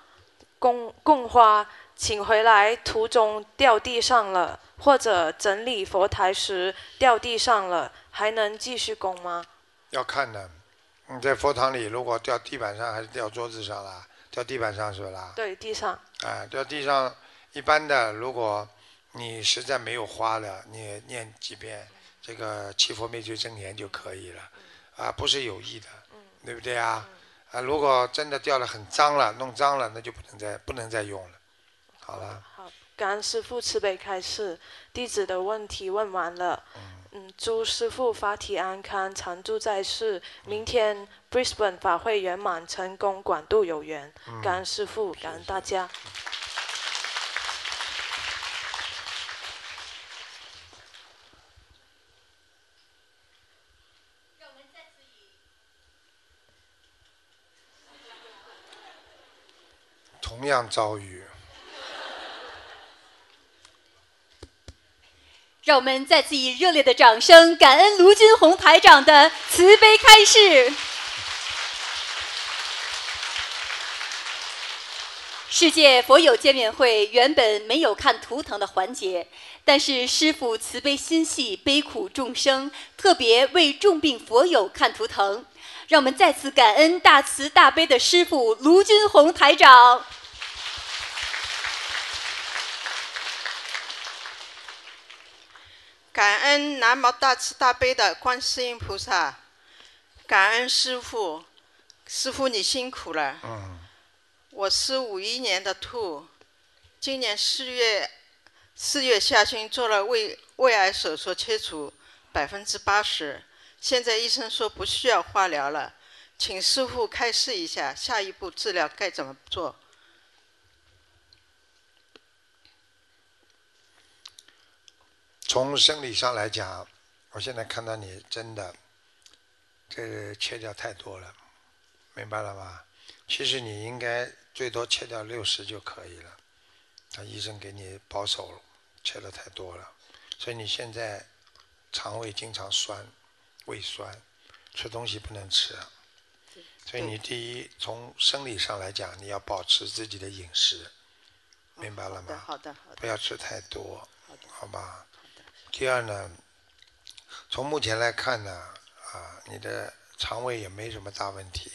[0.58, 9.44] 供供花，请回来途中掉地上了，或者整理佛台时掉地上了，还能继续供吗？
[9.90, 10.50] 要看的。
[11.08, 14.08] 你在佛堂里，如果掉地板上还是掉桌子上啦？
[14.30, 15.34] 掉地板上是不是啦？
[15.36, 16.00] 对，地上。
[16.24, 17.14] 啊，掉地上，
[17.52, 18.66] 一般的，如果
[19.12, 21.86] 你实在没有花了，你念几遍
[22.22, 24.42] 这个七佛灭罪真言就可以了，
[24.96, 25.88] 啊，不是有意的，
[26.46, 27.08] 对不对啊？
[27.52, 31.38] 啊，如果真的掉了很脏了，弄脏了，那就不能再不能再用了。
[32.00, 34.60] 好了，好，感恩师父慈悲开示，
[34.94, 36.64] 弟子的问题问完了。
[36.76, 36.82] 嗯，
[37.12, 40.22] 嗯祝师父法体安康，常住在世。
[40.46, 44.14] 明天 Brisbane 法会圆满成功，广度有缘。
[44.42, 45.88] 感恩师父，感恩大家。
[45.88, 46.31] 同
[60.42, 61.22] 同样遭遇。
[65.64, 70.74] 让我们再次以热烈的掌声，感恩卢军红台长的慈悲开示。
[75.48, 79.28] 世界佛友见面会原本没有看图腾的环节，
[79.64, 85.46] 但是师父慈悲心系悲苦众生，特别为重病佛友看图腾。
[85.88, 90.04] 让我们再次感恩大慈大悲的师父卢军红台长。
[96.22, 99.40] 感恩南无大慈大悲的观世音菩萨，
[100.28, 101.44] 感恩师傅，
[102.06, 103.40] 师傅你辛苦了。
[103.42, 103.80] 嗯。
[104.52, 106.28] 我是五一年的兔，
[107.00, 108.08] 今年四月
[108.76, 111.92] 四月下旬做了胃胃癌手术切除
[112.32, 113.44] 百分之八十，
[113.80, 115.92] 现在医生说不需要化疗了，
[116.38, 119.76] 请师傅开示一下下一步治疗该怎么做。
[125.52, 126.88] 从生理上来讲，
[127.32, 128.74] 我现在看到你真的，
[129.90, 131.36] 这个切掉太多了，
[132.14, 132.86] 明白了吧？
[133.28, 136.38] 其实你应该最多切掉六十就可以了，
[137.12, 138.62] 他医生给你保守，
[139.04, 139.92] 切的太多了，
[140.40, 141.28] 所以你现在
[141.92, 143.06] 肠胃经常酸，
[143.66, 144.22] 胃酸，
[144.74, 145.78] 吃东西不能吃，
[146.86, 150.90] 所以你第一从生理上来讲，你要保持自己的饮食，
[151.76, 152.42] 明白了吗？
[152.48, 152.96] 好的，好的。
[152.96, 154.08] 不要吃太多，
[154.48, 155.06] 好吧？
[155.72, 156.30] 第二呢，
[157.50, 158.52] 从目前来看呢，
[159.14, 161.72] 啊，你的肠胃也没什么大问题，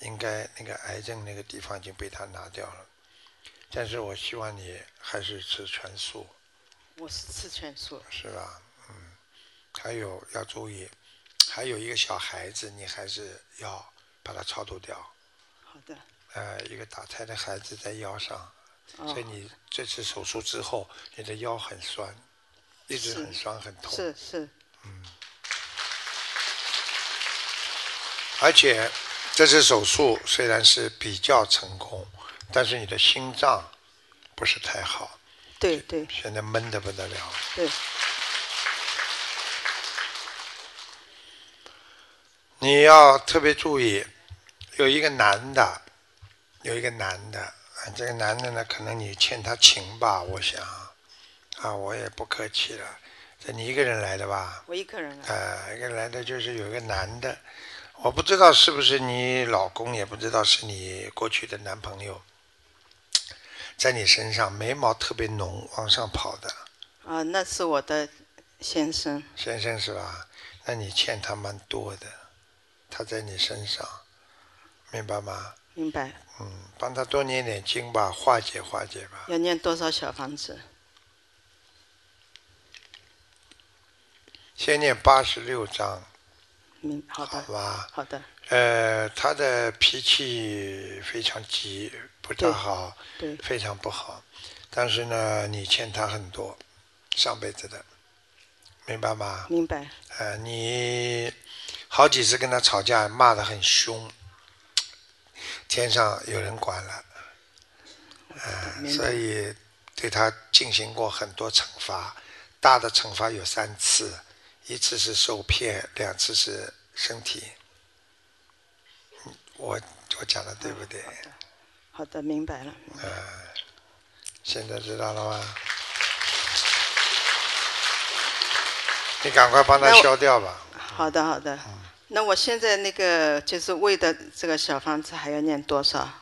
[0.00, 2.86] 应该那个癌症那个地方已经被他拿掉了。
[3.70, 6.28] 但是我希望你还是吃全素。
[6.98, 8.00] 我是吃全素。
[8.10, 8.62] 是吧？
[8.90, 9.16] 嗯。
[9.72, 10.88] 还有要注意，
[11.50, 13.92] 还有一个小孩子，你还是要
[14.22, 14.96] 把它超度掉。
[15.64, 15.96] 好的。
[16.34, 18.52] 呃，一个打胎的孩子在腰上，
[18.94, 22.14] 所以你这次手术之后，你的腰很酸。
[22.88, 24.48] 一直很酸很痛，是是，
[24.84, 25.02] 嗯，
[28.40, 28.90] 而且
[29.34, 32.06] 这次手术虽然是比较成功，
[32.52, 33.62] 但是你的心脏
[34.34, 35.18] 不是太好，
[35.58, 37.16] 对对，现在闷的不得了，
[37.54, 37.68] 对，
[42.58, 44.04] 你要特别注意，
[44.76, 45.82] 有一个男的，
[46.62, 47.54] 有一个男的，
[47.96, 50.81] 这个男的呢，可能你欠他情吧，我想。
[51.62, 52.98] 啊，我也不客气了。
[53.38, 54.62] 这你一个人来的吧？
[54.66, 55.28] 我一个人来。
[55.28, 57.38] 啊，一个人来的就是有一个男的，
[58.02, 62.20] 我不知道是不是你老公，也不知道是你过去的男朋友，
[63.76, 66.52] 在你身上眉毛特别浓，往上跑的。
[67.04, 68.08] 啊，那是我的
[68.60, 69.22] 先生。
[69.36, 70.28] 先生是吧？
[70.64, 72.06] 那你欠他蛮多的，
[72.90, 73.84] 他在你身上，
[74.90, 75.54] 明白吗？
[75.74, 76.12] 明白。
[76.40, 79.26] 嗯，帮他多念点经吧，化解化解吧。
[79.28, 80.60] 要念多少小房子？
[84.54, 86.02] 先念八十六章，
[86.82, 88.22] 嗯，好的，好吧，好的。
[88.48, 94.22] 呃，他的脾气非常急，不大好，对，非常不好。
[94.70, 96.56] 但是呢，你欠他很多，
[97.16, 97.84] 上辈子的，
[98.86, 99.46] 明白吗？
[99.48, 99.88] 明白。
[100.18, 101.32] 呃，你
[101.88, 104.10] 好几次跟他吵架，骂得很凶，
[105.66, 107.04] 天上有人管了，
[108.28, 109.54] 呃，所以
[109.96, 112.14] 对他进行过很多惩罚，
[112.60, 114.12] 大的惩罚有三次。
[114.66, 117.42] 一次是受骗，两次是身体。
[119.56, 119.80] 我
[120.18, 121.04] 我讲的对不对？
[121.90, 122.74] 好的，明白了。
[123.02, 123.12] 嗯，
[124.42, 125.54] 现在知道了吗？
[129.24, 130.56] 你赶快帮他消掉吧。
[130.76, 131.58] 好的，好的。
[132.08, 136.20] 那我现在那个就是为的这个小房子还要念多少？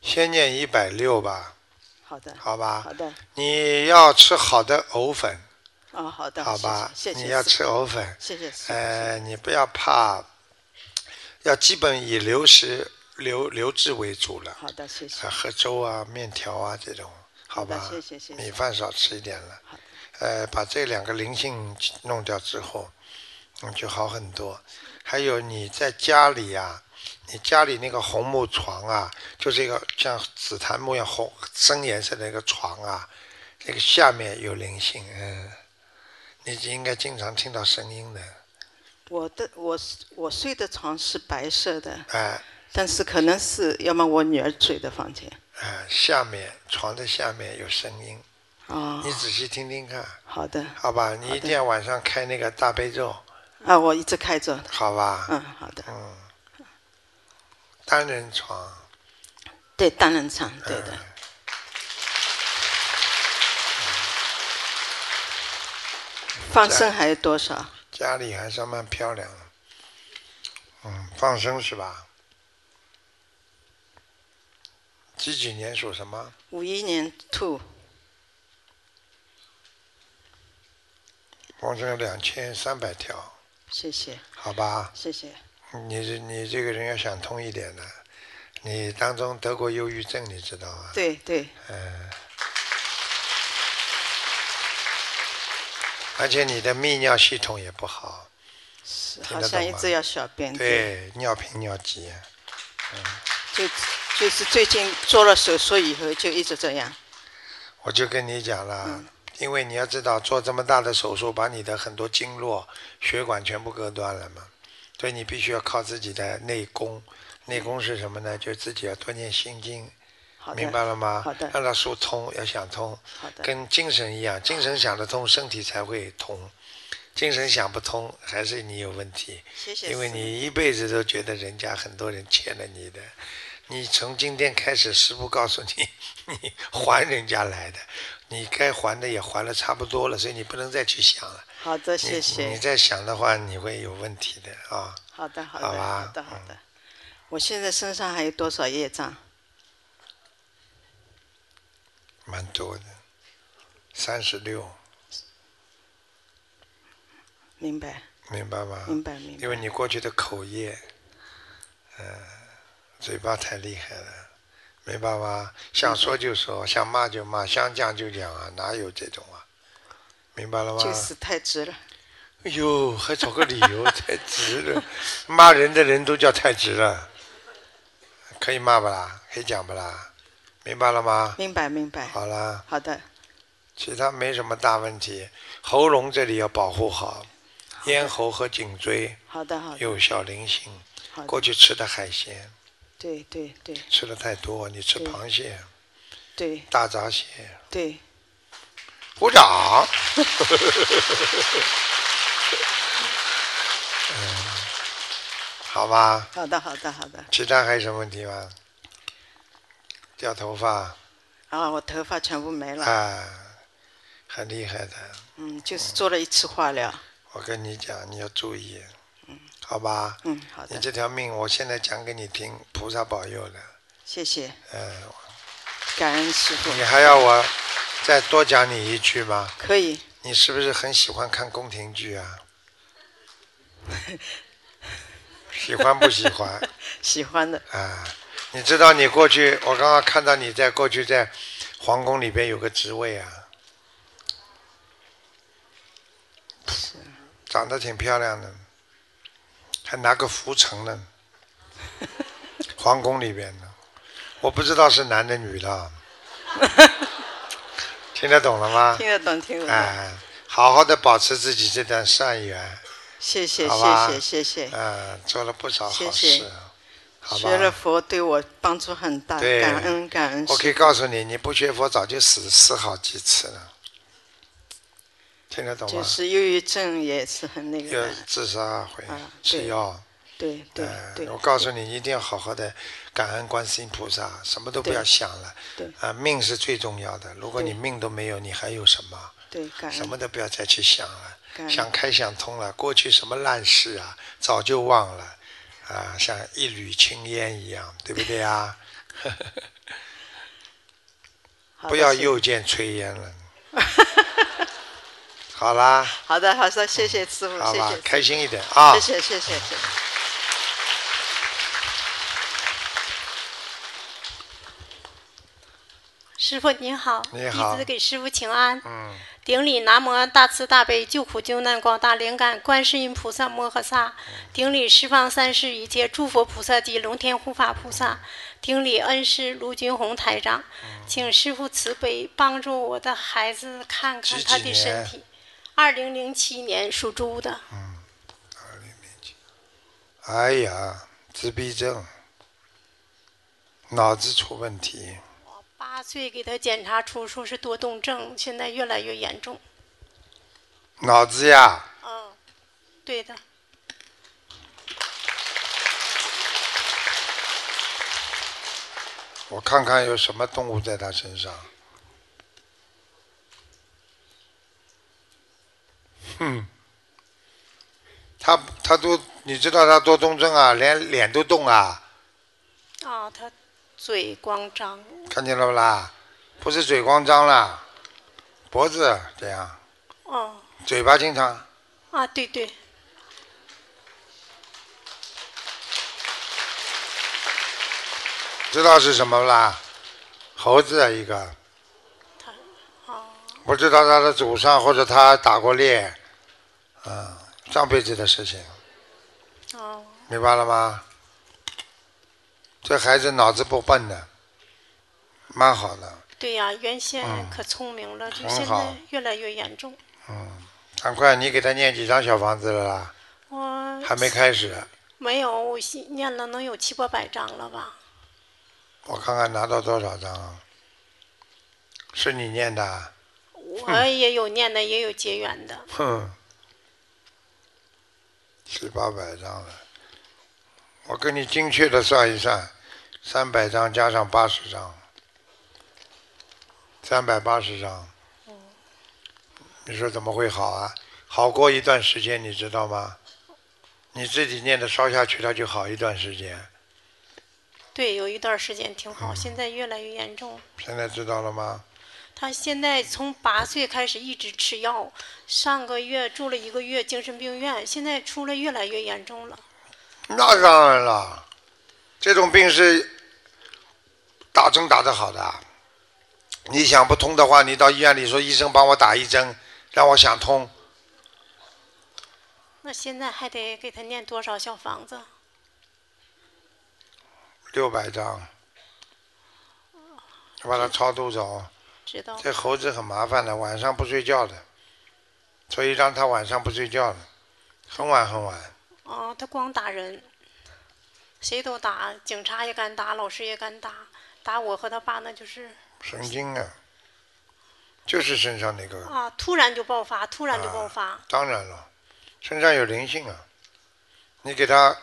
[0.00, 1.53] 先念一百六吧。
[2.14, 2.36] 好的。
[2.38, 2.82] 好吧。
[2.84, 3.12] 好的。
[3.34, 5.36] 你要吃好的藕粉。
[5.90, 6.44] 哦，好的。
[6.44, 6.88] 好吧。
[6.94, 7.20] 谢谢。
[7.20, 8.16] 你要吃藕粉。
[8.20, 8.72] 谢谢。
[8.72, 10.22] 呃，你不要怕，
[11.42, 14.56] 要基本以流食、流流质为主了。
[14.60, 15.28] 好的，谢谢。
[15.28, 17.10] 喝粥啊，面条啊这种，
[17.48, 17.84] 好吧。
[17.90, 18.34] 谢谢谢谢。
[18.34, 19.60] 米饭少吃一点了。
[20.20, 22.88] 呃，把这两个灵性弄掉之后，
[23.62, 24.60] 嗯，就好很多。
[25.02, 26.80] 还有你在家里呀。
[27.32, 33.08] 你家里那个红木床啊，就是一个像紫檀木一样红深颜色的一个床啊，
[33.64, 35.50] 那个下面有灵性，嗯，
[36.44, 38.20] 你应该经常听到声音的。
[39.08, 39.78] 我的我
[40.16, 42.40] 我睡的床是白色的，哎，
[42.72, 45.30] 但是可能是要么我女儿睡的房间。
[45.60, 48.20] 哎，下面床的下面有声音，
[48.66, 50.04] 哦，你仔细听听看。
[50.24, 50.64] 好的。
[50.74, 53.14] 好吧，你一定要晚上开那个大悲咒。
[53.64, 54.62] 啊，我一直开着。
[54.70, 55.26] 好吧。
[55.30, 55.84] 嗯，好的。
[55.88, 56.23] 嗯。
[57.84, 58.72] 单人床。
[59.76, 60.98] 对，单人床，对的。
[66.52, 67.66] 放生还有多少？
[67.90, 69.38] 家里还算蛮漂亮的。
[70.84, 72.06] 嗯，放生是吧？
[75.16, 76.32] 几几年属什么？
[76.50, 77.60] 五一年兔。
[81.58, 83.36] 放生两千三百条。
[83.70, 84.20] 谢谢。
[84.36, 84.92] 好吧。
[84.94, 85.34] 谢谢。
[85.88, 87.82] 你这你这个人要想通一点的，
[88.62, 90.90] 你当中得过忧郁症，你知道吗？
[90.94, 91.48] 对对。
[91.68, 92.10] 嗯。
[96.18, 98.28] 而且你的泌尿系统也不好。
[98.84, 99.22] 是。
[99.24, 100.56] 好像一直要小便。
[100.56, 102.10] 对，尿频尿急。
[102.94, 103.02] 嗯。
[103.52, 103.68] 就
[104.18, 106.94] 就是最近做了手术以后，就一直这样。
[107.82, 109.04] 我就跟你讲了。
[109.38, 112.68] 因为你要知道，做这么大的手术，把你的很多经络、
[113.00, 114.42] 血管全部割断了嘛，
[114.98, 117.02] 所以你必须要靠自己的内功。
[117.46, 118.38] 内功是什么呢？
[118.38, 119.90] 就自己要多念心经，
[120.56, 121.22] 明白了吗？
[121.22, 121.50] 好的。
[121.52, 122.98] 让它疏通，要想通。
[123.18, 123.44] 好的。
[123.44, 126.50] 跟精神一样，精神想得通，身体才会通。
[127.14, 129.42] 精神想不通，还是你有问题。
[129.54, 129.90] 谢谢。
[129.90, 133.00] 因为你一辈子都觉得人家很多人欠了你的，
[133.68, 135.88] 你从今天开始，师傅告诉你，
[136.42, 137.78] 你还人家来的。
[138.28, 141.44] 你该还的也还了差不多了，所以你不能再去想了。
[141.64, 142.50] 好的，谢谢。
[142.50, 144.94] 你再想的话，你会有问题的啊。
[145.10, 146.58] 好的，好的，好的，好的。
[147.30, 149.16] 我现在身上还有多少业障？
[152.26, 152.84] 蛮多的，
[153.94, 154.70] 三十六。
[157.56, 158.02] 明白。
[158.28, 158.84] 明白吗？
[158.86, 159.42] 明白，明白。
[159.42, 160.78] 因为你过去的口业，
[161.98, 162.04] 嗯，
[163.00, 164.12] 嘴巴太厉害了。
[164.84, 165.50] 明白吗？
[165.72, 169.43] 想说就说，想骂就骂，想讲就讲啊，哪有这种啊？
[170.34, 170.82] 明白了吗？
[170.82, 171.74] 就是太直了。
[172.44, 174.82] 哎呦，还找个理由，太直了。
[175.26, 177.08] 骂人的人都叫太直了。
[178.40, 179.22] 可以骂不啦？
[179.32, 180.12] 可以讲不啦？
[180.64, 181.34] 明白了吗？
[181.38, 182.06] 明白明白。
[182.08, 182.64] 好啦。
[182.68, 183.00] 好的。
[183.76, 185.28] 其他没什么大问题，
[185.60, 187.24] 喉咙这里要保护好，
[187.84, 189.16] 咽喉和颈椎。
[189.26, 189.78] 好的好的。
[189.78, 190.80] 有小菱形。
[191.26, 192.50] 过去吃的海鲜。
[192.98, 195.58] 对对对，吃的太多，你吃螃蟹，
[196.34, 197.24] 对，大闸蟹，
[197.68, 197.98] 对，
[199.18, 199.86] 鼓掌。
[204.10, 204.36] 嗯，
[205.72, 206.26] 好吧。
[206.34, 207.24] 好的，好的，好的。
[207.30, 208.50] 其他还有什么问题吗？
[210.16, 210.94] 掉头发。
[211.50, 212.84] 啊，我头发全部没了。
[212.84, 213.24] 啊，
[214.28, 214.92] 很厉害的。
[215.36, 216.92] 嗯，就是做了一次化疗。
[217.32, 218.82] 我跟你讲，你要注意。
[219.66, 220.74] 好吧，嗯，好的。
[220.74, 223.58] 你这条命，我现在讲给你听，菩萨保佑的。
[224.04, 224.52] 谢谢。
[224.72, 225.02] 嗯，
[225.96, 226.72] 感恩师傅。
[226.74, 227.44] 你还要我
[228.04, 229.50] 再多讲你一句吗？
[229.56, 229.98] 可以。
[230.20, 232.38] 你是不是很喜欢看宫廷剧啊？
[235.50, 236.60] 喜欢不喜欢？
[237.00, 237.62] 喜欢的。
[237.70, 238.04] 啊，
[238.52, 241.32] 你知道你过去，我刚刚看到你在过去在
[241.78, 243.26] 皇宫里边有个职位啊。
[246.68, 246.96] 是。
[247.46, 248.54] 长得挺漂亮的。
[249.86, 251.06] 还拿个拂尘呢，
[252.76, 253.70] 皇宫里边的，
[254.40, 255.92] 我不知道是男的女的，
[258.14, 258.96] 听得懂了吗？
[258.96, 259.74] 听得懂，听得懂。
[259.74, 260.10] 哎，
[260.46, 262.78] 好好的保持自己这段善缘。
[263.18, 263.74] 谢谢，谢
[264.08, 264.70] 谢，谢谢。
[264.72, 266.44] 嗯，做了不少好事，
[267.20, 270.46] 好学了佛对我帮助很大，感恩感恩。
[270.48, 273.72] 我可以告诉你，你不学佛早就死死好几次了。
[275.48, 275.94] 听得懂吗？
[275.94, 278.10] 就是忧郁症也是很那个。
[278.26, 279.04] 自杀会
[279.42, 280.00] 吃药。
[280.36, 281.28] 对对对。
[281.30, 282.74] 我告诉你，一定要好好的
[283.14, 285.54] 感恩观世音菩萨，什么都不要想了。
[285.76, 285.88] 对。
[286.00, 287.32] 啊，命是最重要的。
[287.34, 289.30] 如果你命都没有，你还有什么？
[289.48, 289.92] 对，感恩。
[289.92, 291.38] 什么都不要再去想了，
[291.70, 295.36] 想开想通了，过去什么烂事啊，早就忘了，
[295.86, 298.76] 啊，像一缕青烟一样，对不对啊？
[301.88, 303.32] 不要又见炊烟了。
[305.54, 310.03] 好啦， 好的，好的，谢谢师傅，谢谢，开心一点啊，谢谢，谢谢，谢谢。
[316.46, 318.78] 师傅您好，你好，弟子给师傅请安。
[318.84, 319.16] 嗯。
[319.46, 324.14] 顶礼南无大慈大悲救苦救难广大灵感观世音菩萨摩诃萨，
[324.52, 328.20] 顶礼十方三世一切诸佛菩萨及龙天护法菩萨，
[328.60, 330.62] 顶礼恩师卢军宏台长，
[331.06, 335.24] 请师傅慈悲帮助我的孩子看看他的身体。
[335.74, 337.58] 二零零七年属猪的。
[337.72, 337.96] 嗯，
[338.56, 339.34] 二零零七。
[340.26, 342.04] 哎呀，自闭症，
[343.88, 345.16] 脑子出问题。
[345.94, 349.60] 八岁给他检查出，说是多动症，现在越来越严重。
[351.02, 352.32] 脑子呀，嗯，
[353.04, 353.32] 对的。
[359.50, 361.54] 我看看有什么动物在他身上。
[366.40, 366.66] 哼，
[368.40, 372.02] 他他都你知道他多动症啊，连脸都动啊。
[373.04, 373.48] 哦，他。
[374.04, 376.12] 嘴光张，看见了不啦？
[376.60, 377.82] 不是嘴光张啦，
[378.68, 379.78] 脖子这样，
[380.24, 381.66] 哦，嘴巴经常。
[382.10, 382.70] 啊，对对，
[388.70, 389.74] 知道是什么啦？
[390.54, 391.54] 猴子啊一个，
[392.38, 392.52] 他
[393.06, 393.24] 哦。
[393.64, 396.14] 不知道他的祖上或者他打过猎，
[397.06, 397.38] 嗯，
[397.70, 398.62] 上辈子的事情，
[399.78, 401.02] 哦，明白了吗？
[402.84, 404.28] 这孩子脑子不笨的，
[405.48, 409.96] 蛮好的，对呀，原先嗯可聪明了，就现在越来越严重。
[410.28, 410.62] 嗯，
[411.02, 413.14] 赶快你给他念几张小房子了啦？
[413.48, 414.76] 我还没开始，
[415.16, 415.78] 没有，我
[416.10, 417.94] 念了能有七八百张了吧？
[419.06, 420.60] 我看看拿到多少张啊？
[422.12, 423.12] 是你念的啊？
[423.54, 425.80] 我也有念的，也有结缘的。
[425.88, 426.30] 哼，
[428.66, 429.80] 七八百张了，
[431.06, 432.70] 我跟你精确的算一算，
[433.26, 434.94] 三百张加上八十张，
[437.02, 438.06] 三百八十张。
[439.86, 440.94] 你说怎么会好啊？
[441.26, 443.16] 好过一段时间，你知道吗？
[444.12, 446.68] 你自己念的烧下去，它就好一段时间。
[447.94, 450.60] 对，有一段时间挺嗯好，现在越来越严重。
[450.78, 451.82] 现在知道了吗？
[452.34, 455.10] 他现在从八岁开始一直吃药，
[455.46, 459.58] 上个月住了一个月精神病院，现在出来越来越严重了。
[460.28, 461.46] 那当然了，
[462.20, 463.13] 这种病是
[464.54, 465.54] 打针打得好的。
[466.70, 469.58] 你想不通的话，你到医院里说医生帮我打一针，
[469.90, 470.70] 让我想通。
[472.82, 475.20] 那现在还得给他念多少小房子？
[477.72, 478.46] 六百张，
[480.62, 481.66] 把它超度走。
[482.06, 482.38] 知道。
[482.40, 484.64] 这猴子很麻烦的，晚上不睡觉的，
[485.68, 487.16] 所以让他晚上不睡觉了，
[487.88, 488.74] 很晚很晚。
[489.02, 490.22] 哦，他光打人，
[491.40, 493.92] 谁都打，警察也敢打，老师也敢打，
[494.44, 496.74] 打我和他爸那就是神经啊，
[498.06, 499.04] 就是身上那个。
[499.06, 501.18] 啊，突然就爆发，突然就爆发。
[501.28, 501.88] 当然了，
[502.40, 503.46] 身上有灵性啊，
[504.42, 504.96] 你给他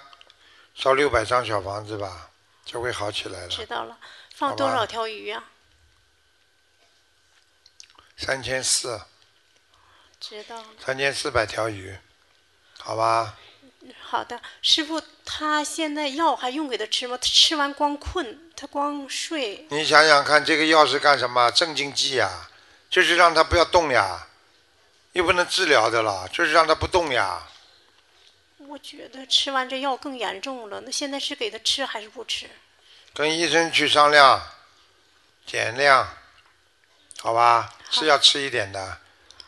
[0.76, 2.30] 烧六百张小房子吧，
[2.64, 3.48] 就会好起来了。
[3.48, 3.98] 知道了，
[4.36, 5.44] 放多少条鱼啊、
[8.16, 9.02] 三千四，
[10.20, 10.68] 知道了。
[10.80, 11.98] 三千四百条鱼，
[12.78, 13.36] 好吧？
[14.04, 15.02] 好的，师傅，
[15.34, 17.18] 他现在药还用给他吃吗？
[17.18, 19.66] 他吃完光困，他光睡。
[19.70, 21.50] 你想想看，这个药是干什么？
[21.52, 22.50] 镇静剂呀，
[22.90, 24.28] 就是让他不要动呀，
[25.14, 27.48] 又不能治疗的了，就是让他不动呀。
[28.58, 30.82] 我觉得吃完这药更严重了。
[30.82, 32.50] 那现在是给他吃还是不吃？
[33.14, 34.42] 跟医生去商量，
[35.46, 36.10] 减量，
[37.22, 37.74] 好吧？
[37.90, 38.98] 是要吃一点的。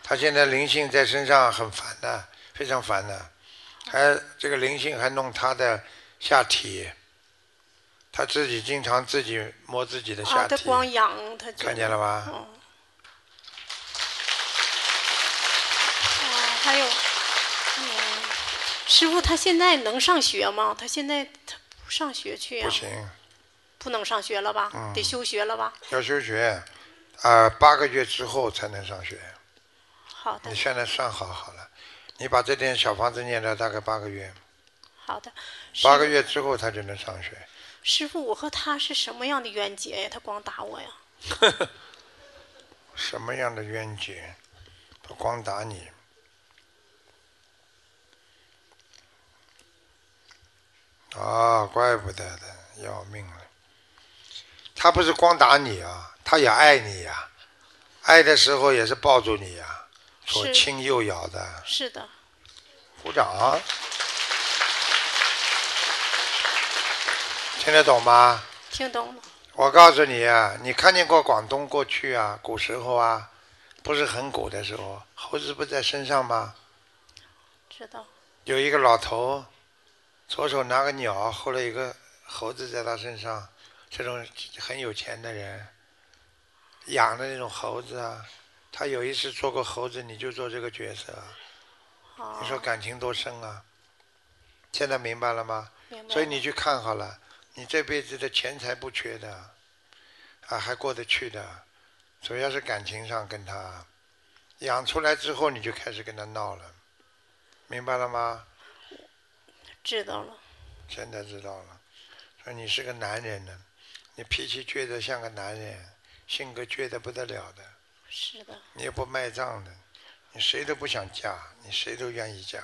[0.01, 2.23] 他现在灵性在身上很烦的，
[2.53, 3.31] 非常烦的，
[3.93, 5.79] 还这个灵性还弄他的
[6.19, 6.89] 下体，
[8.11, 12.27] 他自己经常自己摸自己的啊，下体，他光痒，他就看见了吧？
[12.27, 12.47] 哦。
[16.23, 16.25] 啊，
[16.63, 17.85] 还有，嗯，
[18.87, 20.75] 师傅，他现在能上学吗？
[20.75, 21.55] 他现在他
[21.85, 22.89] 不上学去呀、不行，
[23.77, 24.71] 不能上学了吧？
[24.73, 25.71] 嗯得休学了吧？
[25.89, 26.63] 要休学，
[27.21, 29.21] 啊、八个月之后才能上学。
[30.07, 31.69] 好的你，现在算好好了，
[32.17, 34.33] 你把这点小房子念了大概八个月，
[34.95, 35.31] 好的。
[35.83, 37.47] 八个月之后他就能上学。
[37.81, 40.09] 师傅，我和他是什么样的冤结呀？
[40.11, 40.87] 他光打我呀？
[42.95, 44.35] 什么样的冤结？
[45.01, 45.89] 他光打你。
[51.15, 52.41] 啊，怪不得的，
[52.77, 53.41] 要命了。
[54.75, 57.29] 他不是光打你啊，他也爱你呀、
[58.03, 59.82] 爱的时候也是抱住你呀、
[60.25, 61.63] 左是亲右咬的。
[61.65, 62.07] 是的，
[63.01, 63.59] 鼓掌。
[67.59, 68.43] 听得懂吗？
[68.71, 69.21] 听懂了。
[69.53, 73.29] 我告诉你啊，你看见过广东过去啊，古时候啊，
[73.83, 76.55] 不是很古的时候，猴子不在身上吗？
[77.69, 78.05] 知道。
[78.45, 79.45] 有一个老头，
[80.27, 81.95] 左手拿个鸟，后来有个
[82.25, 83.47] 猴子在他身上，
[83.89, 84.25] 这种
[84.57, 85.67] 很有钱的人
[86.87, 88.25] 养的那种猴子啊，
[88.75, 91.13] 他有一次做过猴子，你就做这个角色
[92.41, 93.63] 你说感情多深啊？
[94.71, 95.71] 现在明白了吗？
[95.89, 97.19] 明白所以你去看好了，
[97.53, 99.51] 你这辈子的钱财不缺的，
[100.47, 101.63] 啊，还过得去的，
[102.23, 103.85] 主要是感情上跟他
[104.59, 106.73] 养出来之后，你就开始跟他闹了，
[107.67, 108.47] 明白了吗？
[109.83, 110.35] 知道了。
[110.87, 111.79] 现在知道了，
[112.43, 113.61] 说你是个男人呢，
[114.15, 115.93] 你脾气倔得像个男人，
[116.25, 117.63] 性格倔得不得了的，
[118.15, 119.75] 是的，你也不卖账的，
[120.33, 122.63] 你谁都不想嫁，你谁都愿意嫁。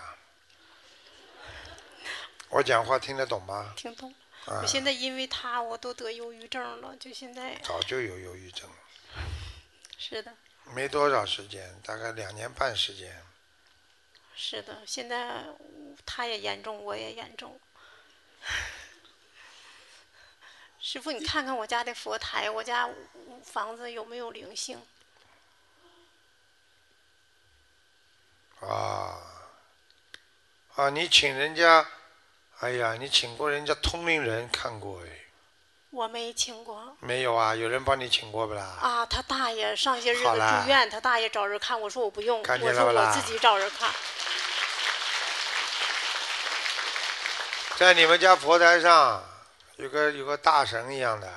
[2.49, 3.73] 我讲话听得懂吗？
[3.75, 4.13] 听懂。
[4.45, 8.75] 啊我，现在因为他，我都得忧郁症了，就现在早就有忧郁症了，
[9.97, 10.31] 是的，
[10.75, 13.25] 没多少时间，大概两年半时间。
[14.35, 15.45] 是的，现在
[16.05, 17.59] 他也严重，我也严重。
[20.79, 22.87] 师傅，你看看我家的佛台，我家
[23.43, 24.79] 房子有没有灵性？
[28.61, 29.15] 啊
[30.75, 30.89] 啊！
[30.89, 31.85] 你请人家，
[32.59, 35.07] 哎呀，你请过人家通灵人看过哎？
[35.91, 37.55] 我没请过没有啊？
[37.55, 38.63] 有人帮你请过不啦？
[38.81, 39.05] 啊。
[39.05, 43.89] 他大爷上些日子住院，他大爷找人看，我说我不用，看见我说我自己找人看。
[47.77, 49.23] 在你们家佛台上
[49.77, 51.31] 有个有个大神一样的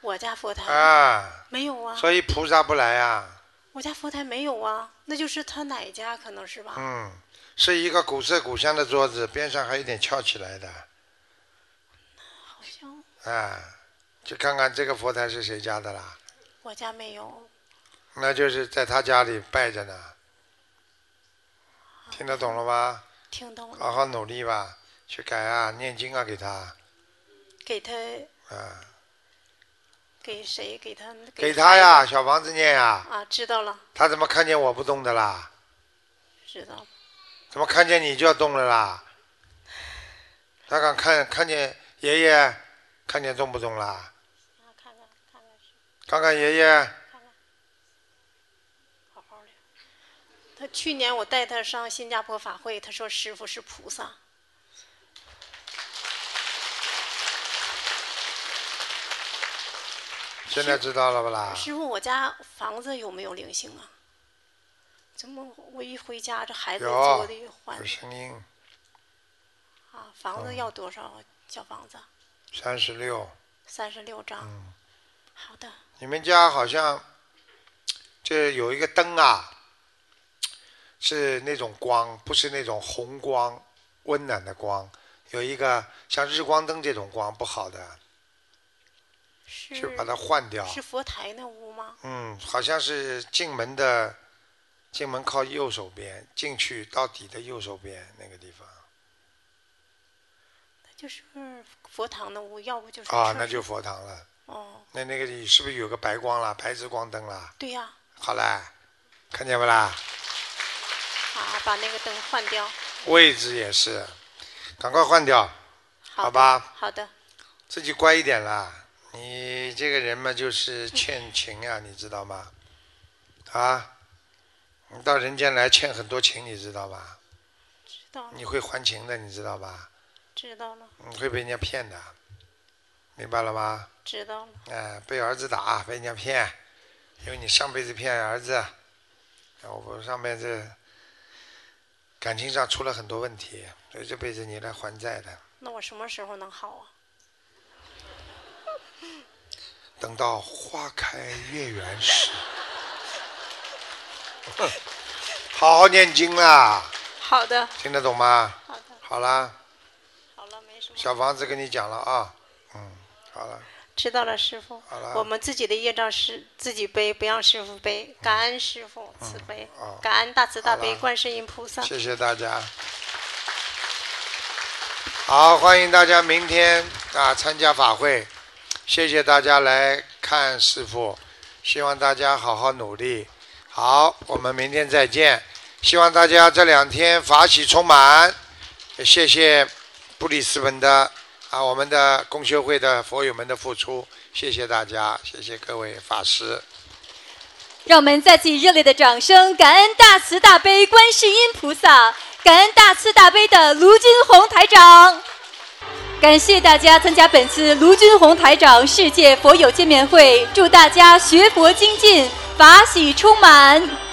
[0.00, 3.24] 我家佛台啊，没有啊，所以菩萨不来啊。
[3.74, 6.74] 我家佛台没有啊，那就是他奶家可能是吧？
[6.76, 7.10] 嗯，
[7.56, 10.72] 是一个古色古香的桌子，边上还有点翘起来的。
[12.46, 13.60] 好像啊，
[14.24, 16.16] 去看看这个佛台是谁家的啦？
[16.62, 17.50] 我家没有。
[18.14, 20.12] 那就是在他家里拜着呢。
[22.12, 23.02] 听得懂了吗？
[23.28, 23.78] 听懂了。
[23.78, 24.78] 好好努力吧，
[25.08, 26.76] 去改啊，念经啊，给他
[27.64, 27.92] 给他
[28.54, 28.80] 啊，
[30.24, 30.78] 给谁？
[30.78, 33.06] 给他给他呀，小房子念呀。
[33.10, 35.50] 啊，知道了，他怎么看见我不动的啦？
[36.46, 36.86] 知道。
[37.50, 39.04] 怎么看见你就要动了啦？
[40.66, 42.56] 他敢看看见爷爷，
[43.06, 44.14] 看见动不动啦？
[46.06, 46.90] 看看爷爷，
[50.58, 54.10] 他去年我带他上新加坡法会，他说师傅是菩萨。
[60.48, 61.54] 现在知道了不啦？
[61.54, 63.90] 师傅，我家房子有没有灵性啊？
[65.14, 68.32] 怎么我一回家，这孩子有做的换有声音，
[69.92, 70.12] 啊？
[70.14, 71.20] 房子要多少？
[71.48, 71.98] 小房子
[72.52, 73.30] 三十六。
[73.66, 74.40] 三十六张。
[74.42, 74.72] 嗯
[75.36, 75.68] 好的，
[75.98, 77.02] 你们家好像
[78.22, 79.50] 这有一个灯啊，
[81.00, 83.60] 是那种光，不是那种红光，
[84.04, 84.88] 温暖的光，
[85.30, 87.98] 有一个像日光灯这种光不好的，
[89.46, 90.66] 是去把它换掉。
[90.66, 91.96] 是佛台那屋吗？
[92.02, 94.16] 嗯，好像是进门的，
[94.90, 98.66] 进门靠右手边，进去到底的右手边那个地方。
[100.84, 101.22] 那就是
[101.90, 104.26] 佛堂的屋，要不就是啊，那就佛堂了。
[104.46, 107.54] 哦，那那个里是不是有个白光啦，白炽光灯啦？
[107.58, 108.62] 对呀、好啦，
[109.30, 109.94] 看见不啦？
[111.34, 112.70] 啊，把那个灯换掉。
[113.06, 114.06] 位置也是，
[114.78, 115.50] 赶快换掉，
[116.10, 116.72] 好的吧？
[116.76, 117.08] 好的，
[117.68, 118.83] 自己乖一点啦。
[119.14, 122.50] 你这个人嘛，就是欠情呀、你知道吗？
[123.52, 123.96] 啊，
[124.88, 127.18] 你到人间来欠很多情，你知道吧？
[127.86, 129.88] 知道了，你会还情的，你知道吧？
[130.34, 131.96] 知道了，你会被人家骗的，
[133.14, 133.88] 明白了吗？
[134.04, 134.52] 知道了。
[134.70, 136.52] 哎、被儿子打，被人家骗，
[137.24, 138.64] 因为你上辈子骗儿子，
[139.62, 140.68] 我上辈子
[142.18, 145.38] 感情上出了很多问题，所以这辈子你来还债的。
[145.60, 146.90] 那我什么时候能好啊？
[150.00, 151.18] 等到花开
[151.50, 152.30] 月圆时，
[154.58, 154.70] 哼
[155.56, 156.82] 好好念经啦，
[157.20, 158.54] 好的，听得懂吗？
[158.66, 159.52] 好的，好啦，
[160.36, 160.94] 好了，没什么。
[160.96, 162.34] 小房子跟你讲了啊，
[162.74, 162.92] 嗯，
[163.32, 163.62] 好了，
[163.96, 164.82] 知道了，师傅。
[164.88, 168.14] 好了我们自己的业障是自己背，不让师傅背。
[168.20, 171.80] 感恩师傅慈悲，哦感恩大慈大悲观世音菩萨。
[171.82, 172.60] 谢谢大家。
[175.26, 178.26] 好，欢迎大家明天啊参加法会，
[178.86, 181.18] 谢谢大家来看师傅，
[181.62, 183.26] 希望大家好好努力。
[183.70, 185.42] 好，我们明天再见。
[185.80, 188.32] 希望大家这两天法喜充满。
[189.02, 189.66] 谢谢
[190.18, 191.10] 布里斯本的
[191.50, 196.60] 啊我们的共修会的佛友们的付出，谢谢大家，谢谢各位法师。
[197.84, 205.22] 让我们再次以热烈的掌声，感恩大慈大悲观世音菩萨，感恩大慈大悲的卢金红台长。
[206.24, 212.26] 感谢大家参加本次卢军红台长世界佛友见面会，祝大家学佛精进，
[212.56, 214.03] 法喜充满。